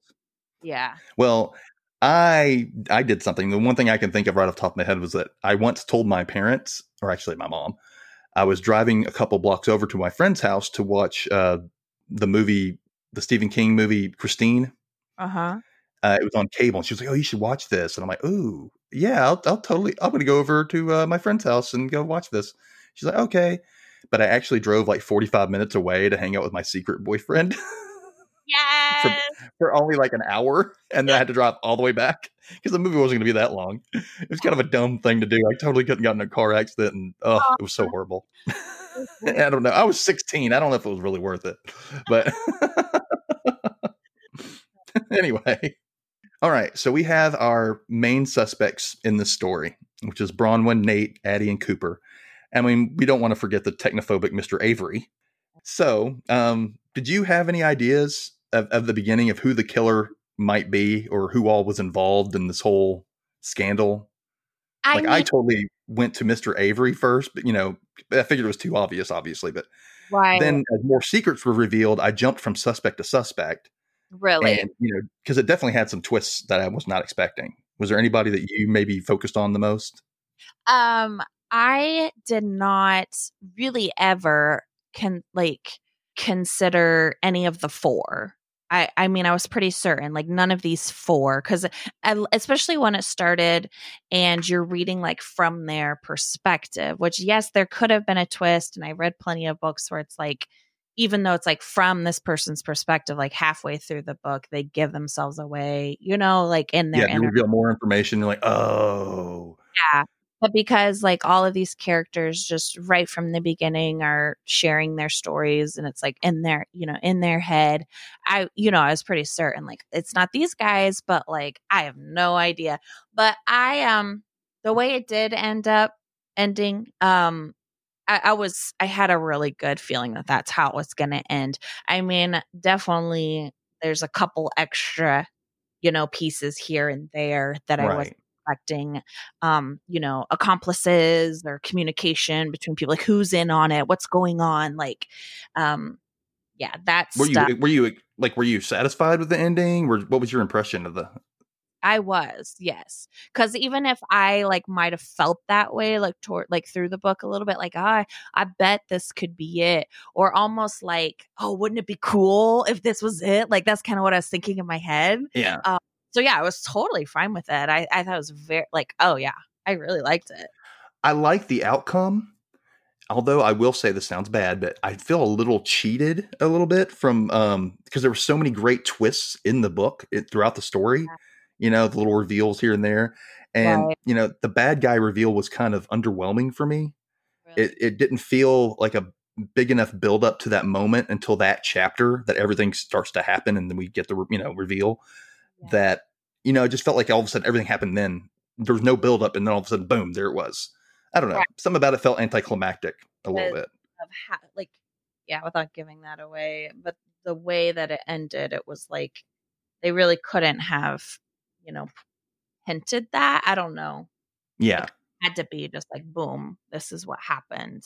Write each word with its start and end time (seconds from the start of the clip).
Yeah. 0.63 0.95
Well, 1.17 1.55
I 2.03 2.69
I 2.91 3.03
did 3.03 3.23
something. 3.23 3.51
The 3.51 3.59
one 3.59 3.77
thing 3.77 3.91
I 3.91 3.97
can 3.97 4.11
think 4.13 4.27
of 4.27 4.37
right 4.37 4.49
off 4.49 4.55
the 4.57 4.61
top 4.61 4.73
of 4.73 4.77
my 4.77 4.85
head 4.85 5.01
was 5.01 5.13
that 5.13 5.29
I 5.43 5.55
once 5.55 5.85
told 5.85 6.07
my 6.07 6.25
parents, 6.25 6.83
or 7.03 7.11
actually 7.11 7.37
my 7.37 7.49
mom, 7.49 7.75
I 8.37 8.45
was 8.45 8.61
driving 8.61 9.07
a 9.07 9.13
couple 9.13 9.39
blocks 9.41 9.69
over 9.69 9.87
to 9.87 9.99
my 9.99 10.11
friend's 10.11 10.41
house 10.41 10.71
to 10.71 10.83
watch 10.83 11.29
uh, 11.31 11.59
the 12.11 12.27
movie, 12.29 12.79
the 13.13 13.23
Stephen 13.23 13.49
King 13.51 13.77
movie, 13.77 14.11
Christine. 14.11 14.73
Uh-huh. 15.19 15.59
Uh, 16.03 16.19
it 16.21 16.25
was 16.25 16.35
on 16.37 16.49
cable, 16.49 16.79
and 16.81 16.87
she 16.87 16.95
was 16.95 17.01
like, 17.01 17.11
"Oh, 17.11 17.15
you 17.15 17.25
should 17.25 17.41
watch 17.41 17.69
this." 17.69 17.97
And 17.97 18.05
I'm 18.05 18.09
like, 18.09 18.25
"Ooh, 18.25 18.71
yeah, 18.93 19.27
I'll, 19.27 19.43
I'll 19.47 19.61
totally. 19.61 19.95
I'm 20.03 20.11
going 20.11 20.21
to 20.21 20.27
go 20.27 20.39
over 20.39 20.65
to 20.67 20.95
uh, 20.95 21.07
my 21.07 21.19
friend's 21.19 21.45
house 21.45 21.75
and 21.75 21.91
go 21.91 22.03
watch 22.05 22.31
this." 22.31 22.55
She's 22.95 23.07
like, 23.09 23.17
"Okay," 23.19 23.59
but 24.11 24.23
I 24.23 24.27
actually 24.27 24.61
drove 24.61 24.89
like 24.89 25.03
45 25.03 25.51
minutes 25.51 25.75
away 25.75 26.09
to 26.09 26.17
hang 26.19 26.37
out 26.37 26.45
with 26.45 26.53
my 26.53 26.63
secret 26.63 27.05
boyfriend. 27.05 27.57
Yes. 28.49 29.03
for, 29.03 29.51
for 29.59 29.75
only 29.75 29.97
like 29.97 30.13
an 30.13 30.23
hour, 30.27 30.73
and 30.91 31.09
then 31.09 31.15
I 31.15 31.19
had 31.19 31.29
to 31.29 31.35
drive 31.35 31.55
all 31.63 31.77
the 31.77 31.83
way 31.83 31.93
back 31.93 32.31
because 32.55 32.73
the 32.73 32.79
movie 32.79 32.97
wasn't 32.97 33.21
going 33.21 33.27
to 33.29 33.35
be 33.35 33.39
that 33.39 33.53
long. 33.53 33.81
It 33.93 34.31
was 34.31 34.41
kind 34.41 34.59
of 34.59 34.59
a 34.59 34.69
dumb 34.69 35.01
thing 35.01 35.21
to 35.21 35.27
do. 35.27 35.37
I 35.37 35.55
totally 35.61 35.85
couldn't 35.85 36.03
get 36.03 36.15
in 36.15 36.21
a 36.21 36.27
car 36.27 36.53
accident, 36.53 36.95
and 36.95 37.15
oh, 37.23 37.41
it 37.59 37.63
was 37.63 37.75
so 37.75 37.89
horrible. 37.89 38.27
I 39.27 39.51
don't 39.51 39.63
know. 39.63 39.71
I 39.71 39.85
was 39.85 40.01
16. 40.01 40.53
I 40.53 40.59
don't 40.59 40.71
know 40.71 40.77
if 40.77 40.87
it 40.87 40.91
was 40.91 41.01
really 41.01 41.21
worth 41.21 41.45
it, 41.45 41.57
but 42.09 42.33
anyway. 45.13 45.77
All 46.41 46.51
right, 46.53 46.77
so 46.79 46.93
we 46.93 47.03
have 47.03 47.35
our 47.35 47.83
main 47.89 48.25
suspects 48.25 48.97
in 49.03 49.17
this 49.17 49.33
story, 49.33 49.77
which 50.05 50.21
is 50.21 50.31
Bronwyn, 50.31 50.85
Nate, 50.85 51.19
Addie, 51.25 51.51
and 51.51 51.61
Cooper. 51.61 52.01
I 52.55 52.61
mean, 52.61 52.95
we 52.97 53.07
don't 53.07 53.21
want 53.21 53.33
to 53.33 53.41
forget 53.41 53.65
the 53.65 53.73
technophobic 53.73 54.31
Mr. 54.31 54.63
Avery. 54.63 55.11
So, 55.65 56.17
um, 56.29 56.77
did 56.95 57.09
you 57.09 57.25
have 57.25 57.49
any 57.49 57.65
ideas 57.65 58.33
of, 58.53 58.67
of 58.67 58.87
the 58.87 58.95
beginning 58.95 59.31
of 59.31 59.41
who 59.41 59.55
the 59.55 59.65
killer 59.65 60.11
might 60.39 60.71
be 60.71 61.09
or 61.09 61.31
who 61.31 61.49
all 61.49 61.65
was 61.65 61.81
involved 61.81 62.35
in 62.35 62.47
this 62.47 62.61
whole 62.61 63.07
scandal? 63.41 64.11
I 64.85 64.95
like, 64.95 65.05
mean, 65.05 65.13
I 65.13 65.23
totally 65.23 65.69
went 65.87 66.15
to 66.15 66.25
Mr. 66.25 66.55
Avery 66.59 66.93
first, 66.93 67.33
but 67.35 67.47
you 67.47 67.53
know, 67.53 67.77
I 68.13 68.23
figured 68.23 68.45
it 68.45 68.49
was 68.49 68.57
too 68.57 68.77
obvious, 68.77 69.11
obviously. 69.11 69.51
But 69.51 69.67
right. 70.11 70.41
then, 70.41 70.63
as 70.75 70.85
more 70.85 71.03
secrets 71.03 71.45
were 71.45 71.53
revealed, 71.53 72.01
I 72.01 72.11
jumped 72.11 72.41
from 72.41 72.55
suspect 72.55 72.99
to 72.99 73.05
suspect. 73.05 73.71
really. 74.11 74.61
And, 74.61 74.71
you 74.79 74.95
know, 74.95 75.01
because 75.23 75.39
it 75.39 75.47
definitely 75.47 75.73
had 75.73 75.91
some 75.91 76.03
twists 76.03 76.47
that 76.47 76.61
I 76.61 76.69
was 76.69 76.87
not 76.87 77.03
expecting. 77.03 77.55
Was 77.79 77.91
there 77.91 77.99
anybody 77.99 78.31
that 78.31 78.47
you 78.49 78.69
maybe 78.69 79.01
focused 79.01 79.37
on 79.37 79.53
the 79.53 79.59
most? 79.59 80.03
Um, 80.67 81.21
I 81.51 82.11
did 82.27 82.45
not 82.45 83.09
really 83.57 83.91
ever 83.99 84.63
can 84.95 85.23
like 85.35 85.71
consider 86.17 87.15
any 87.23 87.47
of 87.47 87.61
the 87.61 87.69
four. 87.69 88.35
I, 88.71 88.89
I 88.97 89.09
mean, 89.09 89.27
I 89.27 89.33
was 89.33 89.47
pretty 89.47 89.71
certain, 89.71 90.13
like 90.13 90.29
none 90.29 90.51
of 90.51 90.63
these 90.63 90.91
four, 90.91 91.41
because 91.41 91.65
especially 92.33 92.77
when 92.77 92.95
it 92.95 93.05
started 93.05 93.71
and 94.11 94.47
you're 94.47 94.65
reading 94.65 95.01
like 95.01 95.23
from 95.23 95.67
their 95.67 96.01
perspective, 96.03 96.99
which, 96.99 97.19
yes, 97.19 97.51
there 97.53 97.67
could 97.67 97.91
have 97.91 98.05
been 98.05 98.19
a 98.19 98.27
twist. 98.27 98.77
And 98.77 98.85
I 98.85 98.93
read 98.93 99.19
plenty 99.19 99.47
of 99.47 99.59
books 99.59 99.91
where 99.91 100.01
it's 100.01 100.19
like, 100.19 100.47
even 100.97 101.23
though 101.23 101.35
it's 101.35 101.47
like 101.47 101.63
from 101.63 102.05
this 102.05 102.19
person's 102.19 102.63
perspective, 102.63 103.17
like 103.17 103.33
halfway 103.33 103.79
through 103.79 104.03
the 104.03 104.19
book, 104.23 104.47
they 104.51 104.65
give 104.65 104.93
themselves 104.93 105.39
away, 105.39 105.97
you 106.01 106.19
know, 106.19 106.47
like 106.47 106.75
in 106.75 106.91
their 106.91 107.09
yeah, 107.09 107.15
you 107.15 107.23
reveal 107.23 107.47
more 107.47 107.71
information. 107.71 108.19
You're 108.19 108.29
like, 108.29 108.45
oh, 108.45 109.57
yeah 109.93 110.03
but 110.41 110.53
because 110.53 111.03
like 111.03 111.25
all 111.25 111.45
of 111.45 111.55
these 111.55 111.75
characters 111.75 112.45
just 112.45 112.79
right 112.79 113.09
from 113.09 113.33
the 113.33 113.41
beginning 113.41 114.03
are 114.03 114.37
sharing 114.45 114.97
their 114.97 115.09
stories 115.09 115.77
and 115.77 115.87
it's 115.87 116.03
like 116.03 116.17
in 116.23 116.43
their 116.43 116.67
you 116.73 116.87
know 116.87 116.97
in 117.03 117.21
their 117.21 117.41
head 117.41 117.85
i 118.27 118.49
you 118.55 118.71
know 118.71 118.81
i 118.81 118.91
was 118.91 119.03
pretty 119.03 119.25
certain 119.25 119.67
like 119.67 119.85
it's 119.93 120.15
not 120.15 120.31
these 120.33 120.55
guys 120.55 121.01
but 121.07 121.25
like 121.29 121.61
i 121.71 121.85
have 121.85 121.97
no 121.97 122.37
idea. 122.37 122.79
But 123.15 123.37
i 123.47 123.83
um 123.85 124.23
the 124.65 124.73
way 124.73 124.95
it 124.95 125.07
did 125.09 125.33
end 125.33 125.69
up 125.69 125.95
ending 126.37 126.89
um 127.01 127.55
I, 128.09 128.21
I 128.25 128.33
was 128.35 128.75
i 128.81 128.87
had 128.87 129.11
a 129.11 129.19
really 129.19 129.51
good 129.53 129.81
feeling 129.81 130.15
that 130.15 130.27
that's 130.27 130.51
how 130.51 130.69
it 130.71 130.75
was 130.75 130.95
gonna 130.95 131.23
end. 131.31 131.59
I 131.89 132.01
mean 132.01 132.41
definitely 132.59 133.53
there's 133.83 134.03
a 134.03 134.09
couple 134.09 134.51
extra 134.57 135.27
you 135.83 135.93
know 135.93 136.07
pieces 136.09 136.59
here 136.59 136.89
and 136.89 137.09
there 137.13 137.57
that 137.69 137.81
i 137.81 137.89
was 137.89 138.09
expecting 138.49 139.03
um 139.43 139.81
you 139.89 140.01
know 140.01 140.27
accomplices 140.31 141.43
or 141.47 141.61
communication 141.63 142.51
between 142.51 142.77
people 142.77 142.93
like 142.93 143.03
who's 143.03 143.33
in 143.33 143.51
on 143.51 143.71
it 143.71 143.89
what's 143.89 144.07
going 144.07 144.41
on 144.41 144.77
like 144.77 145.07
um 145.57 145.99
yeah 146.57 146.75
that 146.85 147.09
Were 147.17 147.27
stuff 147.27 147.49
you 147.49 147.57
were 147.57 147.69
you 147.69 147.97
like 148.19 148.37
were 148.37 148.45
you 148.45 148.61
satisfied 148.61 149.21
with 149.21 149.29
the 149.29 149.39
ending? 149.39 149.89
Or 149.89 150.01
what 150.01 150.21
was 150.21 150.33
your 150.33 150.43
impression 150.43 150.87
of 150.87 150.95
the? 150.95 151.09
i 151.81 152.01
was 152.01 152.57
yes 152.59 153.07
because 153.33 153.55
even 153.55 153.87
if 153.87 154.01
i 154.11 154.43
like 154.43 154.67
might 154.67 154.93
have 154.93 155.01
felt 155.01 155.39
that 155.47 155.73
way 155.73 156.01
like 156.01 156.21
toward 156.21 156.45
like 156.51 156.67
through 156.67 156.89
the 156.89 156.99
book 156.99 157.23
a 157.23 157.29
little 157.29 157.47
bit 157.47 157.57
like 157.57 157.75
ah, 157.77 158.05
i 158.35 158.45
bet 158.59 158.81
this 158.89 159.13
could 159.13 159.37
be 159.37 159.63
it 159.63 159.87
or 160.13 160.33
almost 160.35 160.83
like 160.83 161.29
oh 161.39 161.55
wouldn't 161.55 161.79
it 161.79 161.87
be 161.87 161.97
cool 162.03 162.65
if 162.65 162.83
this 162.83 163.01
was 163.01 163.23
it 163.23 163.49
like 163.49 163.65
that's 163.65 163.81
kind 163.81 163.97
of 163.97 164.03
what 164.03 164.13
i 164.13 164.19
was 164.19 164.27
thinking 164.27 164.59
in 164.59 164.67
my 164.67 164.79
head 164.79 165.21
Yeah, 165.35 165.61
so 166.19 166.23
yeah 166.25 166.37
i 166.39 166.43
was 166.43 166.61
totally 166.63 167.05
fine 167.05 167.33
with 167.33 167.49
it 167.49 167.69
i, 167.69 167.87
I 167.93 168.03
thought 168.03 168.15
it 168.15 168.19
was 168.19 168.31
very 168.31 168.67
like 168.73 168.95
oh 168.99 169.15
yeah 169.17 169.35
i 169.67 169.73
really 169.73 170.01
liked 170.01 170.31
it 170.31 170.49
I 171.05 171.13
like 171.13 171.47
the 171.47 171.65
outcome. 171.65 172.33
Although 173.09 173.41
I 173.41 173.53
will 173.53 173.73
say 173.73 173.93
this 173.93 174.07
sounds 174.07 174.29
bad, 174.29 174.61
but 174.61 174.79
I 174.83 174.95
feel 174.95 175.23
a 175.23 175.25
little 175.25 175.61
cheated 175.61 176.29
a 176.41 176.47
little 176.49 176.67
bit 176.67 176.91
from 176.93 177.31
um 177.31 177.79
because 177.85 178.03
there 178.03 178.11
were 178.11 178.15
so 178.17 178.37
many 178.37 178.51
great 178.51 178.85
twists 178.85 179.37
in 179.45 179.61
the 179.63 179.71
book 179.71 180.05
it, 180.11 180.31
throughout 180.31 180.57
the 180.57 180.63
story. 180.63 181.07
You 181.59 181.71
know, 181.71 181.89
the 181.89 181.97
little 181.99 182.15
reveals 182.15 182.61
here 182.61 182.73
and 182.75 182.85
there, 182.85 183.15
and 183.55 183.85
Right. 183.85 183.99
you 184.05 184.15
know, 184.15 184.33
the 184.43 184.49
bad 184.49 184.81
guy 184.81 184.95
reveal 184.95 185.33
was 185.33 185.49
kind 185.49 185.75
of 185.75 185.89
underwhelming 185.89 186.53
for 186.53 186.67
me. 186.67 186.95
It 187.57 187.75
it 187.81 187.97
didn't 187.99 188.19
feel 188.19 188.77
like 188.79 188.95
a 188.95 189.07
big 189.55 189.71
enough 189.71 189.99
build 189.99 190.25
up 190.25 190.41
to 190.41 190.51
that 190.51 190.67
moment 190.67 191.09
until 191.09 191.37
that 191.37 191.63
chapter 191.63 192.25
that 192.27 192.37
everything 192.37 192.73
starts 192.73 193.13
to 193.13 193.23
happen 193.23 193.57
and 193.57 193.71
then 193.71 193.77
we 193.77 193.89
get 193.89 194.09
the 194.09 194.27
you 194.31 194.39
know 194.39 194.53
reveal 194.53 195.01
Yeah. 195.63 195.69
that 195.71 196.01
you 196.49 196.55
know 196.55 196.65
it 196.65 196.71
just 196.71 196.83
felt 196.83 196.97
like 196.97 197.11
all 197.11 197.21
of 197.21 197.27
a 197.27 197.29
sudden 197.29 197.47
everything 197.47 197.67
happened 197.67 197.95
then. 197.99 198.31
There 198.57 198.73
was 198.73 198.83
no 198.83 198.97
build 198.97 199.23
up 199.23 199.37
and 199.37 199.47
then 199.47 199.53
all 199.53 199.61
of 199.61 199.67
a 199.67 199.69
sudden 199.69 199.87
boom 199.87 200.15
there 200.15 200.29
it 200.29 200.35
was. 200.35 200.71
I 201.15 201.21
don't 201.21 201.29
know. 201.29 201.37
Right. 201.37 201.47
something 201.59 201.77
about 201.77 201.93
it 201.93 202.01
felt 202.01 202.21
anticlimactic 202.21 202.95
a 203.27 203.31
little 203.31 203.53
bit. 203.53 203.67
of 204.03 204.09
how 204.31 204.39
like 204.57 204.71
yeah 205.27 205.41
without 205.45 205.75
giving 205.75 206.01
that 206.01 206.21
away 206.21 206.71
but 206.83 206.97
the 207.27 207.35
way 207.35 207.71
that 207.71 207.91
it 207.91 208.01
ended 208.09 208.55
it 208.55 208.63
was 208.67 208.87
like 208.89 209.13
they 209.83 209.93
really 209.93 210.17
couldn't 210.25 210.61
have 210.61 211.03
you 211.63 211.73
know 211.73 211.87
hinted 212.65 213.07
that 213.13 213.43
i 213.45 213.55
don't 213.55 213.75
know. 213.75 214.09
Yeah. 214.59 214.87
had 215.23 215.37
to 215.37 215.47
be 215.51 215.69
just 215.69 215.87
like 215.93 216.05
boom 216.05 216.57
this 216.73 216.93
is 216.93 217.07
what 217.07 217.19
happened. 217.21 217.83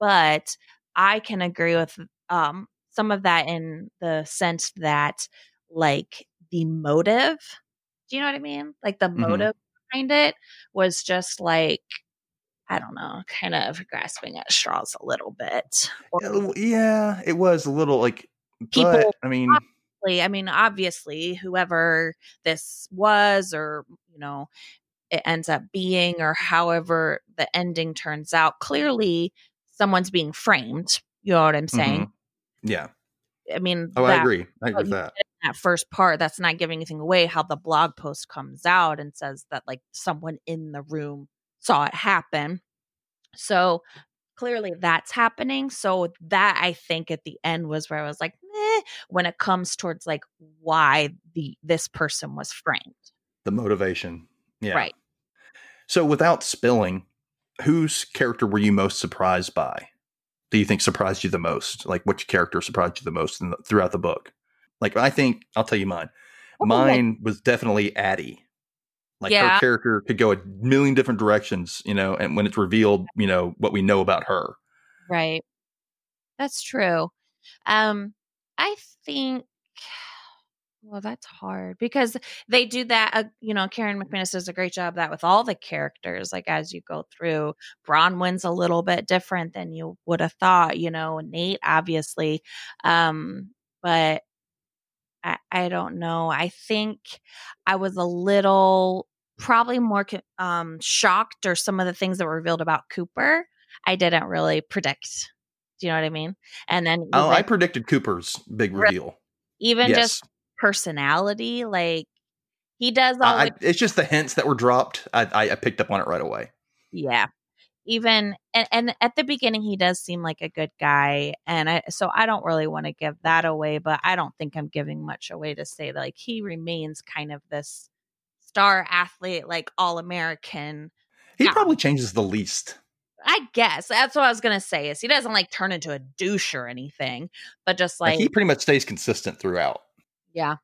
But 0.00 0.56
i 0.96 1.20
can 1.20 1.40
agree 1.40 1.76
with 1.76 1.96
um 2.30 2.66
some 2.90 3.12
of 3.12 3.22
that 3.22 3.48
in 3.48 3.90
the 4.00 4.24
sense 4.24 4.72
that 4.76 5.28
like 5.70 6.26
the 6.50 6.64
motive 6.64 7.38
do 8.12 8.16
you 8.18 8.22
know 8.22 8.28
what 8.28 8.34
i 8.36 8.38
mean 8.38 8.74
like 8.84 8.98
the 8.98 9.08
Mhm. 9.08 9.16
motive 9.16 9.54
behind 9.90 10.12
it 10.12 10.34
was 10.74 11.02
just 11.02 11.40
like 11.40 11.80
i 12.68 12.78
don't 12.78 12.94
know 12.94 13.22
kind 13.26 13.54
of 13.54 13.80
grasping 13.88 14.36
at 14.38 14.52
straws 14.52 14.94
a 15.00 15.04
little 15.06 15.30
bit 15.38 15.90
Or 16.12 16.52
yeah 16.54 17.22
it 17.24 17.32
was 17.38 17.64
a 17.64 17.70
little 17.70 17.98
like 17.98 18.28
People- 18.70 18.92
but 18.92 19.14
i 19.22 19.28
mean 19.28 19.48
obviously- 20.04 20.20
I 20.22 20.26
mean, 20.28 20.48
obviously, 20.48 21.34
whoever 21.34 22.14
this 22.44 22.88
was, 22.90 23.54
or 23.54 23.84
you 24.12 24.18
know, 24.18 24.48
it 25.10 25.22
ends 25.24 25.48
up 25.48 25.62
being, 25.72 26.20
or 26.20 26.34
however 26.34 27.20
the 27.38 27.46
ending 27.56 27.94
turns 27.94 28.34
out, 28.34 28.58
clearly 28.58 29.32
someone's 29.70 30.10
being 30.10 30.32
framed. 30.32 30.98
You 31.22 31.34
know 31.34 31.42
what 31.44 31.54
I'm 31.54 31.68
saying? 31.68 32.10
yeah 32.64 32.88
I 33.54 33.60
mean, 33.60 33.92
oh 33.96 34.02
i 34.04 34.16
agree 34.16 34.44
i 34.60 34.70
agree 34.70 34.82
with 34.82 34.90
that 34.90 35.14
that 35.42 35.56
first 35.56 35.90
part, 35.90 36.18
that's 36.18 36.40
not 36.40 36.58
giving 36.58 36.78
anything 36.78 37.00
away. 37.00 37.26
How 37.26 37.42
the 37.42 37.56
blog 37.56 37.96
post 37.96 38.28
comes 38.28 38.64
out 38.66 39.00
and 39.00 39.14
says 39.14 39.44
that 39.50 39.64
like 39.66 39.80
someone 39.92 40.38
in 40.46 40.72
the 40.72 40.82
room 40.82 41.28
saw 41.60 41.84
it 41.84 41.94
happen. 41.94 42.60
So 43.34 43.82
clearly 44.36 44.74
that's 44.78 45.12
happening. 45.12 45.70
So 45.70 46.08
that 46.28 46.58
I 46.62 46.72
think 46.72 47.10
at 47.10 47.24
the 47.24 47.38
end 47.44 47.68
was 47.68 47.88
where 47.88 48.00
I 48.04 48.06
was 48.06 48.20
like, 48.20 48.34
meh, 48.52 48.80
when 49.08 49.26
it 49.26 49.38
comes 49.38 49.76
towards 49.76 50.06
like 50.06 50.22
why 50.60 51.10
the 51.34 51.56
this 51.62 51.88
person 51.88 52.34
was 52.36 52.52
framed. 52.52 52.82
the 53.44 53.50
motivation 53.50 54.28
yeah 54.60 54.74
Right. 54.74 54.94
so 55.88 56.04
without 56.04 56.42
spilling 56.42 57.06
whose 57.62 58.04
character 58.04 58.46
were 58.46 58.58
you 58.58 58.72
most 58.72 58.98
surprised 59.00 59.54
by 59.54 59.88
do 60.50 60.58
you 60.58 60.64
think 60.64 60.80
surprised 60.80 61.24
you 61.24 61.30
the 61.30 61.38
most 61.38 61.86
like 61.86 62.02
which 62.04 62.26
character 62.28 62.60
surprised 62.60 63.00
you 63.00 63.04
the 63.04 63.10
most 63.10 63.40
in 63.40 63.50
the, 63.50 63.56
throughout 63.66 63.90
the 63.92 63.98
book 63.98 64.32
like 64.82 64.96
i 64.98 65.10
think 65.10 65.44
i'll 65.56 65.64
tell 65.64 65.78
you 65.78 65.86
mine 65.86 66.10
Oh, 66.60 66.66
mine 66.66 67.18
was 67.22 67.40
definitely 67.40 67.96
addie 67.96 68.44
like 69.20 69.32
Yeah. 69.32 69.54
her 69.54 69.60
character 69.60 70.02
could 70.06 70.18
go 70.18 70.32
a 70.32 70.38
million 70.60 70.94
different 70.94 71.20
directions 71.20 71.82
you 71.86 71.94
know 71.94 72.16
and 72.16 72.36
when 72.36 72.46
it's 72.46 72.58
revealed 72.58 73.06
you 73.16 73.26
know 73.26 73.54
what 73.58 73.72
we 73.72 73.82
know 73.82 74.00
about 74.00 74.24
her 74.26 74.56
Right. 75.08 75.42
That's 76.38 76.62
true. 76.62 77.10
Um, 77.66 78.14
I 78.58 78.76
think 79.06 79.46
Well, 80.84 81.00
that's 81.00 81.26
hard 81.26 81.78
because 81.78 82.16
they 82.48 82.66
do 82.66 82.84
that. 82.86 83.10
Uh, 83.14 83.24
you 83.40 83.54
know, 83.54 83.68
Karen 83.68 84.02
McManus 84.02 84.32
does 84.32 84.48
a 84.48 84.52
great 84.52 84.72
job 84.72 84.96
that 84.96 85.12
with 85.12 85.22
all 85.22 85.44
the 85.44 85.54
characters. 85.54 86.32
Like 86.32 86.48
as 86.48 86.72
you 86.72 86.80
go 86.88 87.04
through, 87.16 87.54
Bronwyn's 87.86 88.42
a 88.44 88.50
little 88.50 88.82
bit 88.82 89.06
different 89.06 89.54
than 89.54 89.72
you 89.72 89.96
would 90.06 90.20
have 90.20 90.32
thought. 90.34 90.78
You 90.80 90.90
know, 90.90 91.20
Nate 91.20 91.60
obviously, 91.62 92.42
um, 92.82 93.50
but 93.82 94.22
I, 95.24 95.38
I 95.50 95.68
don't 95.68 95.98
know. 95.98 96.30
I 96.30 96.48
think 96.48 96.98
I 97.66 97.76
was 97.76 97.96
a 97.96 98.04
little 98.04 99.06
probably 99.38 99.78
more 99.78 100.06
um, 100.38 100.78
shocked 100.80 101.46
or 101.46 101.54
some 101.54 101.80
of 101.80 101.86
the 101.86 101.94
things 101.94 102.18
that 102.18 102.26
were 102.26 102.36
revealed 102.36 102.60
about 102.60 102.82
Cooper. 102.90 103.46
I 103.86 103.96
didn't 103.96 104.24
really 104.24 104.60
predict. 104.60 105.32
Do 105.80 105.86
you 105.86 105.92
know 105.92 105.98
what 105.98 106.04
I 106.04 106.10
mean? 106.10 106.36
And 106.68 106.86
then 106.86 107.08
oh, 107.12 107.28
I 107.28 107.42
predicted 107.42 107.86
Cooper's 107.86 108.36
big 108.54 108.76
reveal. 108.76 109.16
Even 109.60 109.88
yes. 109.88 109.98
just 109.98 110.28
personality, 110.58 111.64
like 111.64 112.06
he 112.78 112.90
does 112.90 113.16
all. 113.20 113.34
I, 113.34 113.50
it's 113.60 113.78
just 113.78 113.96
the 113.96 114.04
hints 114.04 114.34
that 114.34 114.46
were 114.46 114.54
dropped. 114.54 115.08
I, 115.12 115.26
I 115.32 115.54
picked 115.56 115.80
up 115.80 115.90
on 115.90 116.00
it 116.00 116.06
right 116.06 116.20
away. 116.20 116.50
Yeah, 116.92 117.26
even 117.84 118.36
and, 118.54 118.68
and 118.70 118.96
at 119.00 119.16
the 119.16 119.24
beginning 119.24 119.62
he 119.62 119.76
does 119.76 119.98
seem 119.98 120.22
like 120.22 120.40
a 120.40 120.48
good 120.48 120.70
guy 120.78 121.34
and 121.46 121.68
I, 121.68 121.82
so 121.88 122.10
i 122.14 122.26
don't 122.26 122.44
really 122.44 122.66
want 122.66 122.86
to 122.86 122.92
give 122.92 123.16
that 123.22 123.44
away 123.44 123.78
but 123.78 124.00
i 124.04 124.16
don't 124.16 124.34
think 124.36 124.56
i'm 124.56 124.68
giving 124.68 125.04
much 125.04 125.30
away 125.30 125.54
to 125.54 125.64
say 125.64 125.90
that 125.90 125.98
like 125.98 126.16
he 126.16 126.42
remains 126.42 127.02
kind 127.02 127.32
of 127.32 127.42
this 127.50 127.90
star 128.40 128.86
athlete 128.90 129.48
like 129.48 129.70
all 129.78 129.98
american 129.98 130.90
he 131.38 131.48
probably 131.48 131.76
changes 131.76 132.12
the 132.12 132.22
least. 132.22 132.78
I 133.24 133.48
guess 133.52 133.88
that's 133.88 134.14
what 134.14 134.24
i 134.24 134.28
was 134.28 134.40
gonna 134.40 134.60
say 134.60 134.90
is 134.90 135.00
he 135.00 135.08
doesn't 135.08 135.32
like 135.32 135.50
turn 135.50 135.72
into 135.72 135.92
a 135.92 135.98
douche 135.98 136.54
or 136.54 136.66
anything 136.66 137.30
but 137.64 137.78
just 137.78 138.00
like, 138.00 138.12
like 138.12 138.20
he 138.20 138.28
pretty 138.28 138.46
much 138.46 138.60
stays 138.60 138.84
consistent 138.84 139.38
throughout. 139.38 139.80
Yeah 140.32 140.56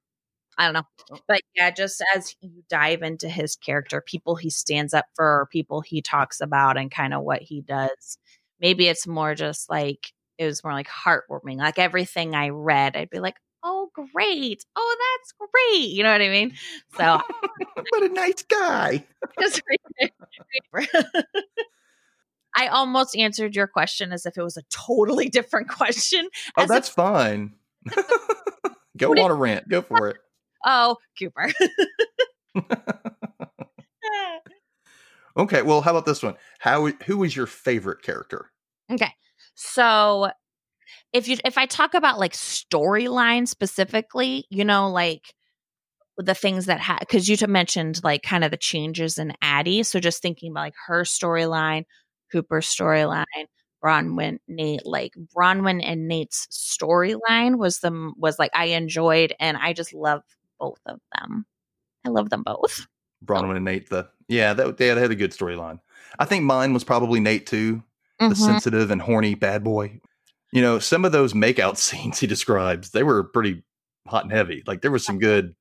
I 0.59 0.65
don't 0.65 0.75
know. 0.75 0.83
Oh. 1.13 1.19
But 1.29 1.43
yeah, 1.55 1.71
just 1.71 2.03
as 2.15 2.35
you 2.41 2.65
dive 2.69 3.03
into 3.03 3.29
his 3.29 3.55
character, 3.57 4.01
people 4.01 4.35
he 4.35 4.51
stands 4.51 4.93
up 4.93 5.07
for, 5.15 5.49
people 5.53 5.81
he 5.81 6.03
talks 6.03 6.41
about, 6.41 6.77
and 6.77 6.91
kind 6.91 7.15
of 7.15 7.23
what 7.23 7.41
he 7.43 7.63
does, 7.63 8.19
maybe 8.61 8.89
it's 8.89 9.07
more 9.07 9.35
just 9.37 9.71
like, 9.71 10.13
it 10.37 10.45
was 10.45 10.65
more 10.65 10.73
like 10.73 10.89
heartwarming. 10.89 11.59
Like 11.59 11.79
everything 11.79 12.35
I 12.35 12.49
read, 12.49 12.97
I'd 12.97 13.09
be 13.11 13.21
like, 13.21 13.37
oh, 13.63 13.89
great. 14.13 14.65
Oh, 14.77 14.97
that's 15.19 15.33
great. 15.39 15.91
You 15.91 16.03
know 16.03 16.13
what 16.13 16.23
I 16.23 16.29
mean? 16.29 16.55
So, 16.97 17.21
what 17.91 18.03
a 18.03 18.09
nice 18.09 18.43
guy. 18.43 19.05
I 22.57 22.67
almost 22.69 23.17
answered 23.17 23.55
your 23.55 23.69
question 23.69 24.13
as 24.13 24.27
if 24.27 24.37
it 24.37 24.43
was 24.43 24.57
a 24.57 24.63
totally 24.71 25.29
different 25.29 25.69
question. 25.69 26.29
Oh, 26.57 26.67
that's 26.67 26.89
if- 26.89 26.95
fine. 26.95 27.55
Go 28.97 29.13
on 29.13 29.31
a 29.31 29.35
rant. 29.35 29.69
Go 29.69 29.81
for 29.83 30.09
it. 30.09 30.17
Oh, 30.65 30.97
Cooper. 31.19 31.53
okay, 35.37 35.63
well, 35.63 35.81
how 35.81 35.91
about 35.91 36.07
this 36.07 36.23
one? 36.23 36.35
How 36.59 36.87
who 37.07 37.25
is 37.25 37.37
your 37.37 37.47
favorite 37.47 38.03
character? 38.03 38.51
Okay. 38.91 39.13
So 39.55 40.31
if 41.13 41.29
you 41.29 41.37
if 41.45 41.59
I 41.59 41.67
talk 41.67 41.95
about 41.95 42.19
like 42.19 42.33
storyline 42.33 43.47
specifically, 43.49 44.47
you 44.51 44.65
know, 44.65 44.91
like 44.91 45.35
the 46.17 46.35
things 46.35 46.67
that 46.67 46.81
had 46.81 46.99
because 47.01 47.29
you 47.29 47.37
mentioned 47.47 48.01
like 48.03 48.23
kind 48.23 48.45
of 48.45 48.51
the 48.51 48.57
changes 48.57 49.19
in 49.19 49.33
Addie. 49.41 49.83
So 49.85 50.01
just 50.01 50.21
thinking 50.21 50.51
about 50.51 50.63
like 50.63 50.75
her 50.87 51.03
storyline, 51.03 51.85
Cooper's 52.33 52.67
storyline, 52.67 53.25
Bronwyn, 53.83 54.39
Nate, 54.49 54.85
like 54.85 55.13
Bronwyn 55.37 55.81
and 55.85 56.09
Nate's 56.09 56.49
storyline 56.51 57.59
was 57.59 57.79
the 57.79 58.13
was 58.17 58.39
like 58.39 58.51
I 58.55 58.67
enjoyed 58.67 59.35
and 59.39 59.57
I 59.57 59.73
just 59.73 59.95
love 59.95 60.23
both 60.59 60.81
of 60.87 61.01
them. 61.15 61.47
I 62.07 62.11
love 62.11 62.31
them 62.31 62.43
both. 62.43 62.87
Bronwyn 63.25 63.57
and 63.57 63.65
Nate, 63.65 63.89
the 63.91 64.09
yeah, 64.29 64.55
that, 64.55 64.79
yeah, 64.79 64.95
they 64.95 65.01
had 65.01 65.11
a 65.11 65.17
good 65.17 65.33
storyline. 65.33 65.81
I 66.19 66.25
think 66.25 66.45
mine 66.45 66.73
was 66.73 66.85
probably 66.85 67.21
Nate 67.21 67.47
too, 67.47 67.83
mm-hmm. 68.21 68.29
the 68.29 68.37
sensitive 68.37 68.91
and 68.91 69.03
horny 69.03 69.35
bad 69.35 69.65
boy. 69.65 70.01
You 70.53 70.63
know, 70.63 70.79
some 70.79 71.05
of 71.05 71.13
those 71.13 71.33
makeout 71.33 71.77
scenes 71.79 72.21
he 72.21 72.27
describes, 72.27 72.91
they 72.91 73.03
were 73.03 73.25
pretty 73.25 73.63
hot 74.07 74.25
and 74.25 74.33
heavy. 74.33 74.63
Like 74.67 74.83
there 74.83 74.91
was 74.91 75.05
some 75.05 75.19
good. 75.19 75.55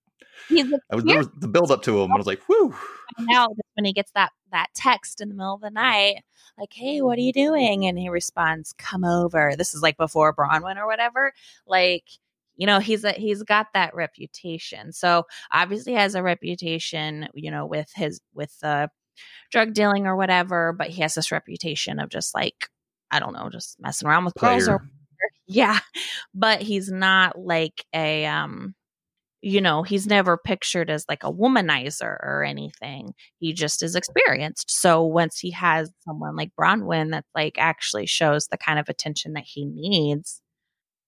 He's 0.49 0.71
I 0.91 0.95
was, 0.95 1.03
was 1.03 1.29
the 1.39 1.47
build 1.47 1.71
up 1.71 1.81
to 1.83 2.01
him. 2.01 2.11
I 2.11 2.17
was 2.17 2.27
like, 2.27 2.41
whew. 2.47 2.73
Now 3.19 3.49
when 3.73 3.85
he 3.85 3.91
gets 3.91 4.11
that 4.11 4.31
that 4.51 4.67
text 4.73 5.19
in 5.19 5.29
the 5.29 5.35
middle 5.35 5.55
of 5.55 5.61
the 5.61 5.69
night, 5.69 6.23
like, 6.57 6.71
"Hey, 6.71 7.01
what 7.01 7.17
are 7.17 7.21
you 7.21 7.33
doing?" 7.33 7.85
and 7.85 7.97
he 7.97 8.09
responds, 8.09 8.73
"Come 8.77 9.03
over." 9.03 9.55
This 9.57 9.73
is 9.73 9.81
like 9.81 9.97
before 9.97 10.33
Bronwyn 10.33 10.77
or 10.77 10.85
whatever. 10.85 11.33
Like 11.65 12.05
you 12.57 12.67
know 12.67 12.79
he's 12.79 13.03
a, 13.03 13.11
he's 13.13 13.43
got 13.43 13.67
that 13.73 13.95
reputation. 13.95 14.91
So 14.91 15.23
obviously 15.51 15.93
has 15.93 16.15
a 16.15 16.23
reputation 16.23 17.27
you 17.33 17.51
know 17.51 17.65
with 17.65 17.89
his 17.95 18.19
with 18.33 18.53
uh 18.63 18.87
drug 19.51 19.73
dealing 19.73 20.05
or 20.05 20.15
whatever 20.15 20.73
but 20.73 20.89
he 20.89 21.01
has 21.01 21.15
this 21.15 21.31
reputation 21.31 21.97
of 21.97 22.07
just 22.07 22.35
like 22.35 22.67
i 23.09 23.19
don't 23.19 23.33
know 23.33 23.49
just 23.51 23.75
messing 23.79 24.07
around 24.07 24.25
with 24.25 24.35
Player. 24.35 24.57
girls 24.57 24.67
or 24.69 24.87
yeah. 25.47 25.79
But 26.33 26.61
he's 26.61 26.91
not 26.91 27.39
like 27.39 27.85
a 27.93 28.25
um 28.25 28.75
you 29.41 29.61
know 29.61 29.83
he's 29.83 30.07
never 30.07 30.35
pictured 30.37 30.89
as 30.89 31.05
like 31.07 31.23
a 31.23 31.31
womanizer 31.31 32.03
or 32.03 32.43
anything. 32.43 33.13
He 33.37 33.53
just 33.53 33.83
is 33.83 33.95
experienced. 33.95 34.69
So 34.69 35.03
once 35.03 35.39
he 35.39 35.51
has 35.51 35.91
someone 36.05 36.35
like 36.35 36.51
bronwyn 36.59 37.11
that 37.11 37.25
like 37.35 37.55
actually 37.57 38.07
shows 38.07 38.47
the 38.47 38.57
kind 38.57 38.79
of 38.79 38.89
attention 38.89 39.33
that 39.33 39.45
he 39.45 39.65
needs 39.65 40.41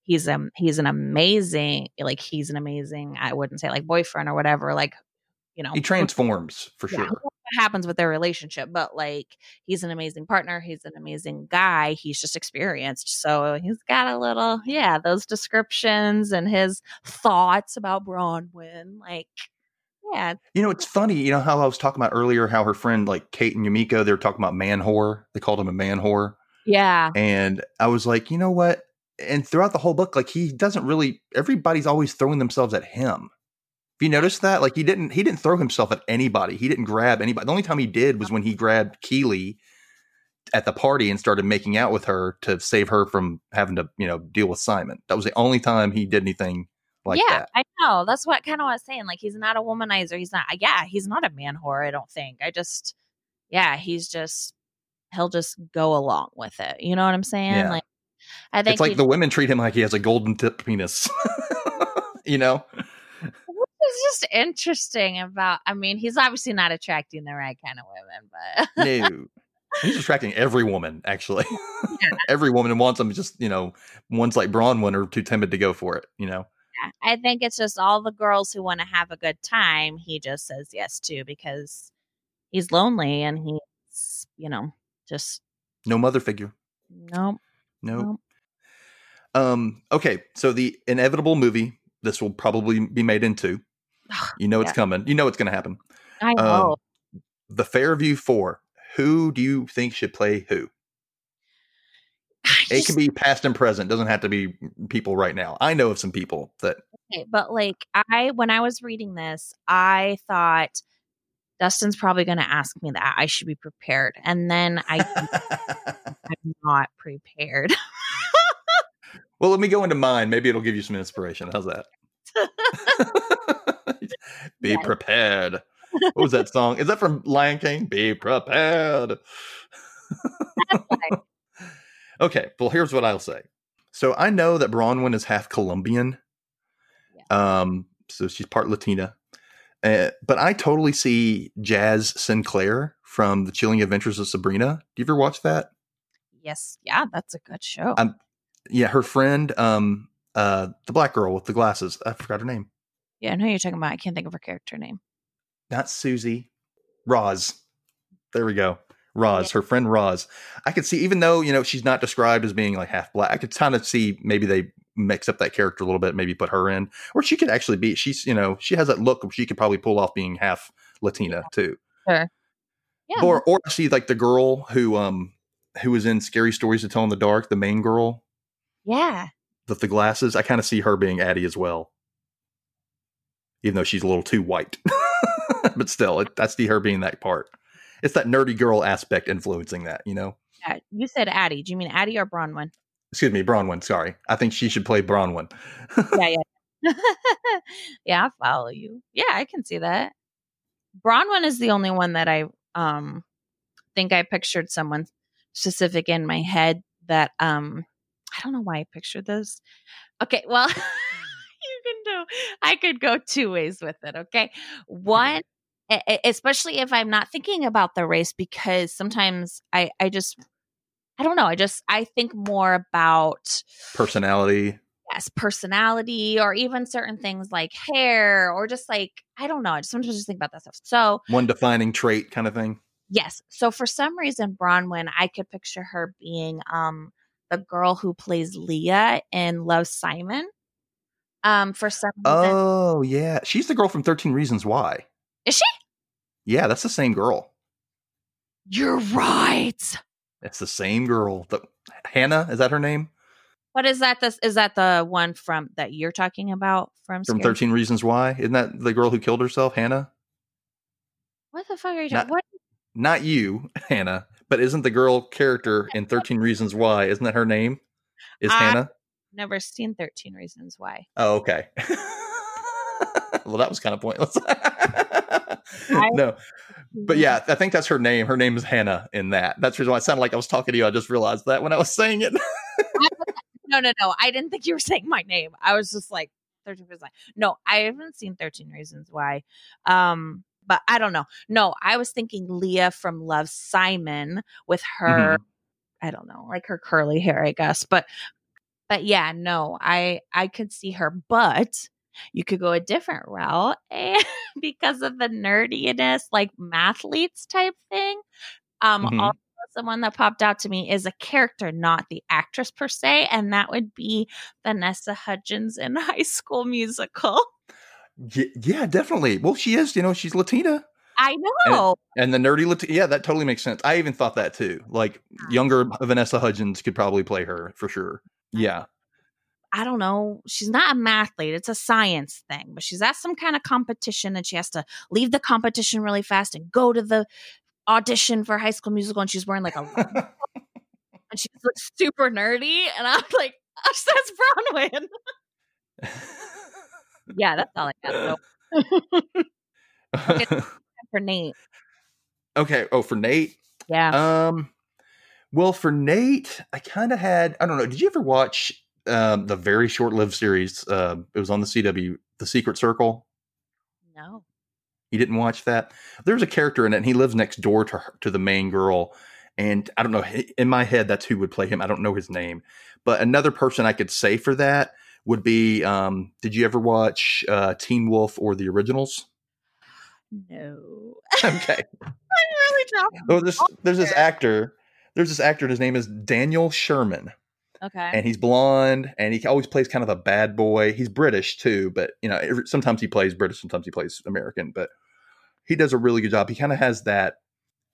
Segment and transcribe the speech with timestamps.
[0.10, 4.34] he's um he's an amazing like he's an amazing I wouldn't say like boyfriend or
[4.34, 4.96] whatever like
[5.56, 7.22] you know he transforms for yeah, sure.
[7.60, 9.28] happens with their relationship, but like
[9.68, 13.22] he's an amazing partner, he's an amazing guy, he's just experienced.
[13.22, 19.28] So he's got a little yeah, those descriptions and his thoughts about Bronwyn like
[20.12, 20.34] yeah.
[20.56, 23.08] You know, it's funny, you know how I was talking about earlier how her friend
[23.08, 25.26] like Kate and Yumiko, they were talking about man whore.
[25.36, 26.34] They called him a man whore.
[26.66, 27.12] Yeah.
[27.16, 28.82] And I was like, you know what?
[29.22, 31.22] And throughout the whole book, like he doesn't really.
[31.36, 33.30] Everybody's always throwing themselves at him.
[34.00, 34.62] Have you noticed that?
[34.62, 35.12] Like he didn't.
[35.12, 36.56] He didn't throw himself at anybody.
[36.56, 37.46] He didn't grab anybody.
[37.46, 39.58] The only time he did was when he grabbed Keeley
[40.54, 43.90] at the party and started making out with her to save her from having to,
[43.98, 45.02] you know, deal with Simon.
[45.08, 46.68] That was the only time he did anything
[47.06, 47.50] like yeah, that.
[47.56, 48.06] I know.
[48.06, 49.06] That's what kind of was saying.
[49.06, 50.18] Like he's not a womanizer.
[50.18, 50.46] He's not.
[50.60, 51.86] Yeah, he's not a man whore.
[51.86, 52.40] I don't think.
[52.42, 52.96] I just.
[53.50, 54.54] Yeah, he's just.
[55.14, 56.82] He'll just go along with it.
[56.82, 57.52] You know what I'm saying?
[57.52, 57.70] Yeah.
[57.70, 57.84] Like
[58.54, 61.10] I think it's like the women treat him like he has a golden tip penis.
[62.26, 62.64] you know?
[63.82, 68.30] It's just interesting about I mean, he's obviously not attracting the right kind of women,
[68.32, 69.26] but No.
[69.84, 71.46] He's attracting every woman, actually.
[71.52, 72.10] Yeah.
[72.28, 73.74] every woman wants him just, you know,
[74.10, 76.48] ones like Bronwyn are too timid to go for it, you know.
[76.84, 76.92] Yeah.
[77.04, 80.20] I think it's just all the girls who want to have a good time, he
[80.20, 81.92] just says yes to because
[82.50, 84.74] he's lonely and he's, you know,
[85.08, 85.42] just
[85.86, 86.54] no mother figure.
[86.90, 87.38] Nope.
[87.82, 88.06] Nope.
[88.06, 88.20] nope.
[89.36, 93.62] Um, okay, so the inevitable movie this will probably be made into.
[94.40, 94.76] You know it's yeah.
[94.76, 95.08] coming.
[95.08, 95.78] You know it's going to happen.
[96.22, 96.76] I um, know.
[97.14, 98.62] Um, the Fairview Four.
[98.96, 100.70] Who do you think should play who?
[102.44, 103.90] Just, it can be past and present.
[103.90, 104.56] Doesn't have to be
[104.90, 105.58] people right now.
[105.62, 106.78] I know of some people that.
[107.14, 110.82] Okay, but like I, when I was reading this, I thought
[111.60, 113.16] Dustin's probably going to ask me that.
[113.18, 115.00] I should be prepared, and then I,
[116.30, 117.74] I'm not prepared.
[119.40, 120.30] Well, let me go into mine.
[120.30, 121.50] Maybe it'll give you some inspiration.
[121.54, 121.86] How's that?
[124.62, 124.80] Be Yes.
[124.84, 125.62] prepared.
[125.92, 126.78] What was that song?
[126.78, 127.86] Is that from Lion King?
[127.86, 129.18] Be prepared.
[132.22, 133.42] okay, well, here's what I'll say.
[133.92, 136.18] So I know that Bronwyn is half Colombian.
[137.30, 139.16] Um, so she's part Latina.
[139.84, 144.80] Uh, but I totally see Jaz Sinclair from The Chilling Adventures of Sabrina.
[144.96, 145.72] Do you ever watch that?
[146.42, 146.78] Yes.
[146.84, 147.94] Yeah, that's a good show.
[147.98, 148.16] I'm-
[148.70, 151.98] Yeah, her friend, um, uh, the black girl with the glasses.
[152.06, 152.70] I forgot her name.
[153.20, 153.92] yeah, I know who you're talking about.
[153.94, 155.00] I can't think of her character name.
[155.72, 156.52] Not Susie.
[157.06, 157.54] Roz.
[158.34, 158.80] There we go.
[159.16, 160.28] Roz, her friend Roz.
[160.66, 163.32] I could see, even though, you know, she's not described as being like half black,
[163.32, 166.36] I could kind of see maybe they mix up that character a little bit, maybe
[166.36, 166.90] put her in.
[167.16, 169.78] Or she could actually be, she's, you know, she has that look she could probably
[169.78, 170.72] pull off being half
[171.02, 171.78] Latina too.
[172.08, 172.26] Yeah.
[173.24, 175.34] Or or see like the girl who um
[175.82, 178.24] who was in Scary Stories to Tell in the Dark, the main girl
[178.86, 179.28] yeah.
[179.68, 180.36] with the glasses.
[180.36, 181.92] I kind of see her being Addie as well.
[183.64, 184.78] Even though she's a little too white.
[185.76, 187.50] but still, it, I see her being that part.
[188.02, 190.38] It's that nerdy girl aspect influencing that, you know?
[190.66, 190.80] Yeah.
[190.92, 191.64] You said Addie.
[191.64, 192.72] Do you mean Addie or Bronwyn?
[193.12, 193.84] Excuse me, Bronwyn.
[193.84, 194.16] Sorry.
[194.28, 195.52] I think she should play Bronwyn.
[196.18, 196.28] yeah,
[196.84, 196.94] yeah.
[198.06, 199.02] yeah, I follow you.
[199.14, 200.14] Yeah, I can see that.
[201.06, 202.46] Bronwyn is the only one that I
[202.76, 203.24] um
[203.96, 205.08] think I pictured someone
[205.54, 207.86] specific in my head that um
[208.38, 209.62] I don't know why I pictured this.
[210.22, 212.26] Okay, well, you can do
[212.62, 214.52] I could go two ways with it, okay?
[214.88, 215.42] One
[216.24, 220.38] especially if I'm not thinking about the race because sometimes I I just
[221.20, 223.62] I don't know, I just I think more about
[223.94, 224.80] Personality.
[225.12, 229.74] yes, personality or even certain things like hair or just like I don't know.
[229.74, 230.80] I just sometimes just think about that stuff.
[230.84, 232.80] So One defining trait kind of thing.
[233.10, 237.12] yes, so for some reason, Bronwyn, I could picture her being um
[237.52, 240.48] the girl who plays Leah in Love Simon.
[241.44, 243.40] Um, for some reason, Oh, yeah.
[243.44, 245.06] She's the girl from 13 Reasons Why.
[245.46, 245.64] is she?
[246.46, 247.52] Yeah, that's the same girl.
[248.70, 249.98] You're right.
[250.42, 251.46] It's the same girl.
[251.50, 251.62] The,
[252.06, 253.10] Hannah, is that her name?
[253.74, 254.20] What is that?
[254.20, 258.04] This is that the one from that you're talking about from From Scary- 13 Reasons
[258.04, 258.36] Why?
[258.38, 260.12] Isn't that the girl who killed herself, Hannah?
[261.52, 262.32] What the fuck are you Not- talking?
[262.32, 262.44] What?
[262.96, 267.06] Not you, Hannah, but isn't the girl character in 13 Reasons Why?
[267.06, 267.80] Isn't that her name?
[268.42, 268.90] Is I- Hannah?
[269.32, 271.06] Never seen Thirteen Reasons Why.
[271.16, 271.68] Oh, okay.
[273.46, 274.36] well, that was kind of pointless.
[275.92, 276.36] No,
[276.94, 278.26] but yeah, I think that's her name.
[278.26, 279.60] Her name is Hannah in that.
[279.60, 280.86] That's the reason why it sounded like I was talking to you.
[280.86, 282.34] I just realized that when I was saying it.
[283.70, 284.16] No, no, no.
[284.20, 285.52] I didn't think you were saying my name.
[285.62, 286.32] I was just like
[286.66, 287.10] 13 Reasons Why.
[287.36, 289.44] No, I haven't seen 13 Reasons Why.
[289.86, 291.26] Um, but I don't know.
[291.48, 295.38] No, I was thinking Leah from Love Simon with her,
[296.02, 297.86] I don't know, like her curly hair, I guess.
[297.86, 298.06] But
[298.88, 301.90] but yeah, no, I I could see her, but
[302.34, 304.24] you could go a different route and
[304.62, 308.20] because of the nerdiness, like mathletes type thing.
[308.82, 309.20] Um Mhm.
[309.20, 309.40] also
[309.72, 313.54] someone that popped out to me is a character, not the actress per se, and
[313.54, 314.28] that would be
[314.66, 317.40] Vanessa Hudgens in High School Musical.
[318.34, 319.38] yeah, yeah, definitely.
[319.38, 319.96] Well, she is.
[319.96, 320.86] You know, she's Latina.
[321.18, 321.36] I
[321.68, 321.96] know.
[322.18, 323.82] And the nerdy Latina, yeah, that totally makes sense.
[323.84, 324.82] I even thought that too.
[324.90, 328.22] Like younger Vanessa Hudgens could probably play her for sure.
[328.52, 328.86] Yeah.
[329.72, 330.42] I don't know.
[330.48, 331.54] She's not a mathlete.
[331.54, 334.84] It's a science thing, but she's at some kind of competition and she has to
[335.12, 337.26] leave the competition really fast and go to the
[337.88, 339.22] audition for High School Musical.
[339.22, 339.82] And she's wearing like a
[341.32, 342.86] and she looks super nerdy.
[342.98, 343.54] And I'm like,
[343.86, 344.32] oh, that's
[344.74, 345.08] Bronwyn.
[347.38, 348.40] Yeah, that's all I got.
[350.34, 350.62] So
[351.12, 351.56] for Nate.
[352.58, 352.88] okay.
[352.92, 353.56] Oh, for Nate.
[353.88, 354.48] Yeah.
[354.48, 354.70] Um,
[355.52, 357.56] well, for Nate, I kind of had.
[357.60, 357.86] I don't know.
[357.86, 360.88] Did you ever watch um, the very short-lived series?
[360.88, 363.26] Uh, it was on the CW, The Secret Circle.
[364.16, 364.44] no.
[365.12, 365.92] You didn't watch that?
[366.26, 368.70] There's a character in it, and he lives next door to her, to the main
[368.70, 369.16] girl.
[369.58, 370.24] And I don't know.
[370.58, 371.82] In my head, that's who would play him.
[371.82, 372.62] I don't know his name,
[373.06, 374.92] but another person I could say for that
[375.26, 375.84] would be.
[375.84, 379.26] Um, did you ever watch uh, Teen Wolf or the Originals?
[380.50, 380.78] No.
[381.44, 381.84] Okay.
[382.04, 382.14] I'm
[382.72, 383.12] really.
[383.30, 384.76] Oh, there's there's this actor.
[385.16, 385.66] There's this actor.
[385.66, 387.32] and His name is Daniel Sharman.
[387.84, 388.12] Okay.
[388.14, 390.94] and he's blonde and he always plays kind of a bad boy.
[390.94, 394.90] He's british too but you know sometimes he plays british sometimes he plays american but
[395.66, 396.50] he does a really good job.
[396.50, 397.36] He kind of has that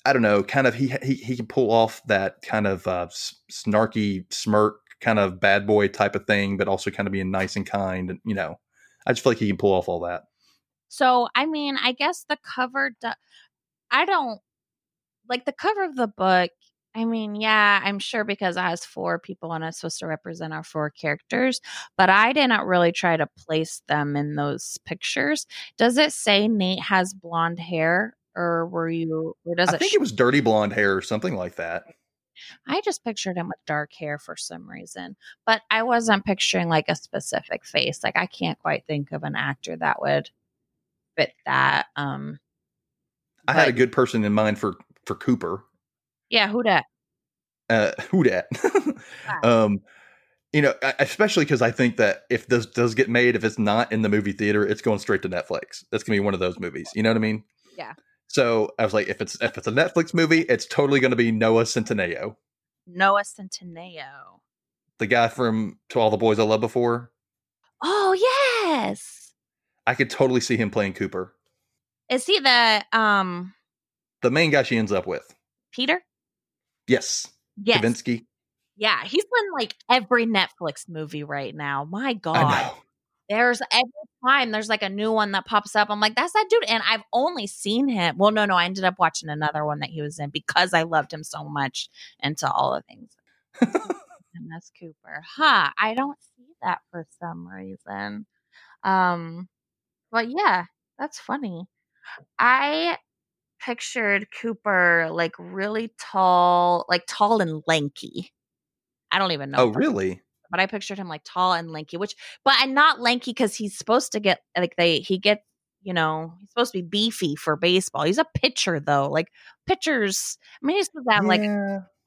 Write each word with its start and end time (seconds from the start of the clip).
i 0.05 0.13
don't 0.13 0.21
know 0.21 0.43
kind 0.43 0.67
of 0.67 0.73
he 0.75 0.93
he, 1.03 1.15
he 1.15 1.36
can 1.36 1.47
pull 1.47 1.71
off 1.71 2.01
that 2.07 2.41
kind 2.41 2.67
of 2.67 2.88
uh, 2.88 3.07
s- 3.09 3.36
snarky 3.51 4.31
smirk 4.33 4.79
kind 5.01 5.19
of 5.19 5.39
bad 5.39 5.67
boy 5.67 5.88
type 5.88 6.15
of 6.15 6.25
thing 6.25 6.57
but 6.57 6.67
also 6.67 6.89
kind 6.89 7.07
of 7.07 7.11
being 7.13 7.31
nice 7.31 7.55
and 7.55 7.65
kind 7.65 8.09
and 8.09 8.19
you 8.25 8.33
know 8.36 8.57
i 9.05 9.11
just 9.11 9.23
feel 9.23 9.31
like 9.31 9.39
he 9.39 9.47
can 9.47 9.57
pull 9.57 9.73
off 9.73 9.89
all 9.89 9.99
that. 10.01 10.23
So, 10.88 11.27
I 11.36 11.45
mean, 11.45 11.77
I 11.77 11.91
guess 11.91 12.25
the 12.29 12.38
cover, 12.43 12.95
do- 13.01 13.09
I 13.91 14.05
don't 14.05 14.39
like 15.27 15.45
the 15.45 15.51
cover 15.51 15.83
of 15.83 15.95
the 15.95 16.07
book 16.07 16.51
I 16.95 17.03
mean, 17.03 17.35
yeah, 17.35 17.81
I'm 17.83 17.99
sure 17.99 18.23
because 18.23 18.55
it 18.55 18.61
has 18.61 18.85
four 18.85 19.19
people 19.19 19.51
and 19.51 19.65
it's 19.65 19.79
supposed 19.79 19.99
to 19.99 20.07
represent 20.07 20.53
our 20.53 20.63
four 20.63 20.89
characters, 20.89 21.59
but 21.97 22.09
I 22.09 22.31
didn't 22.31 22.65
really 22.65 22.93
try 22.93 23.17
to 23.17 23.27
place 23.37 23.81
them 23.89 24.15
in 24.15 24.35
those 24.35 24.77
pictures. 24.85 25.45
Does 25.77 25.97
it 25.97 26.13
say 26.13 26.47
Nate 26.47 26.79
has 26.79 27.13
blonde 27.13 27.59
hair, 27.59 28.15
or 28.33 28.67
were 28.67 28.89
you? 28.89 29.35
Or 29.43 29.55
does 29.55 29.69
I 29.69 29.75
it? 29.75 29.79
think 29.79 29.91
sh- 29.91 29.95
it 29.95 29.99
was 29.99 30.13
dirty 30.13 30.39
blonde 30.39 30.71
hair 30.71 30.95
or 30.95 31.01
something 31.01 31.35
like 31.35 31.55
that. 31.55 31.83
I 32.67 32.79
just 32.81 33.03
pictured 33.03 33.37
him 33.37 33.47
with 33.47 33.65
dark 33.65 33.93
hair 33.93 34.17
for 34.17 34.37
some 34.37 34.69
reason, 34.69 35.17
but 35.45 35.61
I 35.69 35.83
wasn't 35.83 36.25
picturing 36.25 36.69
like 36.69 36.85
a 36.87 36.95
specific 36.95 37.65
face. 37.65 38.03
Like 38.03 38.17
I 38.17 38.25
can't 38.25 38.59
quite 38.59 38.85
think 38.87 39.11
of 39.11 39.23
an 39.23 39.35
actor 39.35 39.75
that 39.75 40.01
would 40.01 40.29
fit 41.17 41.33
that. 41.45 41.87
Um, 41.97 42.39
I 43.49 43.53
had 43.53 43.67
a 43.67 43.73
good 43.73 43.91
person 43.91 44.23
in 44.23 44.33
mind 44.33 44.59
for 44.59 44.75
for 45.05 45.15
Cooper. 45.15 45.65
Yeah, 46.30 46.47
who 46.47 46.63
dat? 46.63 46.86
Uh, 47.69 47.91
who 48.11 48.23
dat? 48.23 48.47
um, 49.43 49.80
you 50.53 50.61
know, 50.61 50.73
especially 50.99 51.45
because 51.45 51.61
I 51.61 51.71
think 51.71 51.97
that 51.97 52.21
if 52.30 52.47
this 52.47 52.65
does 52.65 52.95
get 52.95 53.09
made, 53.09 53.36
if 53.36 53.43
it's 53.43 53.59
not 53.59 53.91
in 53.91 54.01
the 54.01 54.09
movie 54.09 54.32
theater, 54.32 54.65
it's 54.65 54.82
going 54.82 54.99
straight 54.99 55.21
to 55.23 55.30
Netflix. 55.30 55.84
That's 55.91 56.03
gonna 56.03 56.15
be 56.15 56.21
one 56.21 56.34
of 56.34 56.39
those 56.39 56.59
movies. 56.59 56.89
You 56.95 57.03
know 57.03 57.09
what 57.09 57.17
I 57.17 57.19
mean? 57.19 57.43
Yeah. 57.78 57.93
So 58.28 58.71
I 58.80 58.84
was 58.84 58.93
like, 58.93 59.07
if 59.07 59.21
it's 59.21 59.39
if 59.41 59.57
it's 59.57 59.67
a 59.67 59.71
Netflix 59.71 60.13
movie, 60.13 60.41
it's 60.41 60.65
totally 60.65 60.99
going 60.99 61.11
to 61.11 61.17
be 61.17 61.32
Noah 61.32 61.63
Centineo, 61.63 62.36
Noah 62.88 63.23
Centineo. 63.23 64.39
the 64.97 65.07
guy 65.07 65.28
from 65.28 65.80
To 65.89 65.99
All 65.99 66.09
the 66.09 66.17
Boys 66.17 66.39
I 66.39 66.43
Loved 66.43 66.61
Before. 66.61 67.11
Oh 67.84 68.13
yes, 68.65 69.34
I 69.86 69.93
could 69.93 70.09
totally 70.09 70.41
see 70.41 70.57
him 70.57 70.69
playing 70.69 70.93
Cooper, 70.93 71.34
is 72.09 72.26
he 72.26 72.39
the 72.39 72.84
um 72.91 73.53
the 74.21 74.32
main 74.32 74.51
guy 74.51 74.63
she 74.63 74.78
ends 74.78 74.91
up 74.91 75.05
with. 75.05 75.36
Peter? 75.71 76.01
Yes, 76.88 77.27
Yes. 77.61 77.81
Kavinsky. 77.81 78.25
Yeah, 78.77 79.03
he's 79.05 79.23
in 79.23 79.51
like 79.53 79.75
every 79.89 80.25
Netflix 80.25 80.89
movie 80.89 81.23
right 81.23 81.55
now. 81.55 81.86
My 81.86 82.13
God. 82.13 82.71
There's 83.29 83.59
every 83.71 83.89
time 84.23 84.51
there's 84.51 84.69
like 84.69 84.83
a 84.83 84.89
new 84.89 85.11
one 85.11 85.31
that 85.31 85.45
pops 85.45 85.75
up. 85.75 85.89
I'm 85.89 85.99
like, 85.99 86.13
that's 86.13 86.33
that 86.33 86.45
dude. 86.49 86.65
And 86.67 86.83
I've 86.88 87.01
only 87.11 87.47
seen 87.47 87.88
him. 87.88 88.17
Well, 88.17 88.31
no, 88.31 88.45
no, 88.45 88.55
I 88.55 88.65
ended 88.65 88.83
up 88.83 88.99
watching 88.99 89.29
another 89.29 89.65
one 89.65 89.79
that 89.79 89.89
he 89.89 90.01
was 90.01 90.19
in 90.19 90.29
because 90.29 90.73
I 90.73 90.83
loved 90.83 91.11
him 91.11 91.23
so 91.23 91.43
much 91.43 91.89
into 92.19 92.51
all 92.51 92.75
the 92.75 92.83
things. 92.83 93.11
and 94.36 94.51
that's 94.51 94.71
Cooper. 94.79 95.23
Huh. 95.38 95.69
I 95.79 95.95
don't 95.95 96.19
see 96.21 96.45
that 96.61 96.79
for 96.91 97.07
some 97.19 97.47
reason. 97.47 98.27
Um, 98.83 99.49
but 100.11 100.29
yeah, 100.29 100.65
that's 100.99 101.19
funny. 101.19 101.65
I 102.38 102.97
pictured 103.60 104.28
Cooper 104.32 105.10
like 105.12 105.34
really 105.38 105.91
tall, 105.99 106.86
like 106.89 107.03
tall 107.08 107.41
and 107.41 107.64
lanky. 107.68 108.32
I 109.12 109.20
don't 109.20 109.32
even 109.32 109.51
know. 109.51 109.60
Oh, 109.60 109.68
really? 109.68 110.22
But 110.51 110.60
I 110.60 110.68
pictured 110.68 110.97
him 110.97 111.08
like 111.08 111.22
tall 111.26 111.53
and 111.53 111.72
lanky, 111.72 111.97
which, 111.97 112.16
but 112.43 112.56
I'm 112.58 112.74
not 112.74 112.99
lanky 112.99 113.32
because 113.32 113.56
he's 113.56 113.78
supposed 113.78 114.12
to 114.14 114.20
get 114.20 114.41
like 114.58 114.76
they 114.78 114.99
he 114.99 115.18
gets 115.18 115.41
you 115.82 115.93
know 115.93 116.34
he's 116.39 116.49
supposed 116.49 116.72
to 116.74 116.82
be 116.82 116.88
beefy 116.88 117.36
for 117.36 117.56
baseball. 117.56 118.03
He's 118.03 118.18
a 118.18 118.26
pitcher 118.36 118.80
though, 118.80 119.10
like 119.10 119.32
pitchers. 119.68 120.38
I 120.62 120.66
mean, 120.66 120.78
he's 120.78 120.86
supposed 120.86 121.08
to 121.08 121.16
have 121.16 121.26
like 121.26 121.41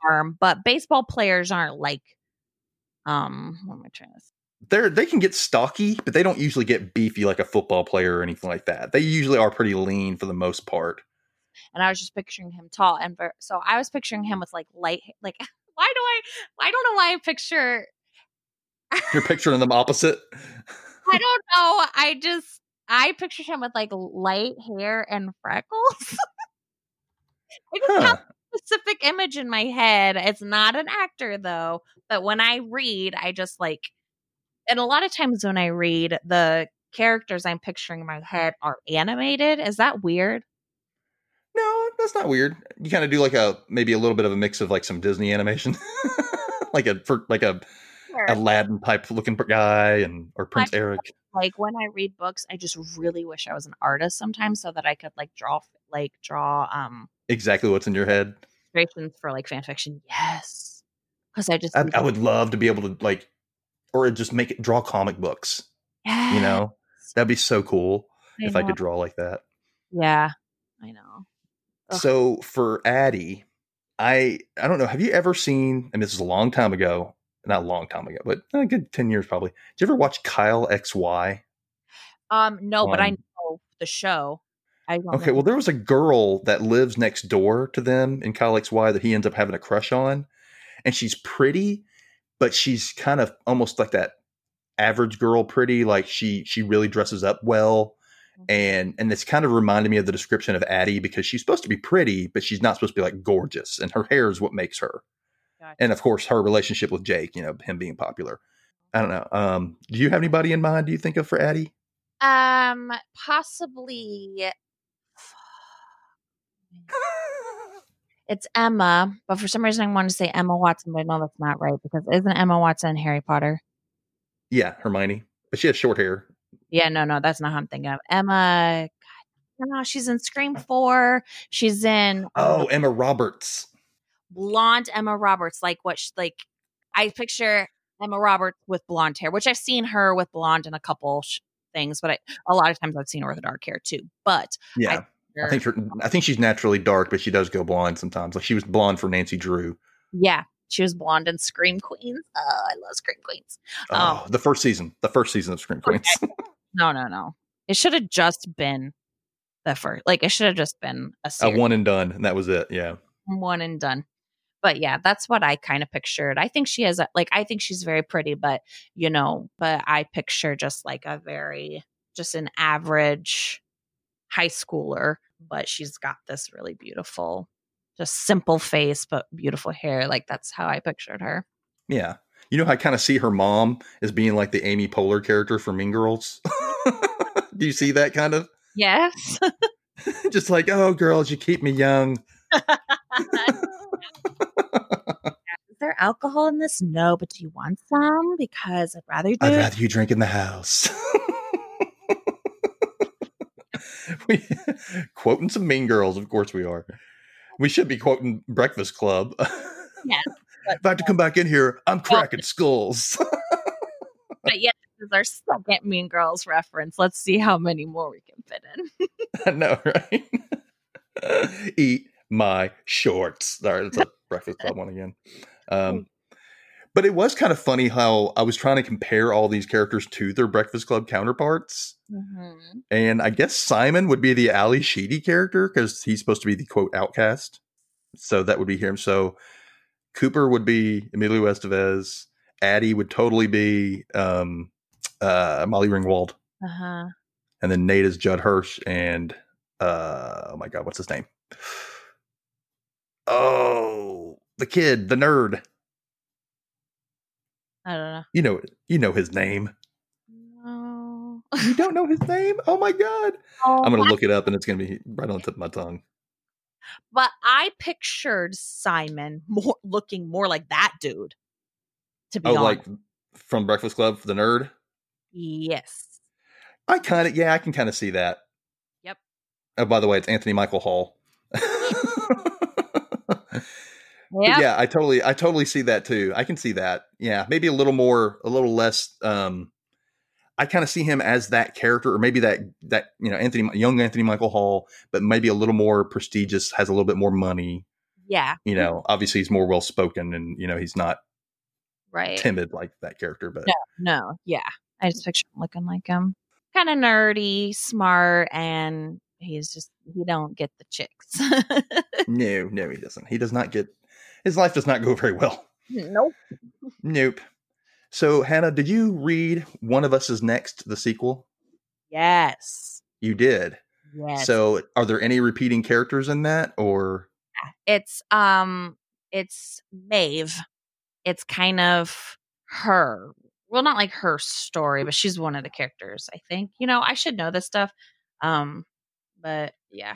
arm, 0.05 0.37
but 0.39 0.65
baseball 0.65 1.05
players 1.05 1.51
aren't 1.51 1.79
like. 1.79 2.03
Um, 3.07 3.59
what 3.65 3.77
am 3.77 3.83
I 3.87 3.89
trying 3.93 4.13
to 4.13 4.21
say? 4.21 4.33
they're 4.71 4.91
they 4.91 5.07
can 5.07 5.19
get 5.19 5.35
stocky, 5.35 5.99
but 6.05 6.15
they 6.15 6.23
don't 6.23 6.39
usually 6.39 6.65
get 6.65 6.95
beefy 6.95 7.25
like 7.25 7.39
a 7.39 7.45
football 7.45 7.85
player 7.85 8.19
or 8.19 8.23
anything 8.23 8.51
like 8.51 8.67
that. 8.67 8.93
They 8.93 9.01
usually 9.01 9.39
are 9.39 9.51
pretty 9.51 9.75
lean 9.75 10.17
for 10.17 10.27
the 10.27 10.35
most 10.35 10.67
part. 10.67 11.03
And 11.75 11.83
I 11.83 11.89
was 11.89 11.99
just 11.99 12.15
picturing 12.15 12.51
him 12.51 12.69
tall, 12.71 12.97
and 12.97 13.17
ver- 13.17 13.35
so 13.39 13.61
I 13.65 13.79
was 13.79 13.91
picturing 13.91 14.25
him 14.25 14.41
with 14.41 14.53
like 14.53 14.67
light, 14.75 15.03
like 15.23 15.37
why 15.75 15.93
do 15.95 16.01
I? 16.01 16.21
I 16.69 16.71
don't 16.71 16.85
know 16.85 16.97
why 16.97 17.13
I 17.13 17.17
picture 17.19 17.87
You're 19.13 19.23
picturing 19.23 19.61
them 19.61 19.73
opposite. 19.73 20.19
I 21.11 21.19
don't 21.19 21.45
know. 21.55 21.87
I 21.95 22.19
just 22.21 22.61
I 22.89 23.13
pictured 23.19 23.47
him 23.47 23.61
with 23.61 23.73
like 23.75 23.91
light 23.93 24.55
hair 24.67 25.07
and 25.09 25.31
freckles. 25.43 25.95
I 27.75 27.79
just 27.79 28.03
have 28.03 28.19
a 28.19 28.59
specific 28.59 29.05
image 29.05 29.37
in 29.37 29.49
my 29.49 29.65
head. 29.65 30.17
It's 30.17 30.43
not 30.43 30.75
an 30.77 30.87
actor 30.89 31.39
though, 31.39 31.83
but 32.09 32.23
when 32.23 32.41
I 32.41 32.61
read, 32.69 33.15
I 33.15 33.33
just 33.33 33.61
like 33.61 33.91
and 34.69 34.79
a 34.79 34.85
lot 34.85 35.03
of 35.03 35.15
times 35.15 35.45
when 35.45 35.57
I 35.57 35.67
read, 35.67 36.19
the 36.25 36.69
characters 36.95 37.47
I'm 37.47 37.59
picturing 37.59 38.01
in 38.01 38.07
my 38.07 38.21
head 38.23 38.55
are 38.63 38.79
animated. 38.89 39.61
Is 39.61 39.77
that 39.77 40.03
weird? 40.03 40.43
No, 41.57 41.89
that's 41.99 42.15
not 42.15 42.29
weird. 42.29 42.57
You 42.81 42.91
kind 42.91 43.05
of 43.05 43.11
do 43.11 43.21
like 43.21 43.35
a 43.35 43.59
maybe 43.69 43.93
a 43.93 43.99
little 43.99 44.17
bit 44.17 44.27
of 44.27 44.33
a 44.33 44.37
mix 44.37 44.61
of 44.61 44.71
like 44.71 44.85
some 44.85 45.01
Disney 45.01 45.33
animation, 45.33 45.77
like 46.73 46.87
a 46.87 47.01
for 47.01 47.25
like 47.29 47.43
a 47.43 47.61
Aladdin 48.29 48.81
type 48.81 49.11
looking 49.11 49.37
guy 49.37 49.99
and 49.99 50.33
or 50.37 50.47
Prince 50.47 50.73
Eric. 50.73 51.01
like 51.35 51.59
when 51.59 51.75
I 51.77 51.89
read 51.93 52.17
books, 52.17 52.47
I 52.51 52.57
just 52.57 52.77
really 52.97 53.25
wish 53.25 53.47
I 53.49 53.55
was 53.55 53.67
an 53.67 53.75
artist 53.81 54.19
sometimes 54.19 54.61
so 54.61 54.73
that 54.73 54.87
I 54.87 54.95
could 54.95 55.13
like 55.17 55.35
draw 55.37 55.61
like 55.93 56.13
draw 56.23 56.69
um 56.73 57.09
Exactly 57.29 57.71
what's 57.71 57.87
in 57.87 57.95
your 57.95 58.07
head. 58.07 58.35
illustrations 58.75 59.15
for 59.21 59.33
like 59.33 59.49
fan 59.49 59.63
fiction. 59.63 60.01
Yes. 60.09 60.83
Because 61.35 61.49
I 61.49 61.59
just 61.59 61.77
I, 61.77 61.85
I 61.95 62.01
would 62.01 62.17
love 62.17 62.51
to 62.51 62.57
be 62.57 62.67
able 62.69 62.83
to 62.83 62.97
like, 63.05 63.29
or 63.93 64.11
just 64.11 64.33
make 64.33 64.51
it 64.51 64.63
draw 64.63 64.81
comic 64.81 65.19
books. 65.19 65.65
You 66.05 66.41
know, 66.41 66.75
that'd 67.15 67.29
be 67.29 67.37
so 67.37 67.63
cool 67.63 68.07
if 68.39 68.57
I 68.57 68.63
could 68.63 68.77
draw 68.77 68.97
like 68.97 69.17
that. 69.17 69.41
Yeah, 69.91 70.31
I 70.83 70.91
know. 70.91 71.27
Ugh. 71.91 72.01
So 72.01 72.37
for 72.39 72.81
Addie, 72.85 73.45
I 73.99 74.39
I 74.61 74.69
don't 74.69 74.79
know. 74.79 74.87
Have 74.87 75.01
you 75.01 75.11
ever 75.11 75.35
seen? 75.35 75.91
And 75.93 76.03
this 76.03 76.13
is 76.15 76.21
a 76.21 76.25
long 76.25 76.51
time 76.51 76.73
ago, 76.73 77.15
not 77.47 77.63
a 77.63 77.67
long 77.67 77.89
time 77.89 78.07
ago, 78.07 78.19
but 78.25 78.41
a 78.53 78.67
good 78.67 78.93
ten 78.93 79.11
years 79.11 79.27
probably. 79.27 79.51
Did 79.51 79.81
you 79.81 79.87
ever 79.87 79.97
watch 79.97 80.23
Kyle 80.23 80.69
X 80.71 80.95
Y? 80.95 81.43
Um, 82.31 82.59
no, 82.63 82.87
but 82.87 83.01
I 83.01 83.11
know 83.11 83.61
the 83.81 83.87
show. 83.87 84.41
I 84.89 85.01
Okay, 85.13 85.27
know. 85.27 85.35
well, 85.35 85.43
there 85.43 85.57
was 85.57 85.69
a 85.69 85.73
girl 85.73 86.43
that 86.45 86.63
lives 86.63 86.97
next 86.97 87.23
door 87.29 87.69
to 87.69 87.81
them 87.81 88.23
in 88.23 88.33
Kyle 88.33 88.57
X 88.57 88.71
Y 88.73 88.93
that 88.93 89.03
he 89.03 89.15
ends 89.15 89.27
up 89.27 89.35
having 89.35 89.55
a 89.55 89.59
crush 89.59 89.93
on, 89.93 90.27
and 90.85 90.95
she's 90.95 91.15
pretty, 91.15 91.85
but 92.39 92.55
she's 92.55 92.93
kind 92.93 93.21
of 93.21 93.33
almost 93.47 93.79
like 93.79 93.91
that 93.93 94.13
average 94.79 95.19
girl 95.19 95.45
pretty. 95.45 95.85
Like 95.85 96.07
she 96.07 96.45
she 96.45 96.63
really 96.63 96.89
dresses 96.89 97.25
up 97.25 97.41
well, 97.43 97.97
and 98.49 98.95
and 98.99 99.13
it's 99.13 99.25
kind 99.25 99.45
of 99.45 99.53
reminded 99.53 99.89
me 99.91 99.97
of 99.97 100.07
the 100.07 100.13
description 100.13 100.55
of 100.55 100.63
Addie 100.65 100.99
because 100.99 101.27
she's 101.27 101.41
supposed 101.41 101.63
to 101.63 101.69
be 101.69 101.77
pretty, 101.77 102.27
but 102.27 102.43
she's 102.43 102.63
not 102.63 102.77
supposed 102.77 102.95
to 102.95 103.01
be 103.01 103.05
like 103.05 103.23
gorgeous, 103.23 103.79
and 103.79 103.91
her 103.93 104.05
hair 104.05 104.31
is 104.31 104.41
what 104.41 104.53
makes 104.53 104.79
her. 104.81 105.03
Gotcha. 105.61 105.77
And 105.79 105.93
of 105.93 106.03
course, 106.03 106.27
her 106.27 106.43
relationship 106.43 106.91
with 106.91 107.05
Jake, 107.05 107.35
you 107.35 107.43
know, 107.43 107.57
him 107.63 107.79
being 107.79 107.97
popular. 107.97 108.41
I 108.95 109.01
don't 109.01 109.11
know. 109.11 109.27
Um, 109.33 109.77
do 109.89 109.99
you 109.99 110.11
have 110.11 110.19
anybody 110.19 110.53
in 110.53 110.61
mind? 110.61 110.87
Do 110.87 110.93
you 110.93 110.99
think 110.99 111.17
of 111.17 111.27
for 111.27 111.41
Addie? 111.41 111.73
um, 112.21 112.93
possibly 113.15 114.51
it's 118.29 118.47
Emma, 118.55 119.15
but 119.27 119.39
for 119.39 119.49
some 119.49 119.65
reason 119.65 119.89
I 119.89 119.93
want 119.93 120.09
to 120.09 120.15
say 120.15 120.29
Emma 120.29 120.57
Watson, 120.57 120.93
but 120.93 121.01
I 121.01 121.03
know 121.05 121.21
that's 121.21 121.39
not 121.39 121.61
right 121.61 121.79
because 121.83 122.07
isn't 122.11 122.37
Emma 122.37 122.59
Watson 122.59 122.97
Harry 122.97 123.21
Potter? 123.21 123.61
Yeah, 124.51 124.75
Hermione, 124.81 125.25
but 125.51 125.59
she 125.59 125.67
has 125.67 125.77
short 125.77 125.99
hair. 125.99 126.27
Yeah, 126.71 126.89
no, 126.89 127.05
no, 127.05 127.21
that's 127.21 127.41
not 127.41 127.53
how 127.53 127.59
I'm 127.59 127.67
thinking 127.67 127.91
of. 127.91 128.01
Emma, 128.11 128.89
God, 129.61 129.69
no, 129.69 129.83
she's 129.85 130.09
in 130.09 130.19
Scream 130.19 130.55
Four. 130.57 131.25
She's 131.51 131.85
in 131.85 132.27
Oh, 132.37 132.67
Emma 132.67 132.89
Roberts. 132.91 133.67
blonde 134.31 134.89
Emma 134.95 135.17
Roberts, 135.17 135.63
like 135.63 135.79
what, 135.83 135.99
she, 135.99 136.11
like 136.17 136.35
I 136.95 137.09
picture 137.11 137.69
Emma 138.03 138.19
Roberts 138.19 138.59
with 138.67 138.87
blonde 138.87 139.17
hair, 139.19 139.31
which 139.31 139.47
I've 139.47 139.57
seen 139.57 139.85
her 139.85 140.15
with 140.15 140.31
blonde 140.33 140.67
in 140.67 140.75
a 140.75 140.81
couple 140.81 141.23
sh- 141.23 141.41
things, 141.75 142.01
but 142.01 142.11
I, 142.13 142.19
a 142.49 142.55
lot 142.55 142.71
of 142.71 142.79
times 142.81 142.97
I've 142.97 143.09
seen 143.09 143.23
her 143.23 143.29
with 143.35 143.43
dark 143.43 143.65
hair 143.65 143.81
too. 143.83 144.01
But 144.25 144.57
Yeah, 144.77 145.03
I, 145.43 145.49
think 145.49 145.63
her, 145.65 145.75
I 146.03 146.09
think 146.09 146.25
she's 146.25 146.39
naturally 146.39 146.79
dark, 146.79 147.11
but 147.11 147.21
she 147.21 147.31
does 147.31 147.49
go 147.49 147.65
blonde 147.65 147.99
sometimes. 147.99 148.35
Like 148.35 148.45
she 148.45 148.55
was 148.55 148.65
blonde 148.65 149.01
for 149.01 149.09
Nancy 149.09 149.37
Drew. 149.37 149.77
yeah, 150.13 150.45
she 150.69 150.83
was 150.83 150.95
blonde 150.95 151.27
in 151.29 151.39
Scream 151.39 151.81
Queens. 151.81 152.21
Oh, 152.37 152.61
I 152.71 152.75
love 152.75 152.93
Scream 152.95 153.17
Queens. 153.25 153.59
Oh, 153.91 154.23
um 154.25 154.31
the 154.31 154.39
first 154.39 154.61
season, 154.63 154.95
the 155.01 155.09
first 155.09 155.33
season 155.33 155.55
of 155.55 155.61
Scream 155.61 155.81
Queens. 155.81 156.07
No, 156.79 156.93
no, 156.93 157.09
no. 157.09 157.35
It 157.67 157.77
should 157.77 157.93
have 157.93 158.09
just 158.09 158.49
been 158.57 158.93
the 159.65 159.75
first. 159.75 160.03
Like 160.07 160.23
it 160.23 160.31
should 160.31 160.47
have 160.47 160.57
just 160.57 160.81
been 160.81 161.13
a 161.25 161.33
a 161.43 161.51
one 161.51 161.73
and 161.73 161.85
done, 161.85 162.13
and 162.13 162.25
that 162.25 162.35
was 162.35 162.49
it. 162.49 162.69
Yeah, 162.71 162.97
one 163.27 163.61
and 163.61 163.81
done. 163.81 164.05
But 164.63 164.79
yeah, 164.79 164.99
that's 165.03 165.29
what 165.29 165.45
I 165.45 165.57
kind 165.57 165.83
of 165.83 165.91
pictured. 165.91 166.39
I 166.39 166.49
think 166.49 166.67
she 166.67 166.83
has 166.83 166.99
a, 166.99 167.09
like 167.15 167.29
I 167.33 167.45
think 167.45 167.61
she's 167.61 167.83
very 167.83 168.03
pretty, 168.03 168.35
but 168.35 168.63
you 168.95 169.11
know, 169.11 169.51
but 169.59 169.83
I 169.87 170.05
picture 170.13 170.57
just 170.57 170.85
like 170.85 171.05
a 171.05 171.19
very 171.19 171.85
just 172.17 172.35
an 172.35 172.49
average 172.59 173.63
high 174.31 174.49
schooler, 174.49 175.17
but 175.41 175.69
she's 175.69 175.99
got 175.99 176.17
this 176.27 176.49
really 176.53 176.75
beautiful 176.75 177.49
just 177.99 178.27
simple 178.27 178.59
face 178.61 179.05
but 179.05 179.27
beautiful 179.35 179.73
hair. 179.73 180.07
Like 180.07 180.27
that's 180.29 180.53
how 180.53 180.69
I 180.69 180.81
pictured 180.81 181.21
her. 181.21 181.45
yeah. 181.89 182.17
You 182.51 182.57
know, 182.57 182.71
I 182.71 182.77
kind 182.77 182.95
of 182.95 183.01
see 183.03 183.19
her 183.19 183.31
mom 183.31 183.81
as 184.01 184.11
being 184.11 184.35
like 184.35 184.53
the 184.53 184.65
Amy 184.65 184.89
Poehler 184.89 185.23
character 185.23 185.59
from 185.59 185.77
Mean 185.77 185.91
Girls. 185.91 186.41
Do 187.57 187.67
you 187.67 187.73
see 187.73 187.93
that 187.93 188.15
kind 188.15 188.35
of? 188.35 188.49
Yes. 188.77 189.39
Just 190.31 190.51
like, 190.51 190.69
oh, 190.71 190.93
girls, 190.95 191.31
you 191.31 191.37
keep 191.37 191.63
me 191.63 191.71
young. 191.71 192.19
Is 195.69 195.77
there 195.81 195.97
alcohol 195.99 196.49
in 196.49 196.59
this? 196.59 196.81
No, 196.81 197.17
but 197.17 197.31
do 197.31 197.43
you 197.43 197.51
want 197.55 197.81
some? 197.89 198.37
Because 198.39 198.97
I'd 198.97 199.03
rather 199.09 199.31
do 199.31 199.37
I'd 199.41 199.55
it. 199.55 199.57
rather 199.57 199.77
you 199.77 199.89
drink 199.89 200.11
in 200.11 200.19
the 200.19 200.27
house. 200.27 200.89
we 204.29 204.45
quoting 205.15 205.49
some 205.49 205.67
mean 205.67 205.87
girls, 205.87 206.17
of 206.17 206.29
course 206.29 206.53
we 206.53 206.65
are. 206.65 206.87
We 207.59 207.69
should 207.69 207.89
be 207.89 207.97
quoting 207.97 208.43
Breakfast 208.49 208.97
Club. 208.97 209.35
Yes, 210.05 210.23
if 210.69 210.87
I 210.87 210.91
have 210.91 210.99
to 210.99 211.05
come 211.05 211.17
back 211.17 211.37
in 211.37 211.47
here, 211.47 211.81
I'm 211.87 212.01
cracking 212.01 212.43
skulls. 212.43 213.17
but 214.45 214.61
yeah, 214.61 214.71
is 215.01 215.11
our 215.13 215.25
second 215.25 215.85
Mean 215.85 216.09
Girls 216.09 216.47
reference. 216.47 216.99
Let's 216.99 217.19
see 217.19 217.39
how 217.39 217.59
many 217.59 217.87
more 217.87 218.11
we 218.11 218.21
can 218.21 218.43
fit 218.47 218.63
in. 218.77 219.09
I 219.47 219.51
know, 219.51 219.81
right? 219.85 221.73
Eat 221.77 222.07
my 222.31 222.71
shorts. 222.85 223.59
Right, 223.63 223.85
it's 223.85 223.99
a 223.99 224.07
Breakfast 224.31 224.59
Club 224.59 224.77
one 224.77 224.89
again. 224.89 225.15
Um, 225.71 226.07
but 226.95 227.05
it 227.05 227.15
was 227.15 227.35
kind 227.35 227.53
of 227.53 227.59
funny 227.59 227.89
how 227.89 228.33
I 228.37 228.43
was 228.43 228.57
trying 228.57 228.77
to 228.77 228.83
compare 228.83 229.33
all 229.33 229.49
these 229.49 229.67
characters 229.67 230.07
to 230.07 230.33
their 230.33 230.49
Breakfast 230.49 230.87
Club 230.87 231.07
counterparts. 231.07 231.97
Mhm. 232.11 232.57
And 232.91 233.23
I 233.23 233.31
guess 233.31 233.55
Simon 233.55 234.09
would 234.09 234.21
be 234.21 234.35
the 234.35 234.51
Ally 234.51 234.81
Sheedy 234.81 235.21
character 235.21 235.69
because 235.69 236.03
he's 236.03 236.19
supposed 236.19 236.43
to 236.43 236.47
be 236.49 236.55
the 236.55 236.67
quote 236.67 236.95
outcast. 236.95 237.61
So 238.17 238.43
that 238.43 238.59
would 238.59 238.69
be 238.69 238.79
him. 238.79 238.97
So 238.97 239.37
Cooper 240.15 240.49
would 240.49 240.65
be 240.65 241.09
Emilio 241.15 241.43
Estevez. 241.43 242.25
Addie 242.63 242.95
would 242.95 243.11
totally 243.11 243.47
be 243.47 244.05
um, 244.15 244.71
uh, 245.21 245.65
Molly 245.69 245.89
Ringwald. 245.89 246.33
Uh-huh. 246.65 247.07
And 247.63 247.73
then 247.73 247.87
Nate 247.87 248.05
is 248.05 248.17
Judd 248.17 248.41
Hirsch. 248.41 248.79
And 248.87 249.35
uh, 249.81 250.51
oh 250.53 250.57
my 250.57 250.69
God, 250.69 250.85
what's 250.85 250.99
his 250.99 251.11
name? 251.11 251.27
Oh, 253.27 254.39
the 254.59 254.67
kid, 254.67 255.09
the 255.09 255.15
nerd. 255.17 255.63
I 257.85 257.93
don't 257.95 258.13
know. 258.13 258.23
You 258.33 258.43
know, 258.43 258.61
you 258.89 258.99
know 258.99 259.13
his 259.13 259.33
name. 259.33 259.71
No. 260.65 261.43
You 261.63 261.75
don't 261.75 261.95
know 261.95 262.07
his 262.07 262.21
name? 262.29 262.57
Oh 262.67 262.77
my 262.77 262.93
God. 262.93 263.35
Oh, 263.65 263.83
I'm 263.85 263.91
going 263.91 263.97
to 263.97 264.05
my- 264.05 264.11
look 264.11 264.23
it 264.23 264.31
up 264.31 264.47
and 264.47 264.55
it's 264.55 264.67
going 264.67 264.79
to 264.79 264.85
be 264.87 265.01
right 265.07 265.29
on 265.29 265.37
the 265.39 265.43
tip 265.43 265.55
of 265.55 265.59
my 265.59 265.69
tongue. 265.69 266.03
But 267.13 267.31
I 267.43 267.71
pictured 267.79 268.55
Simon 268.55 269.43
more 269.47 269.77
looking 269.85 270.29
more 270.29 270.49
like 270.49 270.69
that 270.71 270.95
dude. 271.01 271.35
To 272.33 272.41
be 272.41 272.49
Oh, 272.49 272.57
honest. 272.57 272.87
like 272.89 272.99
from 273.35 273.67
Breakfast 273.67 273.97
Club, 273.97 274.21
the 274.23 274.35
nerd. 274.35 274.71
Yes. 275.33 276.07
I 276.87 276.99
kind 276.99 277.29
of, 277.29 277.37
yeah, 277.37 277.53
I 277.53 277.59
can 277.59 277.73
kind 277.73 277.89
of 277.89 277.95
see 277.95 278.11
that. 278.11 278.39
Yep. 279.03 279.19
Oh, 279.79 279.85
by 279.85 280.01
the 280.01 280.09
way, 280.09 280.19
it's 280.19 280.29
Anthony 280.29 280.53
Michael 280.53 280.81
Hall. 280.81 281.17
Yeah. 284.31 284.61
yeah, 284.61 284.75
I 284.79 284.85
totally, 284.85 285.25
I 285.25 285.33
totally 285.33 285.65
see 285.65 285.81
that 285.83 286.05
too. 286.05 286.33
I 286.37 286.45
can 286.45 286.59
see 286.59 286.73
that. 286.73 287.05
Yeah, 287.19 287.47
maybe 287.49 287.67
a 287.67 287.73
little 287.73 287.95
more, 287.95 288.39
a 288.45 288.51
little 288.51 288.75
less. 288.75 289.17
um 289.23 289.73
I 290.59 290.67
kind 290.67 290.83
of 290.83 290.91
see 290.91 291.03
him 291.03 291.21
as 291.23 291.49
that 291.49 291.75
character, 291.75 292.13
or 292.13 292.19
maybe 292.19 292.41
that 292.41 292.59
that 292.83 293.07
you 293.21 293.31
know 293.31 293.39
Anthony, 293.39 293.71
young 293.79 294.01
Anthony 294.03 294.23
Michael 294.25 294.51
Hall, 294.51 294.87
but 295.13 295.23
maybe 295.23 295.49
a 295.49 295.55
little 295.55 295.75
more 295.75 296.05
prestigious, 296.05 296.73
has 296.73 296.91
a 296.91 296.93
little 296.93 297.07
bit 297.07 297.17
more 297.17 297.31
money. 297.31 297.87
Yeah. 298.27 298.57
You 298.67 298.75
know, 298.75 299.03
obviously 299.07 299.41
he's 299.41 299.51
more 299.51 299.67
well 299.67 299.81
spoken, 299.81 300.35
and 300.35 300.57
you 300.61 300.67
know 300.67 300.77
he's 300.77 300.95
not 300.97 301.19
Right. 302.11 302.37
timid 302.39 302.73
like 302.75 302.91
that 303.01 303.19
character. 303.19 303.51
But 303.51 303.65
No, 303.67 303.75
no, 303.99 304.33
yeah. 304.45 304.69
I 305.01 305.11
just 305.11 305.25
picture 305.25 305.47
him 305.55 305.61
looking 305.61 305.87
like 305.87 306.07
him. 306.07 306.35
Kind 306.75 306.89
of 306.89 306.99
nerdy, 306.99 307.75
smart, 307.75 308.49
and 308.53 309.21
he's 309.39 309.73
just 309.73 309.91
he 310.13 310.25
don't 310.25 310.57
get 310.57 310.71
the 310.79 310.85
chicks. 310.91 311.41
no, 312.29 312.69
no, 312.69 312.91
he 312.91 312.97
doesn't. 312.97 313.29
He 313.29 313.39
does 313.39 313.53
not 313.53 313.71
get 313.71 313.89
his 314.45 314.57
life 314.57 314.75
does 314.75 314.87
not 314.87 315.03
go 315.03 315.15
very 315.15 315.33
well. 315.33 315.67
nope. 315.91 316.35
Nope. 317.03 317.41
So, 318.11 318.43
Hannah, 318.43 318.71
did 318.71 318.89
you 318.89 319.13
read 319.13 319.67
One 319.81 320.05
of 320.05 320.15
Us 320.15 320.31
is 320.31 320.43
Next, 320.43 320.89
the 320.89 320.97
sequel? 320.97 321.47
Yes. 322.11 323.03
You 323.21 323.35
did. 323.35 323.77
Yes. 324.15 324.47
So, 324.47 324.81
are 324.97 325.05
there 325.05 325.21
any 325.21 325.41
repeating 325.41 325.83
characters 325.83 326.29
in 326.29 326.43
that, 326.43 326.73
or 326.79 327.29
it's 327.87 328.23
um 328.31 328.97
it's 329.33 329.83
Maeve. 329.93 330.55
It's 331.25 331.45
kind 331.45 331.81
of 331.81 332.39
her. 332.71 333.33
Well, 333.69 333.83
not 333.83 333.97
like 333.97 334.11
her 334.13 334.39
story, 334.39 335.05
but 335.05 335.15
she's 335.15 335.39
one 335.39 335.55
of 335.57 335.63
the 335.65 335.71
characters, 335.71 336.29
I 336.35 336.39
think. 336.49 336.71
You 336.79 336.87
know, 336.87 337.01
I 337.01 337.15
should 337.15 337.37
know 337.37 337.51
this 337.51 337.67
stuff. 337.67 337.93
Um, 338.43 338.85
but 339.43 339.75
yeah. 339.91 340.15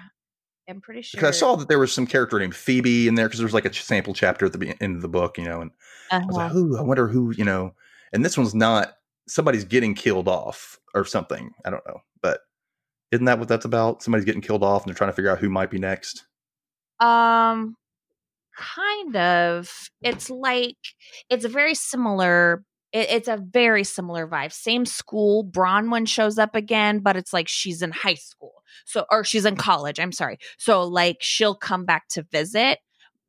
I'm 0.68 0.80
pretty 0.80 1.02
sure. 1.02 1.18
because 1.20 1.36
I 1.36 1.38
saw 1.38 1.56
that 1.56 1.68
there 1.68 1.78
was 1.80 1.92
some 1.92 2.06
character 2.06 2.38
named 2.38 2.54
Phoebe 2.54 3.08
in 3.08 3.16
there 3.16 3.26
because 3.26 3.38
there 3.40 3.46
was 3.46 3.52
like 3.52 3.64
a 3.64 3.74
sample 3.74 4.14
chapter 4.14 4.46
at 4.46 4.52
the 4.52 4.74
end 4.80 4.94
of 4.96 5.02
the 5.02 5.08
book, 5.08 5.36
you 5.36 5.44
know, 5.44 5.60
and 5.60 5.70
I 6.10 6.18
was 6.18 6.36
Uh-huh. 6.36 6.44
like, 6.44 6.52
"Who? 6.52 6.78
I 6.78 6.82
wonder 6.82 7.08
who?" 7.08 7.32
You 7.36 7.44
know, 7.44 7.74
and 8.12 8.24
this 8.24 8.38
one's 8.38 8.54
not. 8.54 8.92
Somebody's 9.26 9.64
getting 9.64 9.94
killed 9.94 10.28
off 10.28 10.78
or 10.94 11.04
something. 11.04 11.50
I 11.64 11.70
don't 11.70 11.84
know, 11.86 11.98
but 12.22 12.40
isn't 13.10 13.24
that 13.26 13.40
what 13.40 13.48
that's 13.48 13.64
about? 13.64 14.02
Somebody's 14.04 14.24
getting 14.24 14.40
killed 14.40 14.62
off, 14.62 14.82
and 14.84 14.88
they're 14.88 14.96
trying 14.96 15.10
to 15.10 15.14
figure 15.16 15.30
out 15.32 15.40
who 15.40 15.50
might 15.50 15.70
be 15.70 15.78
next. 15.78 16.24
Um, 17.00 17.76
kind 18.56 19.16
of. 19.16 19.90
It's 20.00 20.30
like 20.30 20.76
it's 21.28 21.44
very 21.44 21.74
similar. 21.74 22.62
It, 22.92 23.10
it's 23.10 23.28
a 23.28 23.36
very 23.36 23.84
similar 23.84 24.26
vibe. 24.26 24.52
Same 24.52 24.86
school. 24.86 25.44
Bronwyn 25.44 26.06
shows 26.06 26.38
up 26.38 26.54
again, 26.54 27.00
but 27.00 27.16
it's 27.16 27.32
like 27.32 27.48
she's 27.48 27.82
in 27.82 27.90
high 27.90 28.14
school. 28.14 28.62
So, 28.84 29.04
or 29.10 29.24
she's 29.24 29.44
in 29.44 29.56
college. 29.56 29.98
I'm 30.00 30.12
sorry. 30.12 30.38
So, 30.58 30.82
like, 30.84 31.18
she'll 31.20 31.54
come 31.54 31.84
back 31.84 32.08
to 32.10 32.22
visit. 32.30 32.78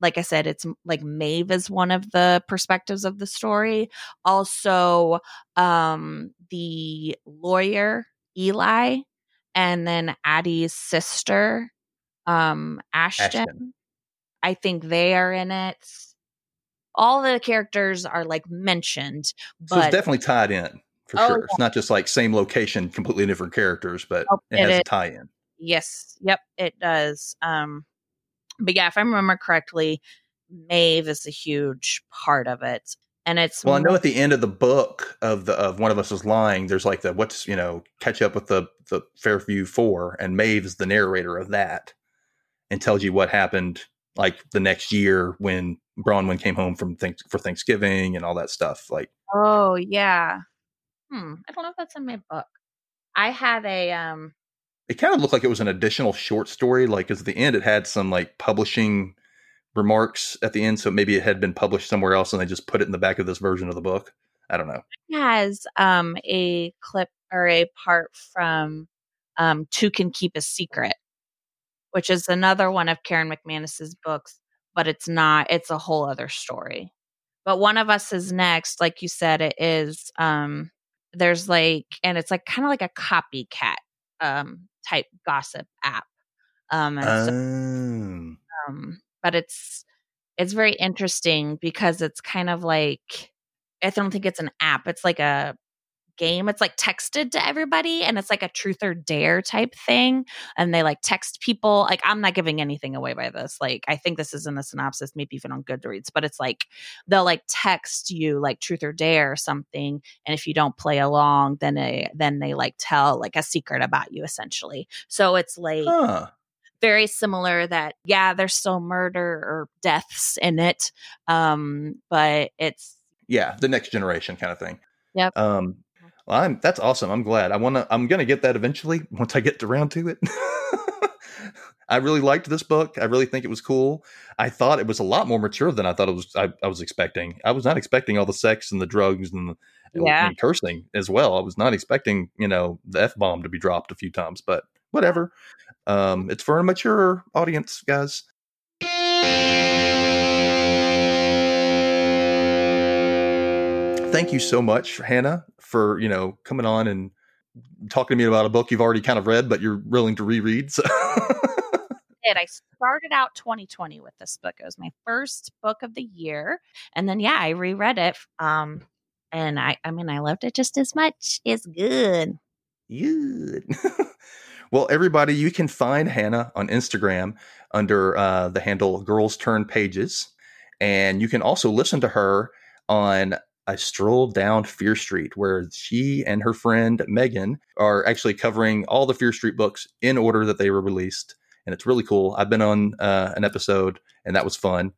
Like 0.01 0.17
I 0.17 0.21
said, 0.21 0.47
it's 0.47 0.65
like 0.83 1.01
Maeve 1.01 1.51
is 1.51 1.69
one 1.69 1.91
of 1.91 2.11
the 2.11 2.43
perspectives 2.47 3.05
of 3.05 3.19
the 3.19 3.27
story. 3.27 3.89
Also, 4.25 5.19
um, 5.55 6.31
the 6.49 7.17
lawyer 7.25 8.05
Eli, 8.37 8.97
and 9.55 9.87
then 9.87 10.15
Addie's 10.25 10.73
sister, 10.73 11.71
um, 12.25 12.81
Ashton. 12.93 13.41
Ashton. 13.41 13.73
I 14.41 14.55
think 14.55 14.83
they 14.83 15.15
are 15.15 15.31
in 15.31 15.51
it. 15.51 15.77
All 16.95 17.21
the 17.21 17.39
characters 17.39 18.05
are 18.05 18.25
like 18.25 18.43
mentioned, 18.49 19.25
So 19.65 19.75
but 19.75 19.85
it's 19.85 19.95
definitely 19.95 20.19
tied 20.19 20.51
in 20.51 20.81
for 21.07 21.19
Oh, 21.19 21.27
sure. 21.27 21.43
It's 21.45 21.57
not 21.59 21.73
just 21.73 21.89
like 21.89 22.07
same 22.07 22.33
location, 22.33 22.89
completely 22.89 23.25
different 23.25 23.53
characters, 23.53 24.05
but 24.05 24.27
Oh, 24.31 24.39
it 24.51 24.57
it 24.57 24.59
has 24.61 24.71
is. 24.75 24.79
a 24.79 24.83
tie 24.83 25.07
in. 25.07 25.29
yes, 25.59 26.17
yep, 26.21 26.39
it 26.57 26.77
does. 26.79 27.35
Um, 27.41 27.85
but 28.59 28.75
yeah, 28.75 28.87
if 28.87 28.97
I 28.97 29.01
remember 29.01 29.37
correctly, 29.37 30.01
Maeve 30.69 31.07
is 31.07 31.25
a 31.25 31.31
huge 31.31 32.03
part 32.25 32.47
of 32.47 32.61
it, 32.61 32.95
and 33.25 33.39
it's 33.39 33.63
Well, 33.65 33.75
I 33.75 33.79
know 33.79 33.95
at 33.95 34.03
the 34.03 34.15
end 34.15 34.33
of 34.33 34.41
the 34.41 34.47
book 34.47 35.17
of 35.21 35.45
the 35.45 35.53
of 35.53 35.79
one 35.79 35.89
of 35.91 35.97
us 35.97 36.11
is 36.11 36.25
lying. 36.25 36.67
There's 36.67 36.85
like 36.85 37.01
the 37.01 37.13
what's 37.13 37.47
you 37.47 37.55
know 37.55 37.83
catch 37.99 38.21
up 38.21 38.35
with 38.35 38.47
the 38.47 38.67
the 38.89 39.01
Fairview 39.17 39.65
Four, 39.65 40.15
and 40.19 40.37
Maeve 40.37 40.65
is 40.65 40.75
the 40.75 40.85
narrator 40.85 41.37
of 41.37 41.49
that, 41.49 41.93
and 42.69 42.81
tells 42.81 43.03
you 43.03 43.13
what 43.13 43.29
happened 43.29 43.81
like 44.15 44.43
the 44.51 44.59
next 44.59 44.91
year 44.91 45.35
when 45.39 45.77
Bronwyn 45.99 46.39
came 46.39 46.55
home 46.55 46.75
from 46.75 46.95
thanks 46.95 47.21
for 47.29 47.37
Thanksgiving 47.37 48.15
and 48.15 48.25
all 48.25 48.33
that 48.35 48.49
stuff. 48.49 48.89
Like 48.89 49.11
Oh 49.33 49.75
yeah. 49.75 50.39
Hmm. 51.11 51.35
I 51.47 51.51
don't 51.51 51.63
know 51.63 51.69
if 51.69 51.75
that's 51.77 51.95
in 51.95 52.05
my 52.05 52.19
book. 52.29 52.45
I 53.15 53.29
have 53.29 53.65
a 53.65 53.91
um. 53.91 54.33
it 54.89 54.95
kind 54.95 55.13
of 55.13 55.21
looked 55.21 55.33
like 55.33 55.43
it 55.43 55.49
was 55.49 55.59
an 55.61 55.67
additional 55.67 56.13
short 56.13 56.47
story. 56.49 56.87
Like 56.87 57.07
'cause 57.07 57.19
at 57.21 57.25
the 57.25 57.37
end, 57.37 57.55
it 57.55 57.63
had 57.63 57.85
some 57.87 58.09
like 58.09 58.37
publishing 58.37 59.15
remarks 59.75 60.37
at 60.43 60.53
the 60.53 60.63
end, 60.63 60.79
so 60.79 60.91
maybe 60.91 61.15
it 61.15 61.23
had 61.23 61.39
been 61.39 61.53
published 61.53 61.89
somewhere 61.89 62.13
else, 62.13 62.33
and 62.33 62.41
they 62.41 62.45
just 62.45 62.67
put 62.67 62.81
it 62.81 62.85
in 62.85 62.91
the 62.91 62.97
back 62.97 63.19
of 63.19 63.25
this 63.25 63.37
version 63.39 63.69
of 63.69 63.75
the 63.75 63.81
book. 63.81 64.13
I 64.49 64.57
don't 64.57 64.67
know. 64.67 64.81
has 65.13 65.65
um 65.77 66.17
a 66.25 66.73
clip 66.81 67.09
or 67.31 67.47
a 67.47 67.65
part 67.85 68.11
from 68.33 68.87
um 69.37 69.67
Two 69.71 69.91
Can 69.91 70.11
Keep 70.11 70.33
a 70.35 70.41
Secret, 70.41 70.95
which 71.91 72.09
is 72.09 72.27
another 72.29 72.71
one 72.71 72.89
of 72.89 73.03
Karen 73.03 73.29
McManus's 73.31 73.95
books, 74.03 74.39
but 74.75 74.87
it's 74.87 75.07
not, 75.07 75.47
it's 75.49 75.69
a 75.69 75.77
whole 75.77 76.05
other 76.05 76.29
story. 76.29 76.93
But 77.45 77.59
one 77.59 77.77
of 77.77 77.89
us 77.89 78.13
is 78.13 78.31
next, 78.31 78.79
like 78.81 79.01
you 79.01 79.07
said, 79.09 79.41
it 79.41 79.55
is 79.57 80.11
um 80.19 80.71
there's 81.13 81.47
like 81.49 81.85
and 82.03 82.17
it's 82.17 82.31
like 82.31 82.45
kind 82.45 82.65
of 82.65 82.69
like 82.69 82.81
a 82.81 82.89
copycat 82.89 83.75
um 84.21 84.67
type 84.87 85.05
gossip 85.25 85.67
app. 85.83 86.05
Um 86.71 86.99
so 87.15 87.31
Um, 88.67 88.67
um, 88.67 89.01
but 89.21 89.35
it's 89.35 89.85
it's 90.37 90.53
very 90.53 90.73
interesting 90.73 91.57
because 91.61 92.01
it's 92.01 92.21
kind 92.21 92.49
of 92.49 92.63
like 92.63 93.31
I 93.83 93.89
don't 93.91 94.11
think 94.11 94.25
it's 94.25 94.39
an 94.39 94.51
app. 94.61 94.87
It's 94.87 95.03
like 95.05 95.19
a 95.19 95.55
game. 96.17 96.49
It's 96.49 96.61
like 96.61 96.77
texted 96.77 97.31
to 97.31 97.45
everybody, 97.45 98.03
and 98.03 98.17
it's 98.17 98.29
like 98.29 98.43
a 98.43 98.49
truth 98.49 98.83
or 98.83 98.93
dare 98.93 99.41
type 99.41 99.75
thing. 99.75 100.25
And 100.57 100.73
they 100.73 100.83
like 100.83 100.99
text 101.01 101.41
people. 101.41 101.87
Like 101.89 102.01
I'm 102.03 102.21
not 102.21 102.33
giving 102.33 102.61
anything 102.61 102.95
away 102.95 103.13
by 103.13 103.29
this. 103.29 103.57
Like 103.61 103.83
I 103.87 103.95
think 103.95 104.17
this 104.17 104.33
is 104.33 104.45
in 104.45 104.55
the 104.55 104.63
synopsis, 104.63 105.13
maybe 105.15 105.35
even 105.35 105.51
on 105.51 105.63
Goodreads. 105.63 106.09
But 106.13 106.23
it's 106.23 106.39
like 106.39 106.65
they'll 107.07 107.23
like 107.23 107.43
text 107.47 108.09
you 108.09 108.39
like 108.39 108.59
truth 108.59 108.83
or 108.83 108.93
dare 108.93 109.31
or 109.31 109.35
something, 109.35 110.01
and 110.25 110.33
if 110.33 110.47
you 110.47 110.53
don't 110.53 110.77
play 110.77 110.99
along, 110.99 111.57
then 111.59 111.75
they 111.75 112.09
then 112.13 112.39
they 112.39 112.53
like 112.53 112.75
tell 112.77 113.19
like 113.19 113.35
a 113.35 113.43
secret 113.43 113.81
about 113.81 114.11
you 114.11 114.23
essentially. 114.23 114.87
So 115.07 115.35
it's 115.35 115.57
like 115.57 115.85
huh. 115.85 116.27
very 116.81 117.07
similar 117.07 117.67
that 117.67 117.95
yeah 118.05 118.33
there's 118.33 118.53
still 118.53 118.79
murder 118.79 119.21
or 119.21 119.69
deaths 119.81 120.37
in 120.41 120.59
it 120.59 120.91
um 121.27 121.95
but 122.09 122.51
it's 122.57 122.97
yeah 123.27 123.55
the 123.61 123.67
next 123.67 123.91
generation 123.91 124.35
kind 124.35 124.51
of 124.51 124.59
thing 124.59 124.79
Yep. 125.15 125.37
um 125.37 125.77
well, 126.25 126.41
I'm 126.41 126.59
that's 126.61 126.79
awesome. 126.79 127.11
I'm 127.11 127.23
glad. 127.23 127.51
I 127.51 127.57
want 127.57 127.75
to 127.75 127.87
I'm 127.91 128.07
going 128.07 128.19
to 128.19 128.25
get 128.25 128.41
that 128.43 128.55
eventually 128.55 129.01
once 129.11 129.35
I 129.35 129.39
get 129.41 129.61
around 129.63 129.89
to 129.91 130.07
it. 130.09 130.19
I 131.89 131.97
really 131.97 132.21
liked 132.21 132.49
this 132.49 132.63
book. 132.63 132.97
I 132.99 133.03
really 133.05 133.25
think 133.25 133.43
it 133.43 133.49
was 133.49 133.59
cool. 133.61 134.05
I 134.39 134.49
thought 134.49 134.79
it 134.79 134.87
was 134.87 134.99
a 134.99 135.03
lot 135.03 135.27
more 135.27 135.37
mature 135.37 135.71
than 135.71 135.85
I 135.85 135.93
thought 135.93 136.09
it 136.09 136.15
was 136.15 136.33
I, 136.35 136.49
I 136.63 136.67
was 136.67 136.81
expecting. 136.81 137.39
I 137.43 137.51
was 137.51 137.65
not 137.65 137.77
expecting 137.77 138.17
all 138.17 138.25
the 138.25 138.33
sex 138.33 138.71
and 138.71 138.81
the 138.81 138.85
drugs 138.87 139.31
and 139.33 139.49
the 139.49 139.55
Yeah. 139.93 140.27
and 140.27 140.37
cursing 140.37 140.85
as 140.93 141.09
well. 141.09 141.37
I 141.37 141.41
was 141.41 141.57
not 141.57 141.73
expecting, 141.73 142.29
you 142.37 142.47
know, 142.47 142.79
the 142.85 143.03
F 143.03 143.15
bomb 143.15 143.43
to 143.43 143.49
be 143.49 143.59
dropped 143.59 143.91
a 143.91 143.95
few 143.95 144.11
times, 144.11 144.41
but 144.41 144.63
whatever. 144.91 145.33
Um 145.85 146.29
it's 146.31 146.43
for 146.43 146.57
a 146.57 146.63
mature 146.63 147.25
audience, 147.35 147.83
guys. 147.85 148.23
Thank 154.11 154.31
you 154.31 154.39
so 154.39 154.61
much, 154.61 154.97
Hannah, 154.97 155.43
for, 155.73 155.99
you 155.99 156.07
know, 156.07 156.37
coming 156.43 156.67
on 156.67 156.87
and 156.87 157.09
talking 157.89 158.15
to 158.15 158.23
me 158.23 158.27
about 158.27 158.45
a 158.45 158.49
book 158.49 158.69
you've 158.69 158.81
already 158.81 159.01
kind 159.01 159.17
of 159.17 159.25
read, 159.25 159.49
but 159.49 159.59
you're 159.59 159.81
willing 159.85 160.15
to 160.17 160.23
reread. 160.23 160.71
So 160.71 160.83
did. 162.23 162.37
I 162.37 162.45
started 162.75 163.11
out 163.11 163.35
2020 163.35 163.99
with 163.99 164.13
this 164.19 164.37
book. 164.41 164.55
It 164.59 164.65
was 164.65 164.77
my 164.77 164.91
first 165.05 165.51
book 165.61 165.83
of 165.83 165.95
the 165.95 166.03
year, 166.03 166.59
and 166.95 167.07
then 167.07 167.19
yeah, 167.19 167.37
I 167.37 167.49
reread 167.49 167.97
it. 167.97 168.17
Um, 168.39 168.81
and 169.31 169.59
I, 169.59 169.77
I 169.83 169.91
mean, 169.91 170.09
I 170.09 170.19
loved 170.19 170.43
it 170.43 170.53
just 170.53 170.77
as 170.77 170.93
much. 170.95 171.41
It's 171.43 171.65
good. 171.65 172.37
Good. 172.89 173.65
well, 174.71 174.87
everybody, 174.89 175.35
you 175.35 175.51
can 175.51 175.67
find 175.67 176.07
Hannah 176.07 176.51
on 176.55 176.67
Instagram 176.67 177.35
under 177.73 178.15
uh, 178.15 178.49
the 178.49 178.59
handle 178.59 179.01
Girls 179.01 179.35
Turn 179.35 179.65
Pages. 179.65 180.29
And 180.79 181.21
you 181.21 181.27
can 181.27 181.41
also 181.41 181.71
listen 181.71 182.01
to 182.01 182.09
her 182.09 182.51
on 182.87 183.35
a 183.67 183.77
stroll 183.77 184.27
down 184.27 184.63
Fear 184.63 184.95
Street, 184.95 185.37
where 185.37 185.67
she 185.71 186.23
and 186.25 186.43
her 186.43 186.53
friend 186.53 187.03
Megan 187.07 187.57
are 187.77 188.05
actually 188.05 188.33
covering 188.33 188.85
all 188.87 189.05
the 189.05 189.13
Fear 189.13 189.31
Street 189.31 189.55
books 189.55 189.87
in 190.01 190.17
order 190.17 190.45
that 190.45 190.57
they 190.57 190.69
were 190.69 190.81
released. 190.81 191.35
And 191.65 191.73
it's 191.73 191.85
really 191.85 192.03
cool. 192.03 192.35
I've 192.37 192.49
been 192.49 192.61
on 192.61 192.93
uh, 192.99 193.33
an 193.35 193.45
episode, 193.45 193.99
and 194.25 194.35
that 194.35 194.43
was 194.43 194.55
fun. 194.55 194.91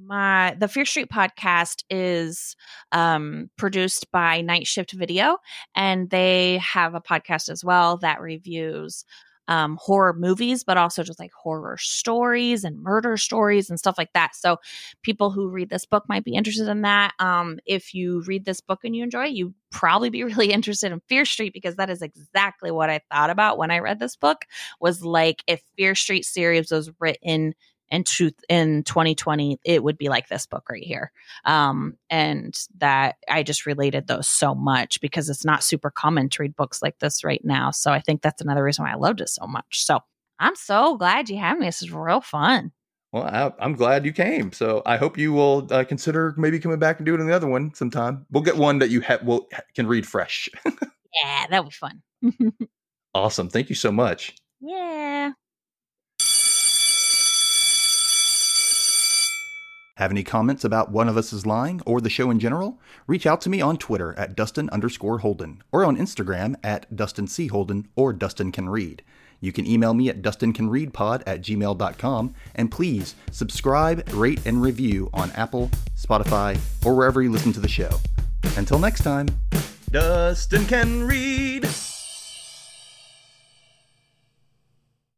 My 0.00 0.56
the 0.58 0.68
Fear 0.68 0.84
Street 0.84 1.10
podcast 1.10 1.82
is 1.90 2.56
um, 2.92 3.50
produced 3.56 4.10
by 4.12 4.40
Night 4.40 4.66
Shift 4.66 4.92
Video, 4.92 5.38
and 5.74 6.10
they 6.10 6.58
have 6.58 6.94
a 6.94 7.00
podcast 7.00 7.48
as 7.48 7.64
well 7.64 7.96
that 7.98 8.20
reviews 8.20 9.04
um, 9.48 9.78
horror 9.80 10.12
movies, 10.12 10.62
but 10.62 10.76
also 10.76 11.02
just 11.02 11.18
like 11.18 11.32
horror 11.32 11.76
stories 11.78 12.64
and 12.64 12.80
murder 12.80 13.16
stories 13.16 13.68
and 13.68 13.78
stuff 13.78 13.96
like 13.98 14.12
that. 14.12 14.36
So 14.36 14.58
people 15.02 15.30
who 15.30 15.48
read 15.48 15.70
this 15.70 15.86
book 15.86 16.04
might 16.08 16.24
be 16.24 16.34
interested 16.34 16.68
in 16.68 16.82
that. 16.82 17.14
Um, 17.18 17.58
if 17.66 17.94
you 17.94 18.22
read 18.26 18.44
this 18.44 18.60
book 18.60 18.80
and 18.84 18.94
you 18.94 19.02
enjoy 19.02 19.26
it, 19.26 19.32
you 19.32 19.54
probably 19.70 20.10
be 20.10 20.24
really 20.24 20.52
interested 20.52 20.92
in 20.92 21.00
Fear 21.08 21.24
Street 21.24 21.52
because 21.52 21.76
that 21.76 21.90
is 21.90 22.02
exactly 22.02 22.70
what 22.70 22.90
I 22.90 23.00
thought 23.10 23.30
about 23.30 23.58
when 23.58 23.70
I 23.70 23.78
read 23.78 23.98
this 23.98 24.16
book. 24.16 24.44
Was 24.80 25.02
like 25.02 25.42
if 25.46 25.62
Fear 25.76 25.94
Street 25.94 26.24
series 26.24 26.70
was 26.70 26.90
written 27.00 27.54
in 27.90 28.04
truth 28.04 28.34
in 28.48 28.82
2020 28.84 29.58
it 29.64 29.82
would 29.82 29.96
be 29.98 30.08
like 30.08 30.28
this 30.28 30.46
book 30.46 30.68
right 30.70 30.82
here 30.82 31.10
um 31.44 31.94
and 32.10 32.66
that 32.78 33.16
i 33.28 33.42
just 33.42 33.66
related 33.66 34.06
those 34.06 34.28
so 34.28 34.54
much 34.54 35.00
because 35.00 35.28
it's 35.30 35.44
not 35.44 35.62
super 35.64 35.90
common 35.90 36.28
to 36.28 36.42
read 36.42 36.54
books 36.56 36.82
like 36.82 36.98
this 36.98 37.24
right 37.24 37.44
now 37.44 37.70
so 37.70 37.92
i 37.92 38.00
think 38.00 38.22
that's 38.22 38.42
another 38.42 38.62
reason 38.62 38.84
why 38.84 38.92
i 38.92 38.96
loved 38.96 39.20
it 39.20 39.28
so 39.28 39.46
much 39.46 39.84
so 39.84 40.00
i'm 40.38 40.54
so 40.56 40.96
glad 40.96 41.28
you 41.28 41.38
had 41.38 41.58
me 41.58 41.66
this 41.66 41.82
is 41.82 41.90
real 41.92 42.20
fun 42.20 42.70
Well, 43.10 43.24
I, 43.24 43.50
I'm 43.64 43.72
glad 43.74 44.04
you 44.04 44.12
came. 44.12 44.52
So 44.52 44.82
I 44.84 44.98
hope 44.98 45.16
you 45.16 45.32
will 45.32 45.66
uh, 45.70 45.82
consider 45.84 46.34
maybe 46.36 46.58
coming 46.60 46.78
back 46.78 46.98
and 46.98 47.06
doing 47.06 47.22
another 47.22 47.46
one 47.48 47.72
sometime. 47.72 48.26
We'll 48.30 48.42
get 48.44 48.58
one 48.58 48.80
that 48.80 48.90
you 48.90 49.00
ha- 49.00 49.24
will 49.24 49.48
can 49.74 49.86
read 49.86 50.06
fresh. 50.06 50.46
yeah 50.66 51.46
that 51.48 51.64
would 51.64 51.70
be 51.70 51.74
fun 51.74 52.02
awesome. 53.14 53.48
Thank 53.48 53.70
you 53.70 53.74
so 53.74 53.90
much. 53.90 54.36
yeah 54.60 55.32
Have 59.98 60.12
any 60.12 60.22
comments 60.22 60.62
about 60.62 60.92
One 60.92 61.08
of 61.08 61.16
Us 61.16 61.32
is 61.32 61.44
Lying 61.44 61.82
or 61.84 62.00
the 62.00 62.08
show 62.08 62.30
in 62.30 62.38
general? 62.38 62.78
Reach 63.08 63.26
out 63.26 63.40
to 63.40 63.50
me 63.50 63.60
on 63.60 63.76
Twitter 63.76 64.14
at 64.16 64.36
Dustin 64.36 64.70
underscore 64.70 65.18
Holden 65.18 65.60
or 65.72 65.84
on 65.84 65.96
Instagram 65.96 66.54
at 66.62 66.94
Dustin 66.94 67.26
C. 67.26 67.48
Holden 67.48 67.88
or 67.96 68.12
Dustin 68.12 68.52
Can 68.52 68.68
Read. 68.68 69.02
You 69.40 69.50
can 69.50 69.66
email 69.66 69.94
me 69.94 70.08
at 70.08 70.22
dustincanreadpod 70.22 71.24
at 71.26 71.40
gmail.com 71.40 72.34
and 72.54 72.70
please 72.70 73.16
subscribe, 73.32 74.08
rate, 74.12 74.46
and 74.46 74.62
review 74.62 75.10
on 75.12 75.32
Apple, 75.32 75.68
Spotify, 75.96 76.56
or 76.86 76.94
wherever 76.94 77.20
you 77.20 77.32
listen 77.32 77.52
to 77.54 77.60
the 77.60 77.66
show. 77.66 77.90
Until 78.56 78.78
next 78.78 79.02
time, 79.02 79.26
Dustin 79.90 80.64
Can 80.66 81.08
Read. 81.08 81.66